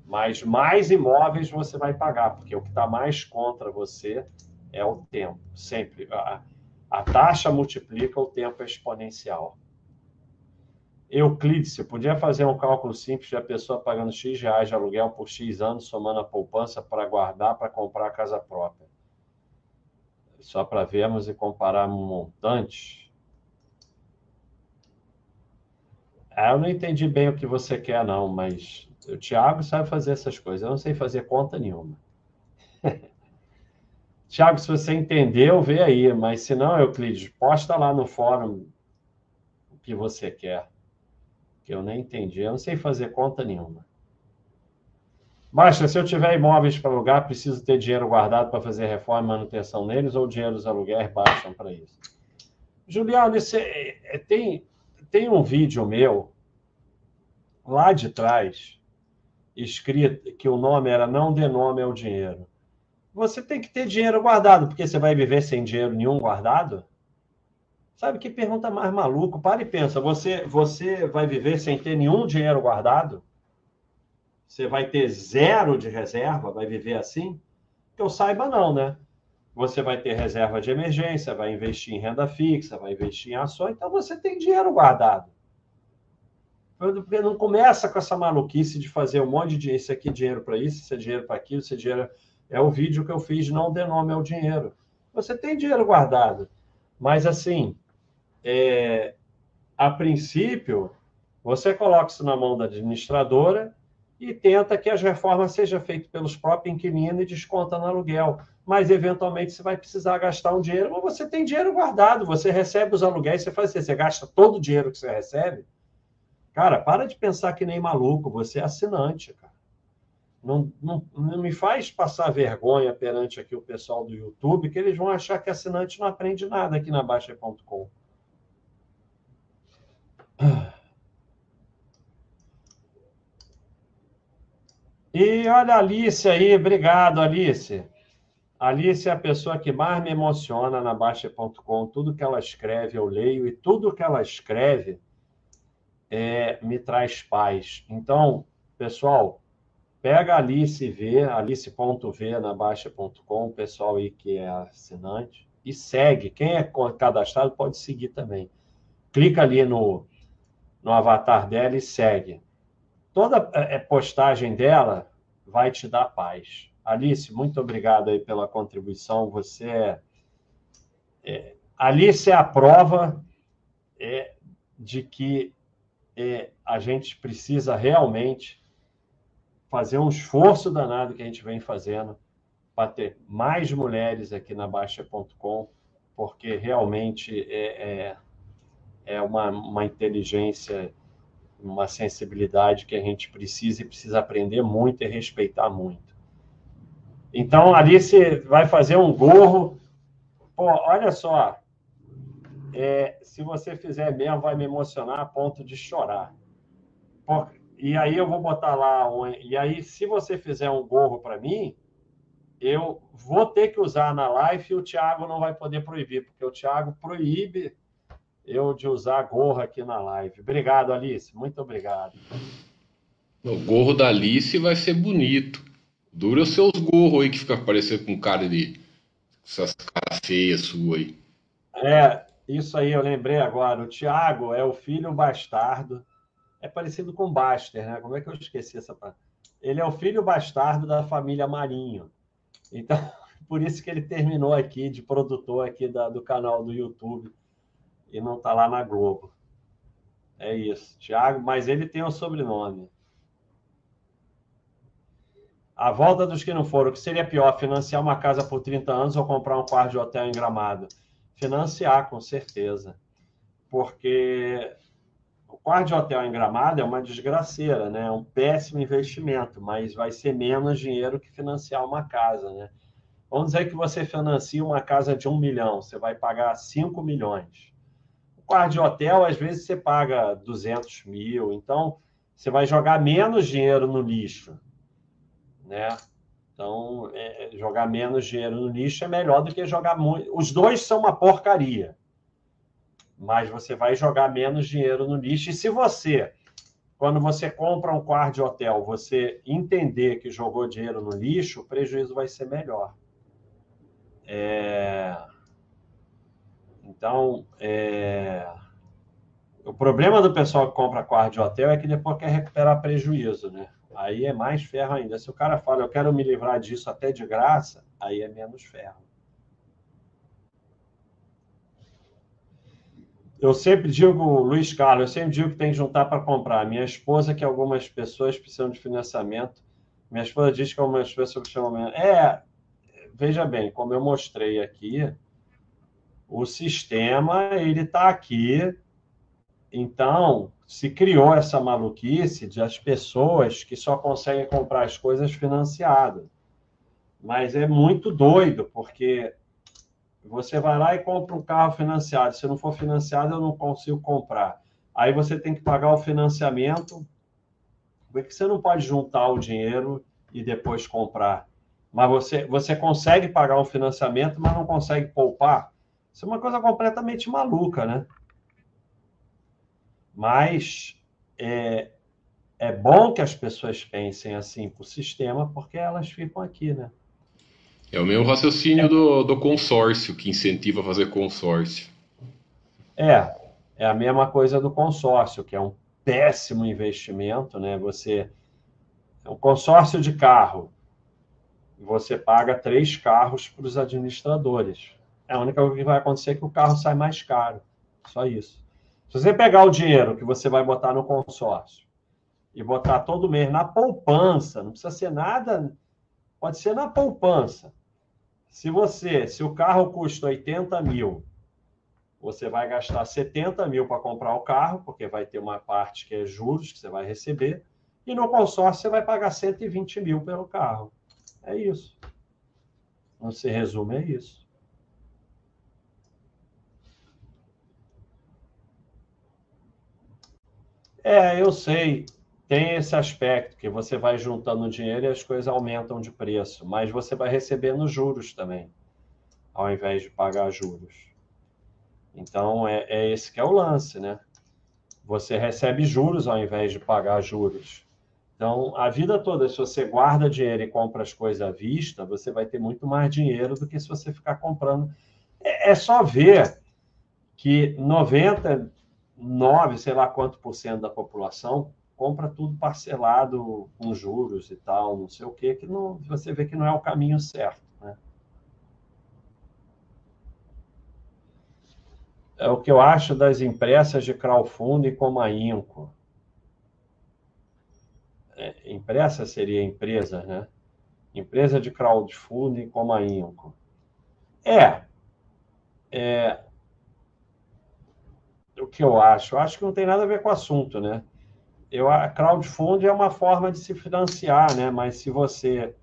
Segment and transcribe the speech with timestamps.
[0.07, 4.26] Mas mais imóveis você vai pagar, porque o que está mais contra você
[4.72, 5.38] é o tempo.
[5.55, 6.09] Sempre.
[6.11, 6.40] A,
[6.90, 9.59] a taxa multiplica, o tempo é exponencial.
[11.11, 15.11] Euclides, você podia fazer um cálculo simples de a pessoa pagando X reais de aluguel
[15.11, 18.86] por X anos, somando a poupança para guardar para comprar a casa própria.
[20.38, 23.07] Só para vermos e comparar montantes.
[26.41, 30.12] Ah, eu não entendi bem o que você quer, não, mas o Thiago sabe fazer
[30.12, 30.62] essas coisas.
[30.62, 31.99] Eu não sei fazer conta nenhuma.
[34.28, 36.14] Tiago, se você entendeu, vê aí.
[36.14, 38.68] Mas se não, Euclides, posta lá no fórum
[39.68, 40.68] o que você quer.
[41.64, 42.41] Que eu nem entendi.
[42.41, 43.84] Eu não sei fazer conta nenhuma.
[45.51, 49.39] Baixa, se eu tiver imóveis para alugar, preciso ter dinheiro guardado para fazer reforma e
[49.39, 51.99] manutenção neles ou dinheiro dos aluguéis baixam para isso?
[52.86, 54.64] Juliano, você é, é, tem,
[55.11, 56.32] tem um vídeo meu
[57.64, 58.80] lá de trás,
[59.54, 62.48] escrito que o nome era Não dê nome ao dinheiro.
[63.12, 66.84] Você tem que ter dinheiro guardado, porque você vai viver sem dinheiro nenhum guardado?
[67.96, 69.40] Sabe que pergunta mais maluco?
[69.40, 73.24] Para e pensa, você, você vai viver sem ter nenhum dinheiro guardado?
[74.46, 76.52] Você vai ter zero de reserva?
[76.52, 77.40] Vai viver assim?
[77.96, 78.96] Que eu saiba, não, né?
[79.59, 83.72] Você vai ter reserva de emergência, vai investir em renda fixa, vai investir em ações,
[83.72, 85.32] então você tem dinheiro guardado.
[86.78, 90.12] Porque não começa com essa maluquice de fazer um monte de dinheiro, isso aqui é
[90.12, 92.09] dinheiro para isso, isso é dinheiro para aquilo, isso é dinheiro.
[92.48, 94.72] É o vídeo que eu fiz, não dê nome ao dinheiro.
[95.12, 96.48] Você tem dinheiro guardado.
[96.96, 97.74] Mas assim,
[98.44, 99.16] é...
[99.76, 100.92] a princípio,
[101.42, 103.74] você coloca isso na mão da administradora
[104.20, 108.38] e tenta que as reformas sejam feitas pelos próprios inquilinos e desconta no aluguel
[108.68, 112.94] mas eventualmente você vai precisar gastar um dinheiro, mas você tem dinheiro guardado, você recebe
[112.94, 115.64] os aluguéis, você faz assim, você gasta todo o dinheiro que você recebe.
[116.52, 119.54] Cara, para de pensar que nem maluco, você é assinante, cara.
[120.44, 124.98] Não, não, não me faz passar vergonha perante aqui o pessoal do YouTube, que eles
[124.98, 127.88] vão achar que assinante não aprende nada aqui na Baixa.com.
[135.14, 137.82] E olha a Alice aí, obrigado, Alice.
[138.59, 141.86] Alice é a pessoa que mais me emociona na Baixa.com.
[141.86, 145.00] Tudo que ela escreve eu leio e tudo que ela escreve
[146.11, 147.84] é, me traz paz.
[147.88, 148.44] Então,
[148.76, 149.40] pessoal,
[150.02, 156.28] pega a Alice vê, alice.v na Baixa.com, o pessoal aí que é assinante, e segue.
[156.28, 156.64] Quem é
[156.98, 158.50] cadastrado pode seguir também.
[159.12, 160.04] Clica ali no,
[160.82, 162.42] no avatar dela e segue.
[163.12, 165.09] Toda é, postagem dela
[165.46, 166.70] vai te dar paz.
[166.89, 169.28] Alice, muito obrigado aí pela contribuição.
[169.28, 170.01] Você é,
[171.22, 173.22] é Alice é a prova
[174.01, 174.32] é,
[174.78, 175.55] de que
[176.16, 178.64] é, a gente precisa realmente
[179.70, 182.16] fazer um esforço danado que a gente vem fazendo
[182.74, 185.68] para ter mais mulheres aqui na Baixa.com,
[186.16, 188.16] porque realmente é, é,
[189.05, 190.95] é uma, uma inteligência,
[191.61, 196.16] uma sensibilidade que a gente precisa e precisa aprender muito e respeitar muito.
[197.33, 199.79] Então, ali você vai fazer um gorro.
[200.57, 201.59] Pô, olha só.
[202.74, 206.35] é, se você fizer mesmo, vai me emocionar a ponto de chorar.
[207.26, 207.49] Por,
[207.79, 211.39] e aí eu vou botar lá, um, e aí se você fizer um gorro para
[211.39, 211.74] mim,
[212.61, 216.45] eu vou ter que usar na live e o Thiago não vai poder proibir, porque
[216.45, 217.72] o Thiago proíbe
[218.45, 220.41] eu de usar gorro aqui na live.
[220.41, 221.37] Obrigado, Alice.
[221.37, 222.14] Muito obrigado.
[223.45, 225.67] O gorro da Alice vai ser bonito.
[226.18, 228.80] Dura os seus gorros aí que fica parecendo com cara de.
[229.46, 231.18] essas caras feias suas aí.
[231.76, 233.84] É, isso aí eu lembrei agora.
[233.84, 236.04] O Thiago é o filho bastardo.
[236.60, 238.00] É parecido com Baster, né?
[238.00, 239.16] Como é que eu esqueci essa parte?
[239.62, 242.10] Ele é o filho bastardo da família Marinho.
[242.72, 242.98] Então,
[243.46, 247.32] por isso que ele terminou aqui de produtor aqui da, do canal do YouTube
[248.10, 249.32] e não está lá na Globo.
[250.36, 252.90] É isso, Thiago, mas ele tem o um sobrenome.
[255.79, 259.14] A volta dos que não foram, que seria pior, financiar uma casa por 30 anos
[259.14, 260.89] ou comprar um quarto de hotel em Gramado?
[261.37, 262.97] Financiar, com certeza.
[263.70, 264.74] Porque
[265.47, 268.07] o quarto de hotel em Gramado é uma desgraceira, né?
[268.07, 272.70] É um péssimo investimento, mas vai ser menos dinheiro que financiar uma casa, né?
[273.31, 277.72] Vamos dizer que você financia uma casa de um milhão, você vai pagar 5 milhões.
[278.37, 281.99] O quarto de hotel, às vezes, você paga 200 mil, então
[282.35, 284.59] você vai jogar menos dinheiro no lixo
[285.68, 285.96] né?
[286.54, 290.36] Então, é, é, jogar menos dinheiro no lixo é melhor do que jogar muito.
[290.36, 291.96] Os dois são uma porcaria,
[293.16, 295.50] mas você vai jogar menos dinheiro no lixo.
[295.50, 296.32] E se você,
[296.96, 301.64] quando você compra um quarto de hotel, você entender que jogou dinheiro no lixo, o
[301.64, 302.92] prejuízo vai ser melhor.
[304.26, 305.16] É...
[306.82, 308.48] Então, é...
[309.64, 313.48] o problema do pessoal que compra quarto de hotel é que depois quer recuperar prejuízo,
[313.50, 313.68] né?
[313.99, 315.18] Aí é mais ferro ainda.
[315.18, 318.62] Se o cara fala, eu quero me livrar disso até de graça, aí é menos
[318.62, 319.03] ferro.
[323.40, 326.64] Eu sempre digo, Luiz Carlos, eu sempre digo que tem que juntar para comprar.
[326.64, 329.61] Minha esposa, que algumas pessoas precisam de financiamento.
[330.09, 331.88] Minha esposa diz que algumas pessoas precisam.
[331.88, 332.40] É,
[333.14, 335.12] veja bem, como eu mostrei aqui,
[336.28, 338.76] o sistema ele está aqui.
[339.72, 346.24] Então, se criou essa maluquice de as pessoas que só conseguem comprar as coisas financiadas.
[347.22, 349.34] Mas é muito doido, porque
[350.24, 352.36] você vai lá e compra um carro financiado.
[352.36, 354.60] Se não for financiado, eu não consigo comprar.
[354.94, 357.06] Aí você tem que pagar o financiamento.
[358.10, 361.46] Porque você não pode juntar o dinheiro e depois comprar.
[361.92, 365.72] Mas você, você consegue pagar um financiamento, mas não consegue poupar.
[366.12, 368.06] Isso é uma coisa completamente maluca, né?
[370.18, 370.96] Mas
[371.38, 371.90] é,
[372.58, 376.90] é bom que as pessoas pensem assim para o sistema, porque elas ficam aqui, né?
[377.92, 378.88] É o mesmo raciocínio é.
[378.88, 381.88] do, do consórcio, que incentiva a fazer consórcio.
[382.96, 383.32] É,
[383.76, 385.72] é a mesma coisa do consórcio, que é um
[386.04, 387.78] péssimo investimento, né?
[387.78, 388.28] Você.
[389.24, 390.72] É um consórcio de carro.
[391.78, 394.90] Você paga três carros para os administradores.
[395.28, 397.60] É a única coisa que vai acontecer é que o carro sai mais caro.
[398.08, 398.66] Só isso.
[399.09, 401.86] Se você pegar o dinheiro que você vai botar no consórcio
[402.54, 405.74] e botar todo mês na poupança, não precisa ser nada,
[406.38, 407.72] pode ser na poupança.
[408.50, 411.24] Se você, se o carro custa 80 mil,
[412.20, 416.14] você vai gastar 70 mil para comprar o carro, porque vai ter uma parte que
[416.14, 417.64] é juros que você vai receber,
[418.06, 420.92] e no consórcio você vai pagar 120 mil pelo carro.
[421.42, 421.96] É isso.
[423.20, 424.47] Não se resume, é isso.
[431.11, 432.04] É, eu sei.
[432.46, 436.90] Tem esse aspecto que você vai juntando dinheiro e as coisas aumentam de preço, mas
[436.90, 438.70] você vai recebendo juros também,
[439.54, 441.09] ao invés de pagar juros.
[442.14, 444.20] Então, é, é esse que é o lance, né?
[445.02, 447.86] Você recebe juros ao invés de pagar juros.
[448.36, 452.30] Então, a vida toda, se você guarda dinheiro e compra as coisas à vista, você
[452.30, 454.94] vai ter muito mais dinheiro do que se você ficar comprando.
[455.40, 456.61] É, é só ver
[457.34, 458.70] que 90,
[459.18, 464.96] 9, sei lá quanto por cento da população compra tudo parcelado com juros e tal,
[464.96, 467.60] não sei o quê, que não, você vê que não é o caminho certo.
[467.80, 467.98] Né?
[472.38, 475.92] É o que eu acho das impressas de crowdfunding como a Inco.
[478.36, 480.46] É, impressa seria empresa, né?
[481.12, 483.52] Empresa de crowdfunding como a Inco.
[484.44, 484.84] É,
[485.90, 486.38] é,
[488.62, 489.34] o que eu acho?
[489.34, 491.02] Eu acho que não tem nada a ver com o assunto, né?
[491.70, 494.70] Eu, a crowdfunding é uma forma de se financiar, né?
[494.70, 495.74] Mas se você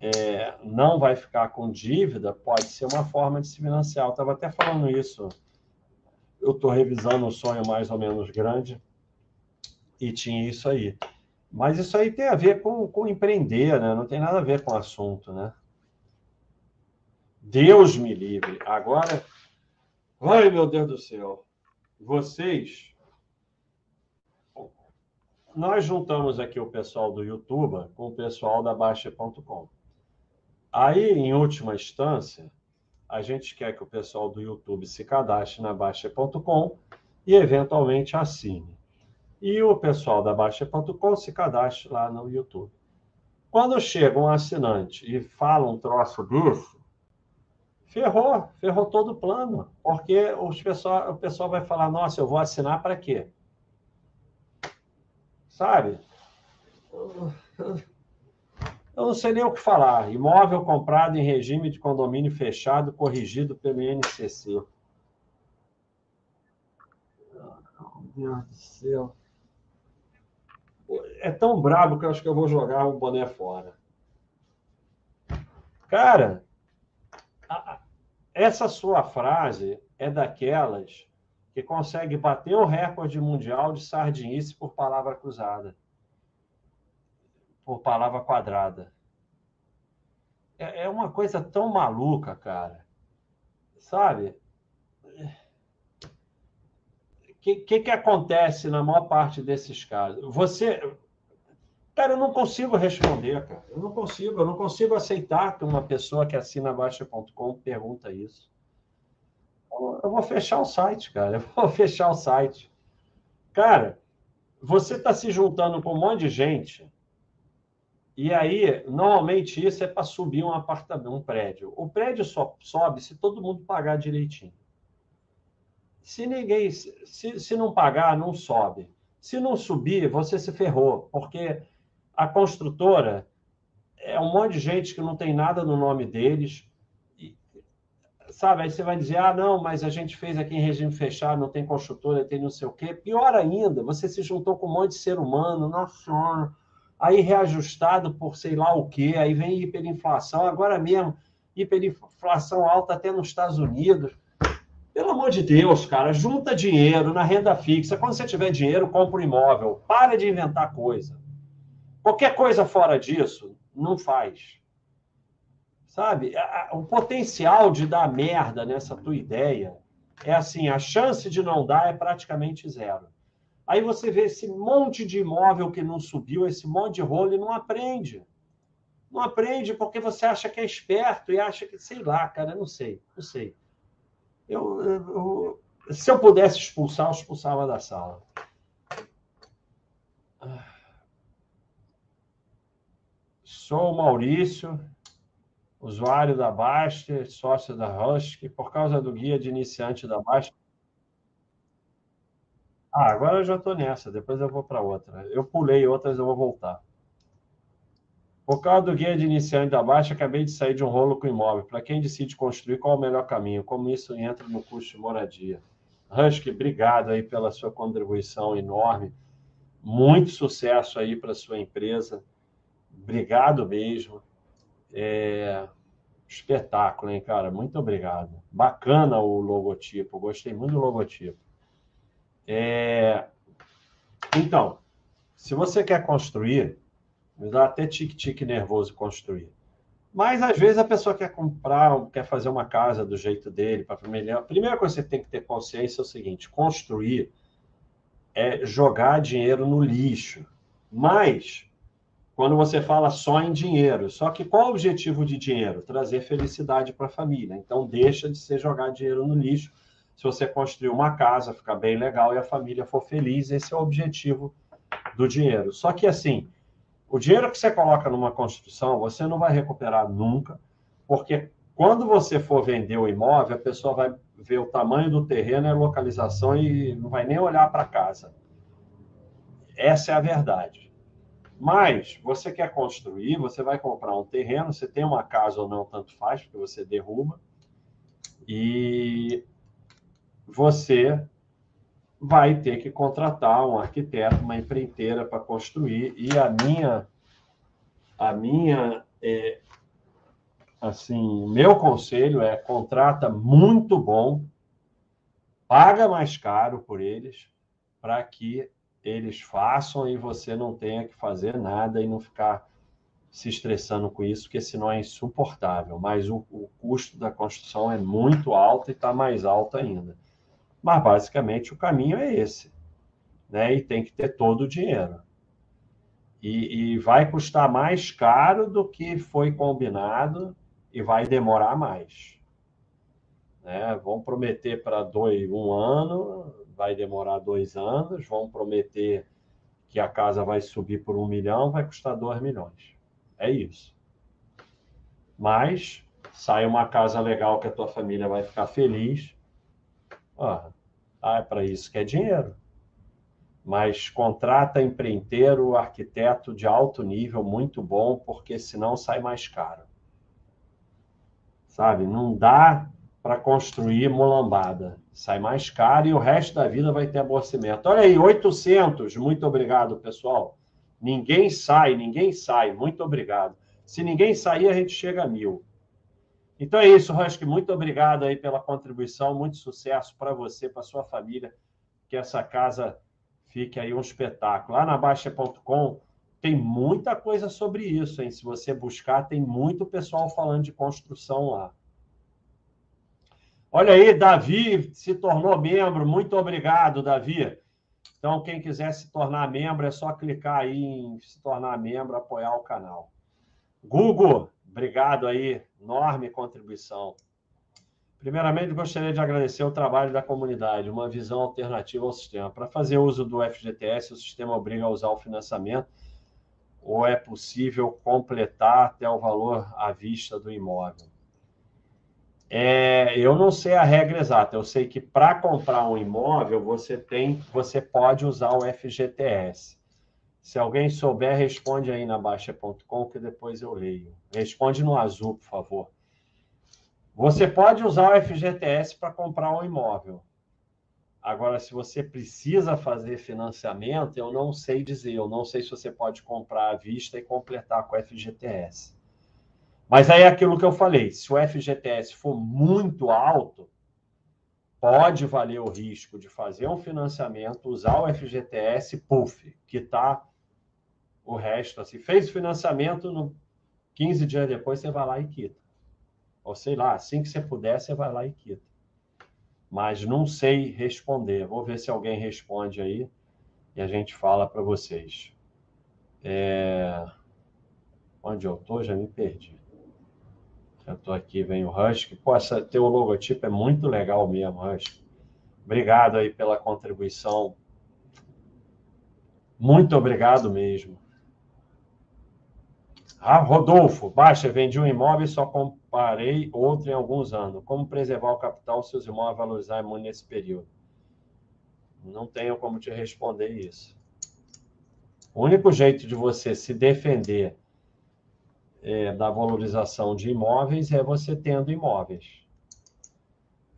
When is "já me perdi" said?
478.84-479.58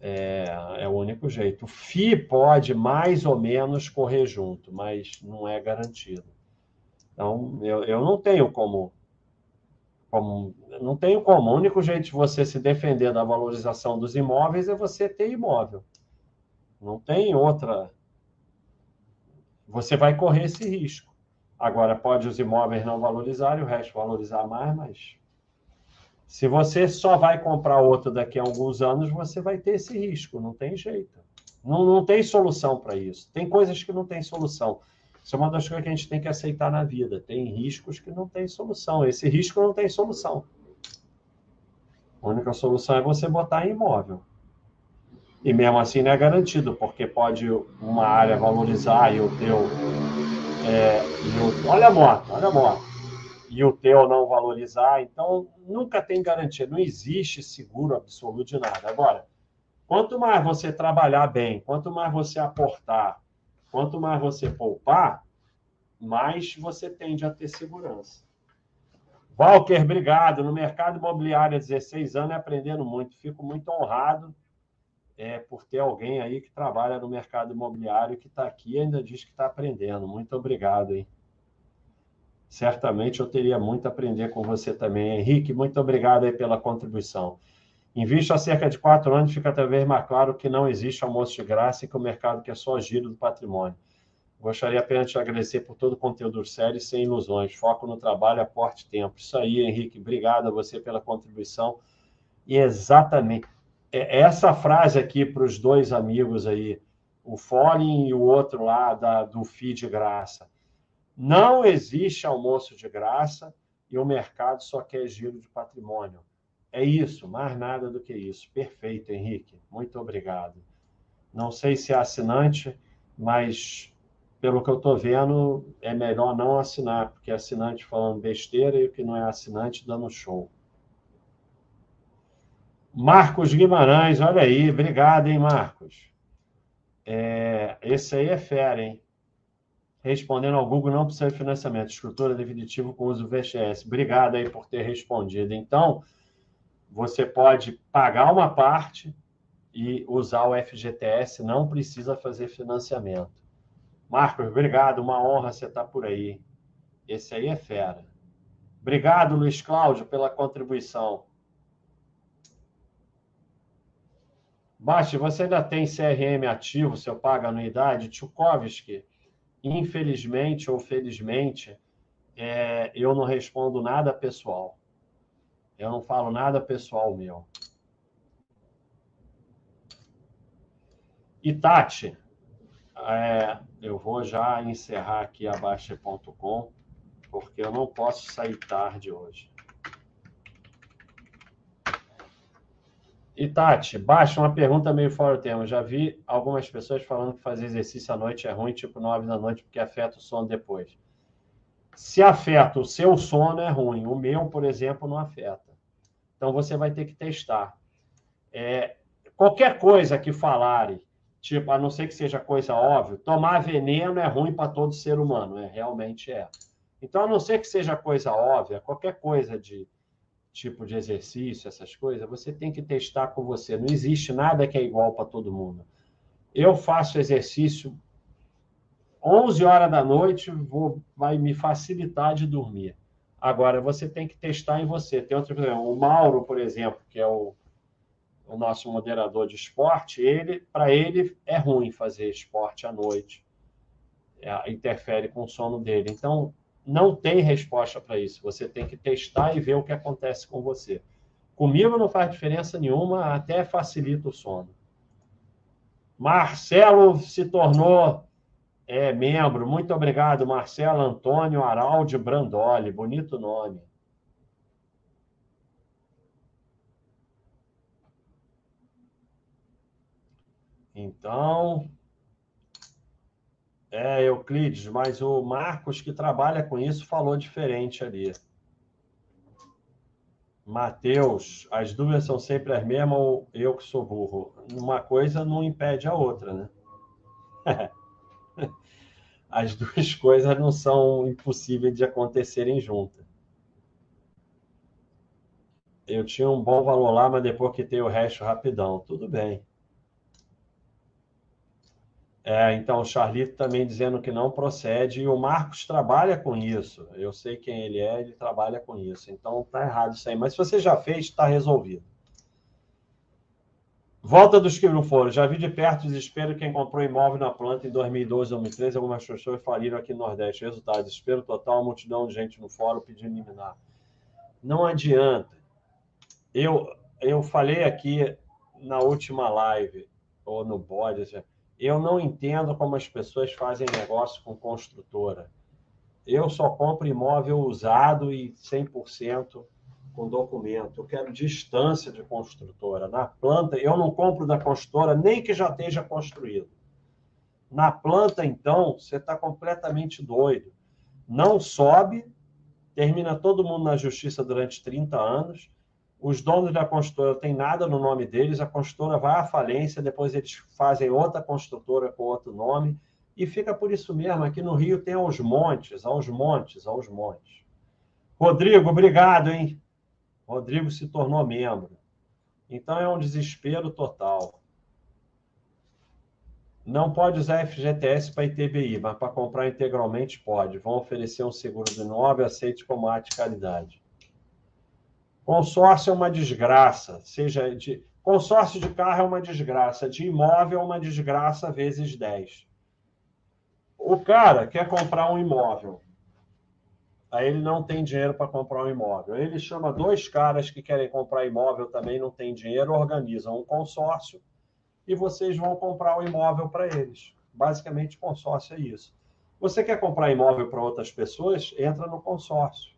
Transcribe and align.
É, 0.00 0.44
é, 0.80 0.88
o 0.88 0.92
único 0.92 1.30
jeito. 1.30 1.64
O 1.64 1.68
FI 1.68 2.16
pode 2.16 2.74
mais 2.74 3.24
ou 3.24 3.38
menos 3.38 3.88
correr 3.88 4.26
junto, 4.26 4.72
mas 4.72 5.20
não 5.22 5.46
é 5.46 5.60
garantido. 5.60 6.24
Então, 7.14 7.60
eu, 7.62 7.84
eu 7.84 8.04
não 8.04 8.18
tenho 8.18 8.50
como, 8.50 8.92
como. 10.10 10.54
Não 10.80 10.96
tenho 10.96 11.22
como. 11.22 11.50
O 11.50 11.56
único 11.56 11.80
jeito 11.80 12.04
de 12.04 12.12
você 12.12 12.44
se 12.44 12.58
defender 12.58 13.12
da 13.12 13.24
valorização 13.24 13.98
dos 13.98 14.16
imóveis 14.16 14.68
é 14.68 14.74
você 14.74 15.08
ter 15.08 15.30
imóvel. 15.30 15.84
Não 16.80 16.98
tem 16.98 17.34
outra. 17.34 17.90
Você 19.68 19.96
vai 19.96 20.16
correr 20.16 20.44
esse 20.44 20.68
risco. 20.68 21.05
Agora, 21.58 21.96
pode 21.96 22.28
os 22.28 22.38
imóveis 22.38 22.84
não 22.84 23.00
valorizarem, 23.00 23.64
o 23.64 23.66
resto 23.66 23.94
valorizar 23.94 24.46
mais, 24.46 24.76
mas 24.76 25.16
se 26.26 26.48
você 26.48 26.88
só 26.88 27.16
vai 27.16 27.42
comprar 27.42 27.80
outro 27.80 28.10
daqui 28.10 28.38
a 28.38 28.42
alguns 28.42 28.82
anos, 28.82 29.10
você 29.10 29.40
vai 29.40 29.58
ter 29.58 29.76
esse 29.76 29.98
risco, 29.98 30.40
não 30.40 30.52
tem 30.52 30.76
jeito. 30.76 31.18
Não, 31.64 31.84
não 31.84 32.04
tem 32.04 32.22
solução 32.22 32.78
para 32.78 32.96
isso. 32.96 33.30
Tem 33.32 33.48
coisas 33.48 33.82
que 33.82 33.92
não 33.92 34.04
tem 34.04 34.22
solução. 34.22 34.80
Isso 35.22 35.34
é 35.34 35.38
uma 35.38 35.50
das 35.50 35.68
coisas 35.68 35.82
que 35.82 35.88
a 35.88 35.94
gente 35.94 36.08
tem 36.08 36.20
que 36.20 36.28
aceitar 36.28 36.70
na 36.70 36.84
vida. 36.84 37.20
Tem 37.20 37.44
riscos 37.46 37.98
que 37.98 38.10
não 38.10 38.28
tem 38.28 38.46
solução. 38.46 39.04
Esse 39.04 39.28
risco 39.28 39.60
não 39.60 39.72
tem 39.72 39.88
solução. 39.88 40.44
A 42.22 42.28
única 42.28 42.52
solução 42.52 42.96
é 42.96 43.00
você 43.00 43.28
botar 43.28 43.66
em 43.66 43.70
imóvel. 43.70 44.20
E 45.44 45.52
mesmo 45.52 45.78
assim 45.78 46.02
não 46.02 46.10
é 46.10 46.16
garantido, 46.16 46.74
porque 46.74 47.06
pode 47.06 47.48
uma 47.80 48.06
área 48.06 48.36
valorizar 48.36 49.14
e 49.14 49.20
o 49.20 49.28
teu 49.38 50.25
é, 50.68 51.00
o, 51.40 51.68
olha 51.68 51.86
a 51.86 51.90
moto, 51.90 52.32
olha 52.32 52.48
a 52.48 52.50
moto. 52.50 52.82
E 53.48 53.62
o 53.62 53.72
teu 53.72 54.08
não 54.08 54.26
valorizar. 54.26 55.00
Então, 55.00 55.48
nunca 55.66 56.02
tem 56.02 56.22
garantia. 56.22 56.66
Não 56.66 56.78
existe 56.78 57.42
seguro 57.42 57.94
absoluto 57.94 58.44
de 58.44 58.58
nada. 58.58 58.88
Agora, 58.88 59.26
quanto 59.86 60.18
mais 60.18 60.42
você 60.42 60.72
trabalhar 60.72 61.28
bem, 61.28 61.60
quanto 61.60 61.90
mais 61.90 62.12
você 62.12 62.40
aportar, 62.40 63.22
quanto 63.70 64.00
mais 64.00 64.20
você 64.20 64.50
poupar, 64.50 65.22
mais 66.00 66.56
você 66.56 66.90
tende 66.90 67.24
a 67.24 67.30
ter 67.30 67.48
segurança. 67.48 68.24
Walker, 69.38 69.80
obrigado. 69.80 70.42
No 70.42 70.52
mercado 70.52 70.98
imobiliário 70.98 71.56
há 71.56 71.60
16 71.60 72.16
anos, 72.16 72.34
aprendendo 72.34 72.84
muito. 72.84 73.16
Fico 73.18 73.44
muito 73.44 73.70
honrado 73.70 74.34
é, 75.16 75.38
por 75.38 75.64
ter 75.64 75.78
alguém 75.78 76.20
aí 76.20 76.40
que 76.40 76.50
trabalha 76.50 76.98
no 76.98 77.08
mercado 77.08 77.52
imobiliário 77.52 78.16
que 78.16 78.26
está 78.26 78.46
aqui 78.46 78.72
e 78.72 78.80
ainda 78.80 79.02
diz 79.02 79.24
que 79.24 79.30
está 79.30 79.46
aprendendo. 79.46 80.06
Muito 80.06 80.34
obrigado, 80.36 80.94
hein? 80.94 81.06
Certamente 82.48 83.20
eu 83.20 83.26
teria 83.26 83.58
muito 83.58 83.86
a 83.86 83.88
aprender 83.88 84.30
com 84.30 84.42
você 84.42 84.72
também. 84.72 85.18
Henrique, 85.18 85.52
muito 85.52 85.80
obrigado 85.80 86.24
aí 86.24 86.32
pela 86.32 86.60
contribuição. 86.60 87.38
Invisto 87.94 88.34
há 88.34 88.38
cerca 88.38 88.68
de 88.68 88.78
quatro 88.78 89.14
anos, 89.14 89.32
fica 89.32 89.50
cada 89.50 89.66
vez 89.66 89.86
mais 89.86 90.06
claro 90.06 90.34
que 90.34 90.48
não 90.48 90.68
existe 90.68 91.02
almoço 91.02 91.34
de 91.34 91.42
graça 91.42 91.84
e 91.84 91.88
que 91.88 91.96
o 91.96 92.00
mercado 92.00 92.42
quer 92.42 92.56
só 92.56 92.78
giro 92.78 93.08
do 93.08 93.16
patrimônio. 93.16 93.76
Gostaria 94.38 94.78
apenas 94.78 95.10
de 95.10 95.18
agradecer 95.18 95.60
por 95.60 95.76
todo 95.76 95.94
o 95.94 95.96
conteúdo 95.96 96.44
sério 96.44 96.78
sem 96.78 97.04
ilusões. 97.04 97.54
Foco 97.54 97.86
no 97.86 97.96
trabalho, 97.96 98.42
aporte 98.42 98.86
tempo. 98.86 99.14
Isso 99.16 99.36
aí, 99.38 99.62
Henrique. 99.62 99.98
Obrigado 99.98 100.46
a 100.46 100.50
você 100.50 100.78
pela 100.78 101.00
contribuição. 101.00 101.78
E 102.46 102.58
exatamente 102.58 103.46
é, 103.46 103.55
essa 103.92 104.52
frase 104.52 104.98
aqui 104.98 105.24
para 105.24 105.44
os 105.44 105.58
dois 105.58 105.92
amigos 105.92 106.46
aí, 106.46 106.80
o 107.24 107.36
Folin 107.36 108.06
e 108.06 108.14
o 108.14 108.20
outro 108.20 108.64
lá 108.64 108.94
da, 108.94 109.24
do 109.24 109.44
FII 109.44 109.74
de 109.74 109.88
graça. 109.88 110.48
Não 111.16 111.64
existe 111.64 112.26
almoço 112.26 112.76
de 112.76 112.88
graça 112.88 113.54
e 113.90 113.98
o 113.98 114.04
mercado 114.04 114.62
só 114.62 114.80
quer 114.80 115.06
giro 115.06 115.40
de 115.40 115.48
patrimônio. 115.48 116.20
É 116.70 116.84
isso, 116.84 117.26
mais 117.26 117.56
nada 117.56 117.90
do 117.90 118.00
que 118.00 118.12
isso. 118.12 118.50
Perfeito, 118.52 119.10
Henrique. 119.10 119.58
Muito 119.70 119.98
obrigado. 119.98 120.62
Não 121.32 121.50
sei 121.50 121.74
se 121.74 121.92
é 121.92 121.96
assinante, 121.96 122.78
mas 123.16 123.92
pelo 124.40 124.62
que 124.62 124.70
eu 124.70 124.76
estou 124.76 124.96
vendo, 124.96 125.74
é 125.80 125.94
melhor 125.94 126.36
não 126.36 126.58
assinar, 126.58 127.10
porque 127.10 127.30
é 127.30 127.34
assinante 127.34 127.84
falando 127.84 128.20
besteira 128.20 128.78
e 128.78 128.86
o 128.86 128.92
que 128.92 129.02
não 129.02 129.16
é 129.16 129.22
assinante 129.22 129.86
dando 129.86 130.10
show. 130.10 130.50
Marcos 132.98 133.52
Guimarães, 133.52 134.22
olha 134.22 134.40
aí, 134.40 134.70
obrigado, 134.70 135.26
hein, 135.26 135.38
Marcos. 135.38 136.10
É, 137.04 137.76
esse 137.82 138.16
aí 138.16 138.30
é 138.30 138.38
fera, 138.38 138.80
hein? 138.80 139.02
Respondendo 140.02 140.56
ao 140.56 140.66
Google, 140.66 140.90
não 140.90 141.04
precisa 141.04 141.30
de 141.30 141.36
financiamento, 141.36 141.90
escritura 141.90 142.34
definitiva 142.34 142.94
com 142.94 143.04
uso 143.04 143.28
VXS. 143.28 143.84
Obrigado 143.84 144.36
aí 144.36 144.48
por 144.48 144.64
ter 144.64 144.80
respondido. 144.80 145.52
Então, 145.52 146.02
você 146.90 147.26
pode 147.26 147.72
pagar 147.92 148.32
uma 148.32 148.48
parte 148.48 149.14
e 149.74 150.02
usar 150.08 150.44
o 150.46 150.54
FGTS, 150.54 151.44
não 151.44 151.68
precisa 151.68 152.16
fazer 152.16 152.48
financiamento. 152.48 153.44
Marcos, 154.08 154.46
obrigado, 154.46 155.00
uma 155.00 155.22
honra 155.22 155.52
você 155.52 155.66
estar 155.66 155.84
por 155.84 156.06
aí. 156.06 156.40
Esse 157.06 157.34
aí 157.34 157.48
é 157.48 157.56
fera. 157.56 158.02
Obrigado, 158.80 159.36
Luiz 159.36 159.60
Cláudio, 159.60 160.06
pela 160.06 160.30
contribuição. 160.30 161.25
Basti, 164.86 165.16
você 165.18 165.42
ainda 165.42 165.64
tem 165.64 165.84
CRM 165.84 166.46
ativo, 166.48 166.96
seu 166.96 167.18
paga 167.18 167.48
anuidade? 167.48 168.08
Tchukovski, 168.08 169.04
infelizmente 169.60 170.70
ou 170.70 170.78
felizmente, 170.78 171.76
é, 172.36 172.92
eu 172.94 173.12
não 173.12 173.24
respondo 173.24 173.82
nada 173.82 174.14
pessoal. 174.14 174.78
Eu 175.76 175.90
não 175.90 176.00
falo 176.04 176.30
nada 176.30 176.60
pessoal 176.60 177.16
meu. 177.16 177.44
E 181.42 181.52
Tati, 181.52 182.16
é, 182.96 183.58
eu 183.82 183.98
vou 183.98 184.22
já 184.22 184.62
encerrar 184.62 185.22
aqui 185.22 185.48
a 185.48 185.56
Baixa.com, 185.56 186.70
porque 187.28 187.60
eu 187.60 187.72
não 187.72 187.88
posso 187.88 188.30
sair 188.30 188.56
tarde 188.56 189.10
hoje. 189.10 189.50
E 193.36 193.46
Tati, 193.46 193.98
baixa 193.98 194.40
uma 194.40 194.54
pergunta 194.54 194.94
meio 194.94 195.10
fora 195.10 195.36
do 195.36 195.42
tema. 195.42 195.66
Já 195.66 195.82
vi 195.82 196.22
algumas 196.26 196.70
pessoas 196.70 197.02
falando 197.02 197.34
que 197.34 197.42
fazer 197.42 197.66
exercício 197.66 198.14
à 198.14 198.16
noite 198.16 198.48
é 198.48 198.50
ruim, 198.50 198.72
tipo 198.72 198.98
9 198.98 199.26
da 199.26 199.36
noite, 199.36 199.62
porque 199.62 199.78
afeta 199.78 200.16
o 200.16 200.20
sono 200.20 200.48
depois. 200.48 200.98
Se 201.94 202.22
afeta 202.22 202.80
o 202.80 202.84
seu 202.84 203.14
sono, 203.18 203.60
é 203.60 203.68
ruim. 203.68 204.06
O 204.06 204.14
meu, 204.14 204.46
por 204.46 204.64
exemplo, 204.64 205.06
não 205.06 205.18
afeta. 205.18 205.76
Então 206.36 206.50
você 206.50 206.78
vai 206.78 206.90
ter 206.90 207.04
que 207.04 207.14
testar. 207.14 207.76
É, 208.50 208.96
qualquer 209.36 209.78
coisa 209.78 210.16
que 210.16 210.32
falarem, 210.32 210.98
tipo, 211.38 211.70
a 211.70 211.78
não 211.78 211.90
ser 211.90 212.06
que 212.06 212.14
seja 212.14 212.40
coisa 212.40 212.74
óbvia, 212.74 213.18
tomar 213.18 213.58
veneno 213.60 214.18
é 214.18 214.26
ruim 214.26 214.52
para 214.52 214.70
todo 214.70 214.94
ser 214.94 215.18
humano, 215.18 215.58
é, 215.58 215.66
realmente 215.66 216.32
é. 216.32 216.48
Então, 217.02 217.24
a 217.24 217.26
não 217.26 217.38
ser 217.38 217.58
que 217.58 217.66
seja 217.66 217.94
coisa 217.94 218.32
óbvia, 218.32 218.80
qualquer 218.80 219.20
coisa 219.20 219.58
de 219.58 219.86
tipo 220.56 220.86
de 220.86 220.96
exercício, 220.96 221.68
essas 221.68 221.94
coisas, 221.94 222.28
você 222.28 222.50
tem 222.50 222.72
que 222.72 222.80
testar 222.80 223.28
com 223.28 223.44
você. 223.44 223.76
Não 223.76 223.86
existe 223.90 224.32
nada 224.32 224.66
que 224.66 224.78
é 224.78 224.82
igual 224.82 225.12
para 225.12 225.26
todo 225.26 225.52
mundo. 225.52 225.84
Eu 226.54 226.74
faço 226.74 227.18
exercício 227.18 227.96
11 229.22 229.64
horas 229.64 229.90
da 229.90 230.02
noite, 230.02 230.50
vou, 230.50 231.02
vai 231.16 231.36
me 231.36 231.52
facilitar 231.52 232.34
de 232.34 232.46
dormir. 232.46 232.96
Agora, 233.40 233.80
você 233.80 234.08
tem 234.08 234.26
que 234.26 234.36
testar 234.36 234.80
em 234.80 234.86
você. 234.86 235.20
Tem 235.20 235.36
outro 235.36 235.58
exemplo, 235.60 235.92
o 235.92 235.96
Mauro, 235.96 236.42
por 236.42 236.58
exemplo, 236.58 237.00
que 237.10 237.20
é 237.20 237.26
o, 237.26 237.54
o 238.46 238.56
nosso 238.56 238.90
moderador 238.90 239.46
de 239.46 239.56
esporte, 239.56 240.22
ele, 240.22 240.60
para 240.72 240.90
ele 240.92 241.36
é 241.44 241.58
ruim 241.58 241.90
fazer 241.90 242.30
esporte 242.30 242.86
à 242.86 242.92
noite. 242.92 243.44
É, 244.40 244.70
interfere 244.70 245.28
com 245.28 245.44
o 245.44 245.48
sono 245.48 245.80
dele. 245.80 246.10
Então, 246.10 246.54
não 246.86 247.16
tem 247.16 247.40
resposta 247.40 248.00
para 248.00 248.18
isso. 248.18 248.42
Você 248.42 248.68
tem 248.68 248.86
que 248.86 248.96
testar 248.96 249.56
e 249.56 249.60
ver 249.60 249.74
o 249.74 249.82
que 249.82 249.92
acontece 249.92 250.46
com 250.46 250.62
você. 250.62 251.02
Comigo 251.54 251.98
não 251.98 252.08
faz 252.08 252.30
diferença 252.30 252.78
nenhuma, 252.78 253.34
até 253.34 253.64
facilita 253.64 254.28
o 254.28 254.32
sono. 254.32 254.68
Marcelo 256.18 257.18
se 257.18 257.44
tornou 257.46 258.26
é, 258.86 259.12
membro. 259.12 259.66
Muito 259.66 259.92
obrigado, 259.92 260.46
Marcelo 260.46 261.00
Antônio 261.00 261.64
Araldi 261.64 262.16
Brandoli. 262.16 262.92
Bonito 262.92 263.38
nome. 263.38 263.80
Então, 270.94 271.90
é, 273.96 274.22
Euclides, 274.28 274.86
mas 274.86 275.22
o 275.22 275.42
Marcos, 275.42 276.00
que 276.00 276.12
trabalha 276.12 276.62
com 276.62 276.78
isso, 276.78 277.06
falou 277.06 277.36
diferente 277.36 278.04
ali. 278.04 278.32
Mateus, 280.64 281.66
as 281.70 281.94
dúvidas 281.94 282.24
são 282.24 282.38
sempre 282.38 282.72
as 282.72 282.84
mesmas 282.84 283.18
ou 283.18 283.48
eu 283.54 283.76
que 283.76 283.84
sou 283.84 284.04
burro? 284.04 284.52
Uma 284.72 285.00
coisa 285.00 285.44
não 285.44 285.62
impede 285.62 286.08
a 286.08 286.14
outra, 286.14 286.52
né? 286.52 286.68
As 289.48 289.74
duas 289.74 290.14
coisas 290.14 290.58
não 290.58 290.72
são 290.72 291.26
impossíveis 291.26 291.94
de 291.94 292.04
acontecerem 292.04 292.80
juntas. 292.80 293.24
Eu 296.06 296.24
tinha 296.24 296.50
um 296.50 296.62
bom 296.62 296.82
valor 296.82 297.10
lá, 297.12 297.30
mas 297.30 297.42
depois 297.42 297.74
que 297.74 297.84
tem 297.84 298.02
o 298.02 298.08
resto 298.08 298.44
rapidão. 298.44 298.98
Tudo 299.00 299.28
bem. 299.28 299.62
É, 302.48 302.72
então, 302.74 303.00
o 303.00 303.04
Charlito 303.04 303.56
também 303.56 303.84
dizendo 303.84 304.22
que 304.22 304.30
não 304.30 304.52
procede, 304.52 305.20
e 305.20 305.26
o 305.26 305.36
Marcos 305.36 305.84
trabalha 305.84 306.38
com 306.38 306.56
isso. 306.56 307.04
Eu 307.14 307.32
sei 307.32 307.56
quem 307.56 307.82
ele 307.82 307.98
é, 307.98 308.20
ele 308.20 308.34
trabalha 308.34 308.78
com 308.78 308.96
isso. 308.96 309.32
Então, 309.32 309.66
tá 309.68 309.82
errado 309.82 310.14
isso 310.14 310.28
aí. 310.28 310.36
Mas 310.36 310.52
se 310.52 310.58
você 310.58 310.78
já 310.78 310.96
fez, 310.96 311.24
está 311.24 311.44
resolvido. 311.44 312.04
Volta 314.22 314.60
dos 314.60 314.78
que 314.78 314.88
não 314.88 315.02
foram. 315.02 315.28
Já 315.28 315.44
vi 315.44 315.58
de 315.58 315.68
perto 315.68 316.04
o 316.04 316.06
desespero 316.06 316.54
quem 316.54 316.72
comprou 316.72 317.02
imóvel 317.02 317.40
na 317.40 317.50
planta 317.50 317.88
em 317.88 317.90
2012, 317.90 318.50
2013. 318.52 318.96
Algumas 318.96 319.26
pessoas 319.26 319.60
faliram 319.64 319.98
aqui 319.98 320.12
no 320.12 320.20
Nordeste. 320.20 320.64
Resultado: 320.64 321.02
desespero 321.02 321.42
total, 321.42 321.82
multidão 321.82 322.28
de 322.28 322.34
gente 322.34 322.60
no 322.60 322.68
fórum 322.68 323.00
pedindo 323.00 323.34
eliminar. 323.34 323.76
Não 324.62 324.86
adianta. 324.86 325.56
Eu, 326.54 326.86
eu 327.20 327.42
falei 327.42 327.82
aqui 327.82 328.36
na 328.80 329.00
última 329.00 329.48
live, 329.48 330.08
ou 330.44 330.64
no 330.64 330.78
bode, 330.78 331.22
assim, 331.22 331.42
eu 331.78 331.98
não 331.98 332.18
entendo 332.18 332.74
como 332.76 332.96
as 332.96 333.08
pessoas 333.08 333.52
fazem 333.52 333.86
negócio 333.92 334.42
com 334.42 334.56
construtora. 334.56 335.50
Eu 336.26 336.48
só 336.50 336.70
compro 336.70 337.06
imóvel 337.06 337.60
usado 337.60 338.32
e 338.32 338.52
100% 338.52 339.64
com 340.14 340.28
documento. 340.28 341.00
Eu 341.00 341.06
quero 341.06 341.32
distância 341.32 342.10
de 342.10 342.22
construtora. 342.22 343.06
Na 343.06 343.26
planta, 343.26 343.76
eu 343.76 343.96
não 343.96 344.10
compro 344.10 344.46
da 344.46 344.58
construtora 344.58 345.14
nem 345.14 345.42
que 345.42 345.52
já 345.52 345.68
esteja 345.68 346.02
construído. 346.02 346.68
Na 347.70 347.92
planta, 347.92 348.44
então, 348.44 348.98
você 348.98 349.16
está 349.16 349.36
completamente 349.36 350.24
doido. 350.24 350.72
Não 351.28 351.60
sobe, 351.60 352.24
termina 352.94 353.34
todo 353.34 353.64
mundo 353.64 353.84
na 353.84 353.96
justiça 353.96 354.42
durante 354.42 354.82
30 354.82 355.20
anos 355.20 355.70
os 356.28 356.42
donos 356.42 356.72
da 356.72 356.84
construtora 356.84 357.38
têm 357.38 357.54
nada 357.54 357.86
no 357.86 358.00
nome 358.00 358.26
deles, 358.26 358.58
a 358.58 358.66
construtora 358.66 359.16
vai 359.16 359.38
à 359.38 359.44
falência, 359.44 360.02
depois 360.02 360.34
eles 360.34 360.54
fazem 360.76 361.08
outra 361.08 361.40
construtora 361.40 362.10
com 362.10 362.24
outro 362.24 362.52
nome, 362.52 362.98
e 363.36 363.46
fica 363.46 363.72
por 363.72 363.92
isso 363.92 364.12
mesmo. 364.12 364.42
Aqui 364.42 364.60
no 364.60 364.74
Rio 364.74 364.98
tem 364.98 365.14
aos 365.14 365.38
montes, 365.38 366.04
aos 366.04 366.26
montes, 366.26 366.84
aos 366.84 367.08
montes. 367.08 367.64
Rodrigo, 368.40 368.90
obrigado, 368.90 369.50
hein? 369.50 369.80
Rodrigo 370.48 370.90
se 370.90 371.06
tornou 371.06 371.46
membro. 371.46 371.96
Então 372.68 372.98
é 372.98 373.08
um 373.08 373.20
desespero 373.20 373.88
total. 373.88 374.60
Não 376.84 377.12
pode 377.12 377.38
usar 377.38 377.68
FGTS 377.68 378.34
para 378.34 378.46
ITBI, 378.46 378.98
mas 378.98 379.16
para 379.16 379.28
comprar 379.28 379.68
integralmente 379.68 380.40
pode. 380.40 380.78
Vão 380.78 380.94
oferecer 380.94 381.44
um 381.44 381.52
seguro 381.52 381.94
do 381.94 382.02
imóvel, 382.02 382.46
aceite 382.46 382.84
como 382.84 383.06
arte 383.06 383.36
caridade. 383.36 384.04
Consórcio 385.46 386.10
é 386.10 386.12
uma 386.12 386.28
desgraça, 386.28 387.20
seja 387.22 387.72
de 387.72 388.04
consórcio 388.20 388.80
de 388.80 388.88
carro 388.88 389.20
é 389.20 389.22
uma 389.22 389.40
desgraça, 389.40 390.10
de 390.10 390.26
imóvel 390.26 390.80
é 390.80 390.82
uma 390.82 390.98
desgraça 390.98 391.70
vezes 391.70 392.16
10. 392.16 392.66
O 393.96 394.18
cara 394.18 394.66
quer 394.66 394.88
comprar 394.88 395.32
um 395.32 395.38
imóvel. 395.38 396.02
Aí 397.30 397.46
ele 397.46 397.62
não 397.62 397.80
tem 397.80 398.02
dinheiro 398.02 398.34
para 398.34 398.48
comprar 398.48 398.86
um 398.86 398.90
imóvel. 398.90 399.36
Ele 399.36 399.56
chama 399.60 399.92
dois 399.92 400.26
caras 400.26 400.68
que 400.68 400.82
querem 400.82 401.08
comprar 401.08 401.46
imóvel 401.46 401.86
também, 401.92 402.18
não 402.18 402.32
tem 402.32 402.52
dinheiro, 402.52 402.92
organizam 402.92 403.56
um 403.56 403.64
consórcio 403.64 404.42
e 405.06 405.14
vocês 405.14 405.56
vão 405.56 405.76
comprar 405.76 406.18
o 406.18 406.26
imóvel 406.26 406.68
para 406.68 406.88
eles. 406.88 407.36
Basicamente, 407.54 408.18
consórcio 408.18 408.74
é 408.74 408.80
isso. 408.80 409.14
Você 409.60 409.84
quer 409.84 410.00
comprar 410.00 410.32
imóvel 410.32 410.68
para 410.68 410.82
outras 410.82 411.12
pessoas? 411.12 411.72
Entra 411.78 412.08
no 412.08 412.20
consórcio. 412.20 412.95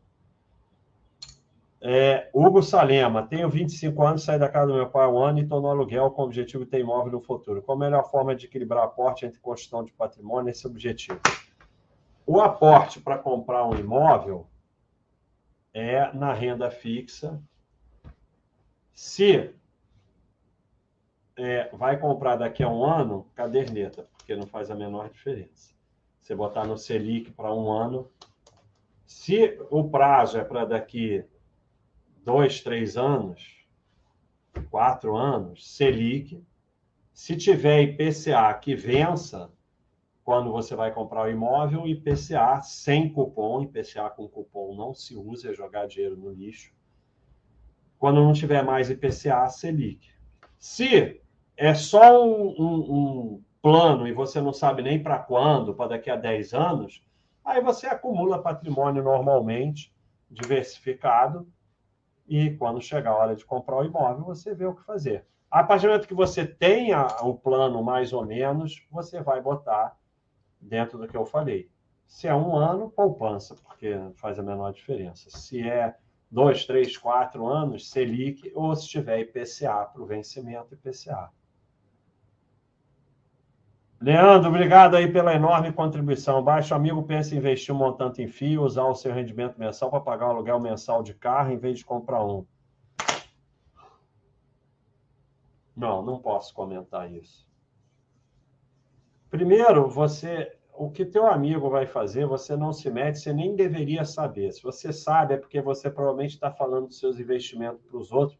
É, 1.81 2.29
Hugo 2.35 2.61
Salema, 2.61 3.25
tenho 3.27 3.49
25 3.49 4.03
anos, 4.03 4.25
saí 4.25 4.39
da 4.39 4.49
casa 4.49 4.67
do 4.67 4.75
meu 4.75 4.91
pai 4.91 5.05
há 5.05 5.09
um 5.09 5.19
ano 5.19 5.39
e 5.39 5.43
estou 5.43 5.61
no 5.61 5.69
aluguel 5.69 6.11
com 6.11 6.23
o 6.23 6.25
objetivo 6.25 6.65
de 6.65 6.71
ter 6.71 6.81
imóvel 6.81 7.13
no 7.13 7.21
futuro. 7.21 7.63
Qual 7.63 7.77
a 7.77 7.81
melhor 7.81 8.11
forma 8.11 8.35
de 8.35 8.47
equilibrar 8.47 8.85
aporte 8.85 9.25
entre 9.25 9.39
construção 9.39 9.85
de 9.85 9.93
patrimônio 9.93 10.49
e 10.49 10.51
esse 10.51 10.67
objetivo? 10.67 11.21
O 12.27 12.41
aporte 12.41 13.01
para 13.01 13.17
comprar 13.17 13.65
um 13.65 13.79
imóvel 13.79 14.47
é 15.73 16.13
na 16.13 16.33
renda 16.33 16.69
fixa. 16.69 17.41
Se 18.93 19.55
é, 21.37 21.71
vai 21.73 21.97
comprar 21.97 22.35
daqui 22.35 22.65
a 22.65 22.69
um 22.69 22.85
ano, 22.85 23.25
caderneta, 23.37 24.09
porque 24.17 24.35
não 24.35 24.47
faz 24.49 24.69
a 24.71 24.75
menor 24.75 25.09
diferença. 25.09 25.73
Você 26.21 26.35
botar 26.35 26.67
no 26.67 26.77
Selic 26.77 27.31
para 27.31 27.55
um 27.55 27.71
ano. 27.71 28.11
Se 29.07 29.57
o 29.71 29.89
prazo 29.89 30.37
é 30.37 30.45
para 30.45 30.65
daqui 30.65 31.25
dois, 32.25 32.61
três 32.61 32.97
anos, 32.97 33.65
quatro 34.71 35.17
anos, 35.17 35.75
Selic. 35.75 36.43
Se 37.13 37.37
tiver 37.37 37.83
IPCA 37.83 38.53
que 38.55 38.75
vença, 38.75 39.51
quando 40.25 40.53
você 40.53 40.77
vai 40.77 40.93
comprar 40.93 41.27
o 41.27 41.31
imóvel, 41.31 41.87
IPCA 41.87 42.61
sem 42.63 43.13
cupom, 43.13 43.63
IPCA 43.63 44.11
com 44.11 44.29
cupom 44.29 44.75
não 44.77 44.93
se 44.95 45.17
usa, 45.17 45.51
é 45.51 45.55
jogar 45.55 45.87
dinheiro 45.87 46.17
no 46.17 46.31
lixo. 46.31 46.73
Quando 47.99 48.23
não 48.23 48.33
tiver 48.33 48.63
mais 48.63 48.91
IPCA, 48.91 49.49
Selic. 49.49 50.11
Se 50.59 51.21
é 51.57 51.75
só 51.75 52.25
um, 52.25 52.55
um, 52.59 52.95
um 52.95 53.43
plano 53.63 54.07
e 54.07 54.13
você 54.13 54.41
não 54.41 54.53
sabe 54.53 54.83
nem 54.83 55.03
para 55.03 55.19
quando, 55.19 55.75
para 55.75 55.89
daqui 55.89 56.11
a 56.11 56.17
10 56.17 56.55
anos, 56.55 57.03
aí 57.45 57.61
você 57.61 57.87
acumula 57.87 58.43
patrimônio 58.43 59.03
normalmente, 59.03 59.93
diversificado, 60.31 61.49
e 62.29 62.57
quando 62.57 62.81
chegar 62.81 63.11
a 63.11 63.17
hora 63.17 63.37
de 63.37 63.45
comprar 63.45 63.79
o 63.79 63.85
imóvel, 63.85 64.25
você 64.25 64.55
vê 64.55 64.67
o 64.67 64.75
que 64.75 64.85
fazer. 64.85 65.25
A 65.51 65.65
partir 65.65 65.87
do 65.87 65.91
momento 65.91 66.09
que 66.09 66.15
você 66.15 66.47
tenha 66.47 67.07
o 67.23 67.35
plano 67.35 67.83
mais 67.83 68.13
ou 68.13 68.25
menos, 68.25 68.87
você 68.91 69.23
vai 69.23 69.41
botar 69.41 69.97
dentro 70.61 70.99
do 70.99 71.09
que 71.09 71.17
eu 71.17 71.25
falei. 71.25 71.71
Se 72.07 72.27
é 72.27 72.35
um 72.35 72.55
ano, 72.55 72.91
poupança, 72.91 73.55
porque 73.55 73.99
faz 74.17 74.39
a 74.39 74.43
menor 74.43 74.73
diferença. 74.73 75.31
Se 75.31 75.67
é 75.67 75.95
dois, 76.31 76.67
três, 76.67 76.97
quatro 76.97 77.47
anos, 77.47 77.91
Selic, 77.91 78.53
ou 78.55 78.75
se 78.77 78.87
tiver 78.89 79.21
IPCA 79.21 79.87
para 79.87 80.03
o 80.03 80.07
vencimento, 80.07 80.75
IPCA. 80.75 81.31
Leandro, 84.01 84.49
obrigado 84.49 84.95
aí 84.95 85.11
pela 85.11 85.35
enorme 85.35 85.73
contribuição. 85.73 86.41
Baixo 86.41 86.73
amigo 86.73 87.03
pensa 87.03 87.35
em 87.35 87.39
investir 87.39 87.75
um 87.75 87.79
montante 87.79 88.23
em 88.23 88.29
fio, 88.29 88.63
usar 88.63 88.85
o 88.85 88.95
seu 88.95 89.13
rendimento 89.13 89.59
mensal 89.59 89.91
para 89.91 90.01
pagar 90.01 90.29
o 90.29 90.31
aluguel 90.31 90.61
mensal 90.61 91.03
de 91.03 91.13
carro 91.15 91.51
em 91.51 91.59
vez 91.59 91.79
de 91.79 91.85
comprar 91.85 92.25
um. 92.25 92.47
Não, 95.77 96.01
não 96.01 96.21
posso 96.21 96.55
comentar 96.55 97.13
isso. 97.13 97.45
Primeiro, 99.29 99.89
você, 99.89 100.57
o 100.73 100.91
que 100.91 101.05
teu 101.05 101.27
amigo 101.27 101.69
vai 101.69 101.85
fazer, 101.85 102.25
você 102.25 102.57
não 102.57 102.73
se 102.73 102.89
mete, 102.89 103.19
você 103.19 103.33
nem 103.33 103.57
deveria 103.57 104.05
saber. 104.05 104.53
Se 104.53 104.63
você 104.63 104.93
sabe, 104.93 105.35
é 105.35 105.37
porque 105.37 105.61
você 105.61 105.91
provavelmente 105.91 106.35
está 106.35 106.53
falando 106.53 106.87
dos 106.87 107.01
seus 107.01 107.19
investimentos 107.19 107.83
para 107.83 107.99
os 107.99 108.13
outros 108.13 108.39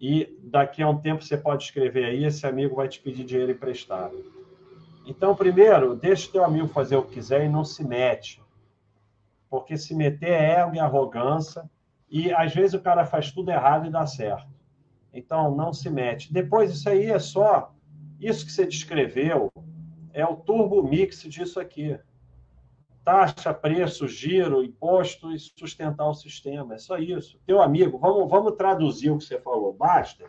e 0.00 0.38
daqui 0.42 0.82
a 0.82 0.88
um 0.88 0.98
tempo 0.98 1.22
você 1.22 1.36
pode 1.36 1.64
escrever 1.64 2.06
aí, 2.06 2.24
esse 2.24 2.46
amigo 2.46 2.76
vai 2.76 2.88
te 2.88 2.98
pedir 2.98 3.24
dinheiro 3.24 3.52
emprestado. 3.52 4.39
Então, 5.10 5.34
primeiro, 5.34 5.96
deixa 5.96 6.28
o 6.28 6.32
teu 6.32 6.44
amigo 6.44 6.68
fazer 6.68 6.94
o 6.94 7.02
que 7.02 7.14
quiser 7.14 7.44
e 7.44 7.48
não 7.48 7.64
se 7.64 7.84
mete. 7.84 8.40
Porque 9.50 9.76
se 9.76 9.92
meter 9.92 10.30
é 10.30 10.60
ego 10.60 10.76
e 10.76 10.78
arrogância, 10.78 11.68
e 12.08 12.32
às 12.32 12.54
vezes 12.54 12.74
o 12.74 12.80
cara 12.80 13.04
faz 13.04 13.32
tudo 13.32 13.50
errado 13.50 13.86
e 13.86 13.90
dá 13.90 14.06
certo. 14.06 14.48
Então, 15.12 15.56
não 15.56 15.72
se 15.72 15.90
mete. 15.90 16.32
Depois, 16.32 16.70
isso 16.70 16.88
aí 16.88 17.06
é 17.06 17.18
só. 17.18 17.74
Isso 18.20 18.46
que 18.46 18.52
você 18.52 18.64
descreveu 18.64 19.52
é 20.12 20.24
o 20.24 20.36
turbo 20.36 20.80
mix 20.80 21.22
disso 21.22 21.58
aqui. 21.58 21.98
Taxa, 23.04 23.52
preço, 23.52 24.06
giro, 24.06 24.62
imposto 24.62 25.32
e 25.32 25.38
sustentar 25.40 26.08
o 26.08 26.14
sistema. 26.14 26.74
É 26.74 26.78
só 26.78 26.98
isso. 26.98 27.36
Teu 27.44 27.60
amigo, 27.60 27.98
vamos, 27.98 28.30
vamos 28.30 28.54
traduzir 28.54 29.10
o 29.10 29.18
que 29.18 29.24
você 29.24 29.40
falou. 29.40 29.72
Basta. 29.72 30.24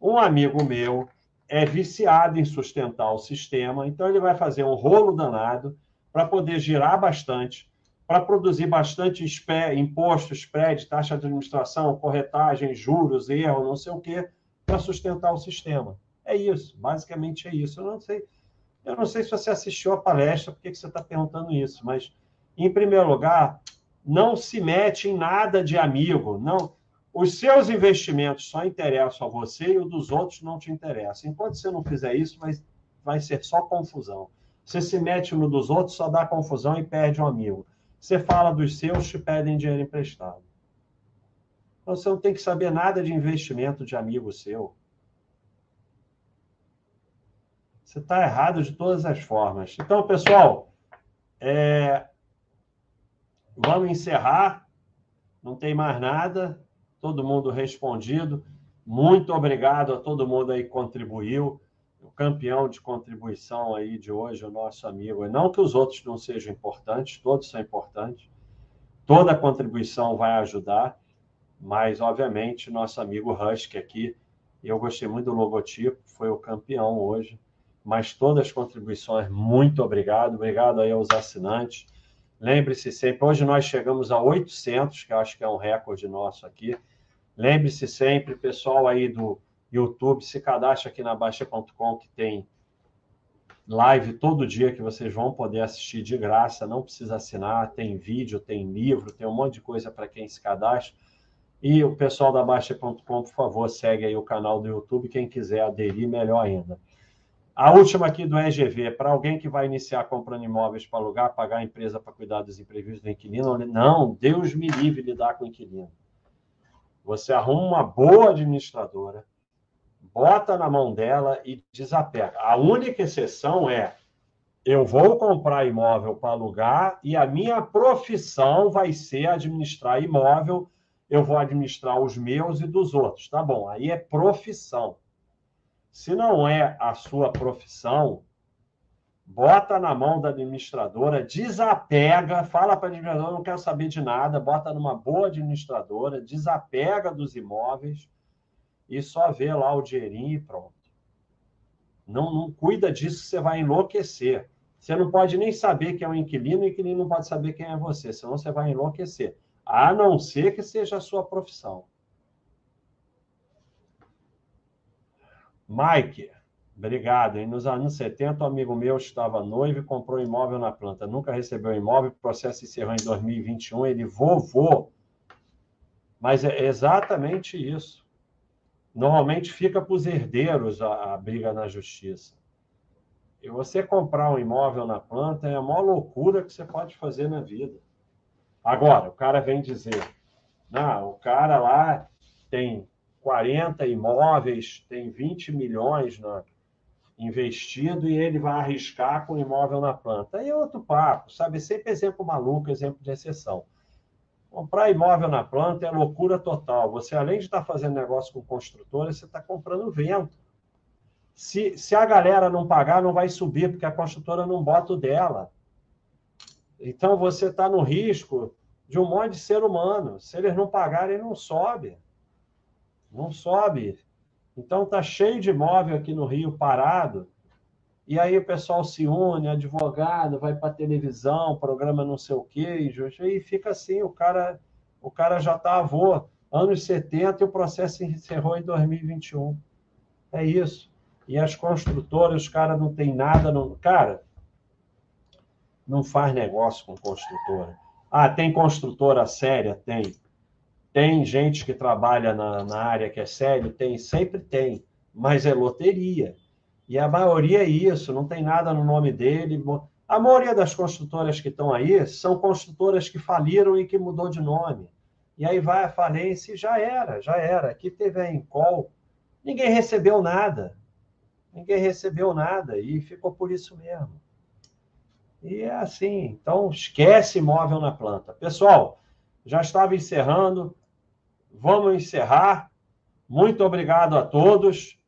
Um 0.00 0.16
amigo 0.16 0.62
meu 0.62 1.08
é 1.54 1.64
viciado 1.64 2.36
em 2.40 2.44
sustentar 2.44 3.12
o 3.12 3.18
sistema, 3.18 3.86
então 3.86 4.08
ele 4.08 4.18
vai 4.18 4.36
fazer 4.36 4.64
um 4.64 4.74
rolo 4.74 5.12
danado 5.12 5.78
para 6.12 6.26
poder 6.26 6.58
girar 6.58 7.00
bastante, 7.00 7.70
para 8.08 8.20
produzir 8.20 8.66
bastante 8.66 9.24
imposto, 9.76 10.32
spread, 10.32 10.84
taxa 10.86 11.16
de 11.16 11.26
administração, 11.26 11.94
corretagem, 11.94 12.74
juros, 12.74 13.30
erro, 13.30 13.62
não 13.62 13.76
sei 13.76 13.92
o 13.92 14.00
quê, 14.00 14.28
para 14.66 14.80
sustentar 14.80 15.32
o 15.32 15.38
sistema. 15.38 15.96
É 16.24 16.34
isso, 16.34 16.76
basicamente 16.76 17.46
é 17.46 17.54
isso. 17.54 17.80
Eu 17.80 17.84
não 17.84 18.00
sei, 18.00 18.24
eu 18.84 18.96
não 18.96 19.06
sei 19.06 19.22
se 19.22 19.30
você 19.30 19.50
assistiu 19.50 19.92
a 19.92 20.00
palestra, 20.00 20.52
por 20.52 20.60
que 20.60 20.74
você 20.74 20.88
está 20.88 21.04
perguntando 21.04 21.52
isso, 21.52 21.86
mas, 21.86 22.12
em 22.58 22.68
primeiro 22.68 23.06
lugar, 23.06 23.60
não 24.04 24.34
se 24.34 24.60
mete 24.60 25.08
em 25.08 25.16
nada 25.16 25.62
de 25.62 25.78
amigo, 25.78 26.36
não 26.36 26.72
os 27.14 27.38
seus 27.38 27.70
investimentos 27.70 28.50
só 28.50 28.64
interessam 28.64 29.28
a 29.28 29.30
você 29.30 29.74
e 29.74 29.78
o 29.78 29.84
dos 29.84 30.10
outros 30.10 30.42
não 30.42 30.58
te 30.58 30.72
interessa. 30.72 31.28
Enquanto 31.28 31.54
você 31.54 31.70
não 31.70 31.84
fizer 31.84 32.12
isso, 32.16 32.36
vai, 32.40 32.50
vai 33.04 33.20
ser 33.20 33.44
só 33.44 33.62
confusão. 33.62 34.28
Você 34.64 34.82
se 34.82 34.98
mete 34.98 35.32
no 35.32 35.48
dos 35.48 35.70
outros, 35.70 35.96
só 35.96 36.08
dá 36.08 36.26
confusão 36.26 36.76
e 36.76 36.82
perde 36.82 37.22
um 37.22 37.26
amigo. 37.26 37.64
Você 38.00 38.18
fala 38.18 38.50
dos 38.50 38.78
seus, 38.78 39.06
te 39.06 39.16
pedem 39.16 39.56
dinheiro 39.56 39.80
emprestado. 39.80 40.42
Então, 41.82 41.94
você 41.94 42.08
não 42.08 42.18
tem 42.18 42.34
que 42.34 42.40
saber 42.40 42.72
nada 42.72 43.00
de 43.00 43.12
investimento 43.12 43.84
de 43.86 43.94
amigo 43.94 44.32
seu. 44.32 44.74
Você 47.84 48.00
está 48.00 48.22
errado 48.22 48.60
de 48.60 48.72
todas 48.72 49.04
as 49.04 49.20
formas. 49.20 49.76
Então, 49.78 50.04
pessoal, 50.04 50.72
é... 51.38 52.08
vamos 53.56 53.88
encerrar. 53.88 54.68
Não 55.40 55.54
tem 55.54 55.74
mais 55.74 56.00
nada 56.00 56.63
todo 57.04 57.22
mundo 57.22 57.50
respondido. 57.50 58.42
Muito 58.86 59.30
obrigado 59.34 59.92
a 59.92 59.98
todo 59.98 60.26
mundo 60.26 60.52
aí 60.52 60.62
que 60.62 60.70
contribuiu. 60.70 61.60
O 62.00 62.10
campeão 62.10 62.66
de 62.66 62.80
contribuição 62.80 63.76
aí 63.76 63.98
de 63.98 64.10
hoje, 64.10 64.42
o 64.42 64.50
nosso 64.50 64.86
amigo. 64.86 65.28
Não 65.28 65.52
que 65.52 65.60
os 65.60 65.74
outros 65.74 66.02
não 66.02 66.16
sejam 66.16 66.54
importantes, 66.54 67.18
todos 67.18 67.50
são 67.50 67.60
importantes. 67.60 68.30
Toda 69.04 69.36
contribuição 69.36 70.16
vai 70.16 70.32
ajudar, 70.38 70.98
mas 71.60 72.00
obviamente 72.00 72.70
nosso 72.70 73.02
amigo 73.02 73.34
Husky 73.34 73.76
aqui, 73.76 74.16
eu 74.62 74.78
gostei 74.78 75.06
muito 75.06 75.26
do 75.26 75.36
logotipo, 75.36 75.98
foi 76.06 76.30
o 76.30 76.38
campeão 76.38 76.98
hoje. 76.98 77.38
Mas 77.84 78.14
todas 78.14 78.46
as 78.46 78.52
contribuições, 78.52 79.28
muito 79.28 79.82
obrigado. 79.82 80.36
Obrigado 80.36 80.80
aí 80.80 80.90
aos 80.90 81.10
assinantes. 81.10 81.84
Lembre-se 82.40 82.90
sempre, 82.90 83.26
hoje 83.26 83.44
nós 83.44 83.66
chegamos 83.66 84.10
a 84.10 84.22
800, 84.22 85.04
que 85.04 85.12
acho 85.12 85.36
que 85.36 85.44
é 85.44 85.48
um 85.48 85.58
recorde 85.58 86.08
nosso 86.08 86.46
aqui. 86.46 86.74
Lembre-se 87.36 87.88
sempre, 87.88 88.36
pessoal 88.36 88.86
aí 88.86 89.08
do 89.08 89.40
YouTube, 89.70 90.24
se 90.24 90.40
cadastre 90.40 90.88
aqui 90.88 91.02
na 91.02 91.16
Baixa.com, 91.16 91.96
que 91.96 92.08
tem 92.10 92.46
live 93.66 94.12
todo 94.12 94.46
dia 94.46 94.72
que 94.72 94.80
vocês 94.80 95.12
vão 95.12 95.32
poder 95.32 95.60
assistir 95.60 96.02
de 96.02 96.16
graça, 96.16 96.66
não 96.66 96.82
precisa 96.82 97.16
assinar, 97.16 97.72
tem 97.72 97.96
vídeo, 97.96 98.38
tem 98.38 98.70
livro, 98.70 99.12
tem 99.12 99.26
um 99.26 99.34
monte 99.34 99.54
de 99.54 99.60
coisa 99.62 99.90
para 99.90 100.06
quem 100.06 100.28
se 100.28 100.40
cadastra. 100.40 100.94
E 101.60 101.82
o 101.82 101.96
pessoal 101.96 102.30
da 102.32 102.44
Baixa.com, 102.44 102.94
por 103.02 103.32
favor, 103.32 103.68
segue 103.68 104.04
aí 104.04 104.14
o 104.14 104.22
canal 104.22 104.60
do 104.60 104.68
YouTube, 104.68 105.08
quem 105.08 105.28
quiser 105.28 105.62
aderir, 105.62 106.06
melhor 106.06 106.44
ainda. 106.44 106.78
A 107.56 107.72
última 107.72 108.06
aqui 108.06 108.26
do 108.26 108.38
EGV, 108.38 108.92
para 108.92 109.10
alguém 109.10 109.38
que 109.38 109.48
vai 109.48 109.64
iniciar 109.66 110.04
comprando 110.04 110.44
imóveis 110.44 110.86
para 110.86 110.98
alugar, 110.98 111.34
pagar 111.34 111.58
a 111.58 111.64
empresa 111.64 111.98
para 111.98 112.12
cuidar 112.12 112.42
dos 112.42 112.60
imprevistos 112.60 113.00
do 113.00 113.08
inquilino, 113.08 113.56
não, 113.58 114.16
Deus 114.20 114.54
me 114.54 114.68
livre 114.68 115.02
lidar 115.02 115.34
com 115.34 115.44
o 115.44 115.48
inquilino. 115.48 115.90
Você 117.04 117.32
arruma 117.34 117.62
uma 117.62 117.82
boa 117.82 118.30
administradora, 118.30 119.26
bota 120.00 120.56
na 120.56 120.70
mão 120.70 120.94
dela 120.94 121.38
e 121.44 121.62
desapega. 121.70 122.38
A 122.40 122.56
única 122.56 123.02
exceção 123.02 123.68
é 123.68 123.94
eu 124.64 124.86
vou 124.86 125.18
comprar 125.18 125.66
imóvel 125.66 126.16
para 126.16 126.30
alugar 126.30 126.98
e 127.04 127.14
a 127.14 127.26
minha 127.26 127.60
profissão 127.60 128.70
vai 128.70 128.94
ser 128.94 129.26
administrar 129.26 130.02
imóvel. 130.02 130.70
eu 131.10 131.22
vou 131.22 131.36
administrar 131.36 132.00
os 132.00 132.16
meus 132.16 132.60
e 132.60 132.66
dos 132.66 132.94
outros. 132.94 133.28
Tá 133.28 133.42
bom, 133.42 133.68
aí 133.68 133.90
é 133.90 133.98
profissão. 133.98 134.96
Se 135.92 136.14
não 136.14 136.48
é 136.48 136.76
a 136.80 136.94
sua 136.94 137.30
profissão, 137.30 138.23
bota 139.24 139.78
na 139.78 139.94
mão 139.94 140.20
da 140.20 140.28
administradora, 140.28 141.24
desapega, 141.24 142.44
fala 142.44 142.76
para 142.76 142.88
a 142.88 142.90
administradora, 142.90 143.32
não 143.32 143.42
quero 143.42 143.58
saber 143.58 143.88
de 143.88 144.00
nada, 144.00 144.38
bota 144.38 144.72
numa 144.72 144.94
boa 144.94 145.28
administradora, 145.28 146.20
desapega 146.20 147.10
dos 147.12 147.34
imóveis 147.34 148.08
e 148.88 149.00
só 149.02 149.32
vê 149.32 149.52
lá 149.52 149.74
o 149.74 149.82
dinheirinho 149.82 150.34
e 150.34 150.40
pronto. 150.40 150.72
Não, 152.06 152.32
não 152.32 152.52
cuida 152.52 152.92
disso, 152.92 153.24
você 153.24 153.40
vai 153.40 153.60
enlouquecer. 153.60 154.50
Você 154.78 154.94
não 154.94 155.10
pode 155.10 155.38
nem 155.38 155.50
saber 155.50 155.94
quem 155.94 156.04
é 156.04 156.08
o 156.08 156.14
inquilino, 156.14 156.64
e 156.64 156.68
o 156.68 156.70
inquilino 156.70 156.98
não 156.98 157.08
pode 157.08 157.26
saber 157.26 157.54
quem 157.54 157.64
é 157.64 157.76
você, 157.76 158.12
senão 158.12 158.36
você 158.36 158.52
vai 158.52 158.70
enlouquecer. 158.70 159.34
A 159.64 159.94
não 159.94 160.18
ser 160.18 160.54
que 160.54 160.62
seja 160.62 160.98
a 160.98 161.00
sua 161.00 161.24
profissão. 161.24 161.86
Mike, 165.66 166.30
Obrigado. 166.76 167.38
E 167.38 167.46
nos 167.46 167.66
anos 167.66 167.96
70, 167.96 168.42
um 168.42 168.46
amigo 168.46 168.74
meu 168.74 168.96
estava 168.96 169.44
noivo 169.44 169.78
e 169.78 169.84
comprou 169.84 170.20
imóvel 170.20 170.58
na 170.58 170.72
planta. 170.72 171.06
Nunca 171.06 171.32
recebeu 171.32 171.72
imóvel, 171.72 172.10
o 172.10 172.20
processo 172.20 172.64
encerrou 172.64 172.92
em 172.92 173.04
2021. 173.04 173.86
Ele, 173.86 174.04
vovô. 174.04 174.90
Mas 176.20 176.44
é 176.44 176.64
exatamente 176.64 177.56
isso. 177.56 178.04
Normalmente 178.94 179.52
fica 179.52 179.80
para 179.80 179.94
os 179.94 180.06
herdeiros 180.06 180.80
a, 180.80 181.14
a, 181.14 181.18
briga 181.18 181.52
na 181.52 181.68
justiça. 181.68 182.36
E 183.42 183.48
você 183.48 183.82
comprar 183.82 184.32
um 184.32 184.38
imóvel 184.38 184.86
na 184.86 184.98
planta 184.98 185.48
é 185.48 185.54
a 185.54 185.62
maior 185.62 185.82
loucura 185.82 186.42
que 186.42 186.52
você 186.52 186.64
pode 186.64 186.96
fazer 186.96 187.28
na 187.28 187.40
vida. 187.40 187.78
Agora, 188.62 189.08
o 189.08 189.12
cara 189.12 189.40
vem 189.40 189.60
dizer: 189.60 190.02
não, 190.70 191.10
o 191.10 191.14
cara 191.14 191.58
lá 191.58 192.08
tem 192.50 192.88
40 193.20 193.86
imóveis, 193.86 194.84
tem 194.88 195.10
20 195.10 195.52
milhões 195.52 196.18
na 196.18 196.42
investido 197.18 198.08
e 198.08 198.16
ele 198.16 198.38
vai 198.38 198.54
arriscar 198.54 199.26
com 199.26 199.38
imóvel 199.38 199.80
na 199.80 199.94
planta. 199.94 200.38
Aí 200.38 200.48
é 200.48 200.54
outro 200.54 200.80
papo, 200.80 201.30
sabe? 201.32 201.60
Sempre 201.60 201.92
exemplo 201.92 202.24
maluco, 202.24 202.70
exemplo 202.70 203.02
de 203.02 203.10
exceção. 203.10 203.64
Comprar 204.50 204.90
imóvel 204.90 205.28
na 205.28 205.42
planta 205.42 205.86
é 205.86 205.90
loucura 205.90 206.38
total. 206.38 206.90
Você, 206.92 207.16
além 207.16 207.38
de 207.38 207.46
estar 207.46 207.64
fazendo 207.64 207.94
negócio 207.94 208.32
com 208.32 208.42
construtora, 208.42 209.12
você 209.12 209.24
está 209.24 209.40
comprando 209.40 209.90
vento. 209.90 210.36
Se, 211.34 211.76
se 211.76 211.94
a 211.94 212.06
galera 212.06 212.48
não 212.48 212.66
pagar, 212.66 213.02
não 213.02 213.12
vai 213.12 213.28
subir, 213.28 213.70
porque 213.70 213.86
a 213.86 213.90
construtora 213.90 214.46
não 214.46 214.62
bota 214.62 214.92
o 214.92 214.96
dela. 214.96 215.50
Então, 216.78 217.16
você 217.16 217.46
está 217.46 217.68
no 217.68 217.82
risco 217.82 218.54
de 218.88 218.98
um 218.98 219.08
monte 219.08 219.32
de 219.32 219.38
ser 219.38 219.64
humano. 219.64 220.20
Se 220.20 220.36
eles 220.36 220.54
não 220.54 220.68
pagarem, 220.68 221.18
não 221.18 221.34
sobe. 221.34 221.98
Não 223.10 223.32
sobe. 223.32 223.98
Então 224.56 224.86
tá 224.86 225.02
cheio 225.02 225.40
de 225.40 225.50
imóvel 225.50 225.96
aqui 225.96 226.14
no 226.14 226.26
Rio 226.26 226.52
parado. 226.52 227.28
E 228.06 228.18
aí 228.18 228.36
o 228.36 228.44
pessoal 228.44 228.84
se 228.84 229.06
une, 229.06 229.48
advogado, 229.48 230.38
vai 230.38 230.54
para 230.54 230.72
televisão, 230.72 231.56
programa 231.56 232.04
não 232.04 232.18
sei 232.18 232.36
o 232.36 232.44
quê, 232.44 232.92
e 233.20 233.40
fica 233.40 233.70
assim, 233.70 234.02
o 234.02 234.10
cara, 234.10 234.60
o 235.00 235.10
cara 235.10 235.40
já 235.40 235.56
está 235.56 235.78
avô, 235.78 236.26
anos 236.52 236.84
70 236.84 237.42
e 237.42 237.46
o 237.46 237.50
processo 237.50 238.04
encerrou 238.04 238.56
em 238.56 238.62
2021. 238.62 239.58
É 240.30 240.44
isso. 240.44 240.92
E 241.26 241.38
as 241.38 241.56
construtoras, 241.56 242.42
os 242.42 242.48
caras 242.48 242.78
não 242.78 242.94
tem 242.94 243.14
nada, 243.14 243.50
não, 243.50 243.74
cara, 243.76 244.22
não 245.88 246.04
faz 246.04 246.34
negócio 246.34 246.84
com 246.84 246.94
construtora. 246.94 247.76
Ah, 248.10 248.28
tem 248.28 248.52
construtora 248.52 249.26
séria? 249.26 249.80
Tem. 249.84 250.14
Tem 250.94 251.24
gente 251.24 251.64
que 251.64 251.74
trabalha 251.74 252.32
na, 252.32 252.62
na 252.62 252.78
área 252.78 253.10
que 253.10 253.18
é 253.18 253.26
sério? 253.26 253.72
Tem, 253.72 253.98
sempre 253.98 254.38
tem, 254.38 254.84
mas 255.12 255.44
é 255.44 255.52
loteria. 255.52 256.36
E 256.88 256.96
a 256.96 257.08
maioria 257.08 257.64
é 257.64 257.68
isso, 257.68 258.12
não 258.12 258.28
tem 258.28 258.44
nada 258.44 258.72
no 258.72 258.84
nome 258.84 259.10
dele. 259.10 259.60
A 260.06 260.20
maioria 260.20 260.54
das 260.54 260.72
construtoras 260.72 261.40
que 261.40 261.48
estão 261.48 261.74
aí 261.74 262.06
são 262.06 262.38
construtoras 262.38 263.08
que 263.08 263.18
faliram 263.18 263.76
e 263.76 263.84
que 263.88 263.98
mudou 263.98 264.30
de 264.30 264.40
nome. 264.40 264.88
E 265.36 265.44
aí 265.44 265.58
vai 265.58 265.82
a 265.82 265.88
falência 265.88 266.54
e 266.54 266.56
já 266.56 266.78
era, 266.78 267.20
já 267.20 267.36
era. 267.38 267.70
Aqui 267.70 267.90
teve 267.90 268.20
a 268.20 268.32
Encol, 268.32 268.92
ninguém 269.42 269.70
recebeu 269.70 270.22
nada. 270.22 270.76
Ninguém 271.52 271.78
recebeu 271.78 272.32
nada 272.32 272.78
e 272.78 273.00
ficou 273.00 273.32
por 273.32 273.50
isso 273.50 273.76
mesmo. 273.76 274.20
E 275.42 275.62
é 275.62 275.74
assim. 275.74 276.38
Então, 276.40 276.70
esquece 276.70 277.40
imóvel 277.40 277.80
na 277.80 277.90
planta. 277.90 278.32
Pessoal, 278.32 279.00
já 279.44 279.60
estava 279.60 279.96
encerrando 279.96 280.72
vamos 281.60 281.94
encerrar. 281.94 282.70
Muito 283.28 283.64
obrigado 283.64 284.16
a 284.16 284.24
todos. 284.24 284.98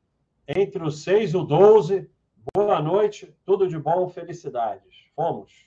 Entre 0.48 0.82
os 0.82 1.02
6 1.02 1.32
e 1.32 1.36
o 1.36 1.42
12, 1.42 2.08
boa 2.54 2.80
noite, 2.80 3.34
tudo 3.44 3.68
de 3.68 3.78
bom, 3.78 4.08
felicidades. 4.08 4.94
Fomos. 5.14 5.65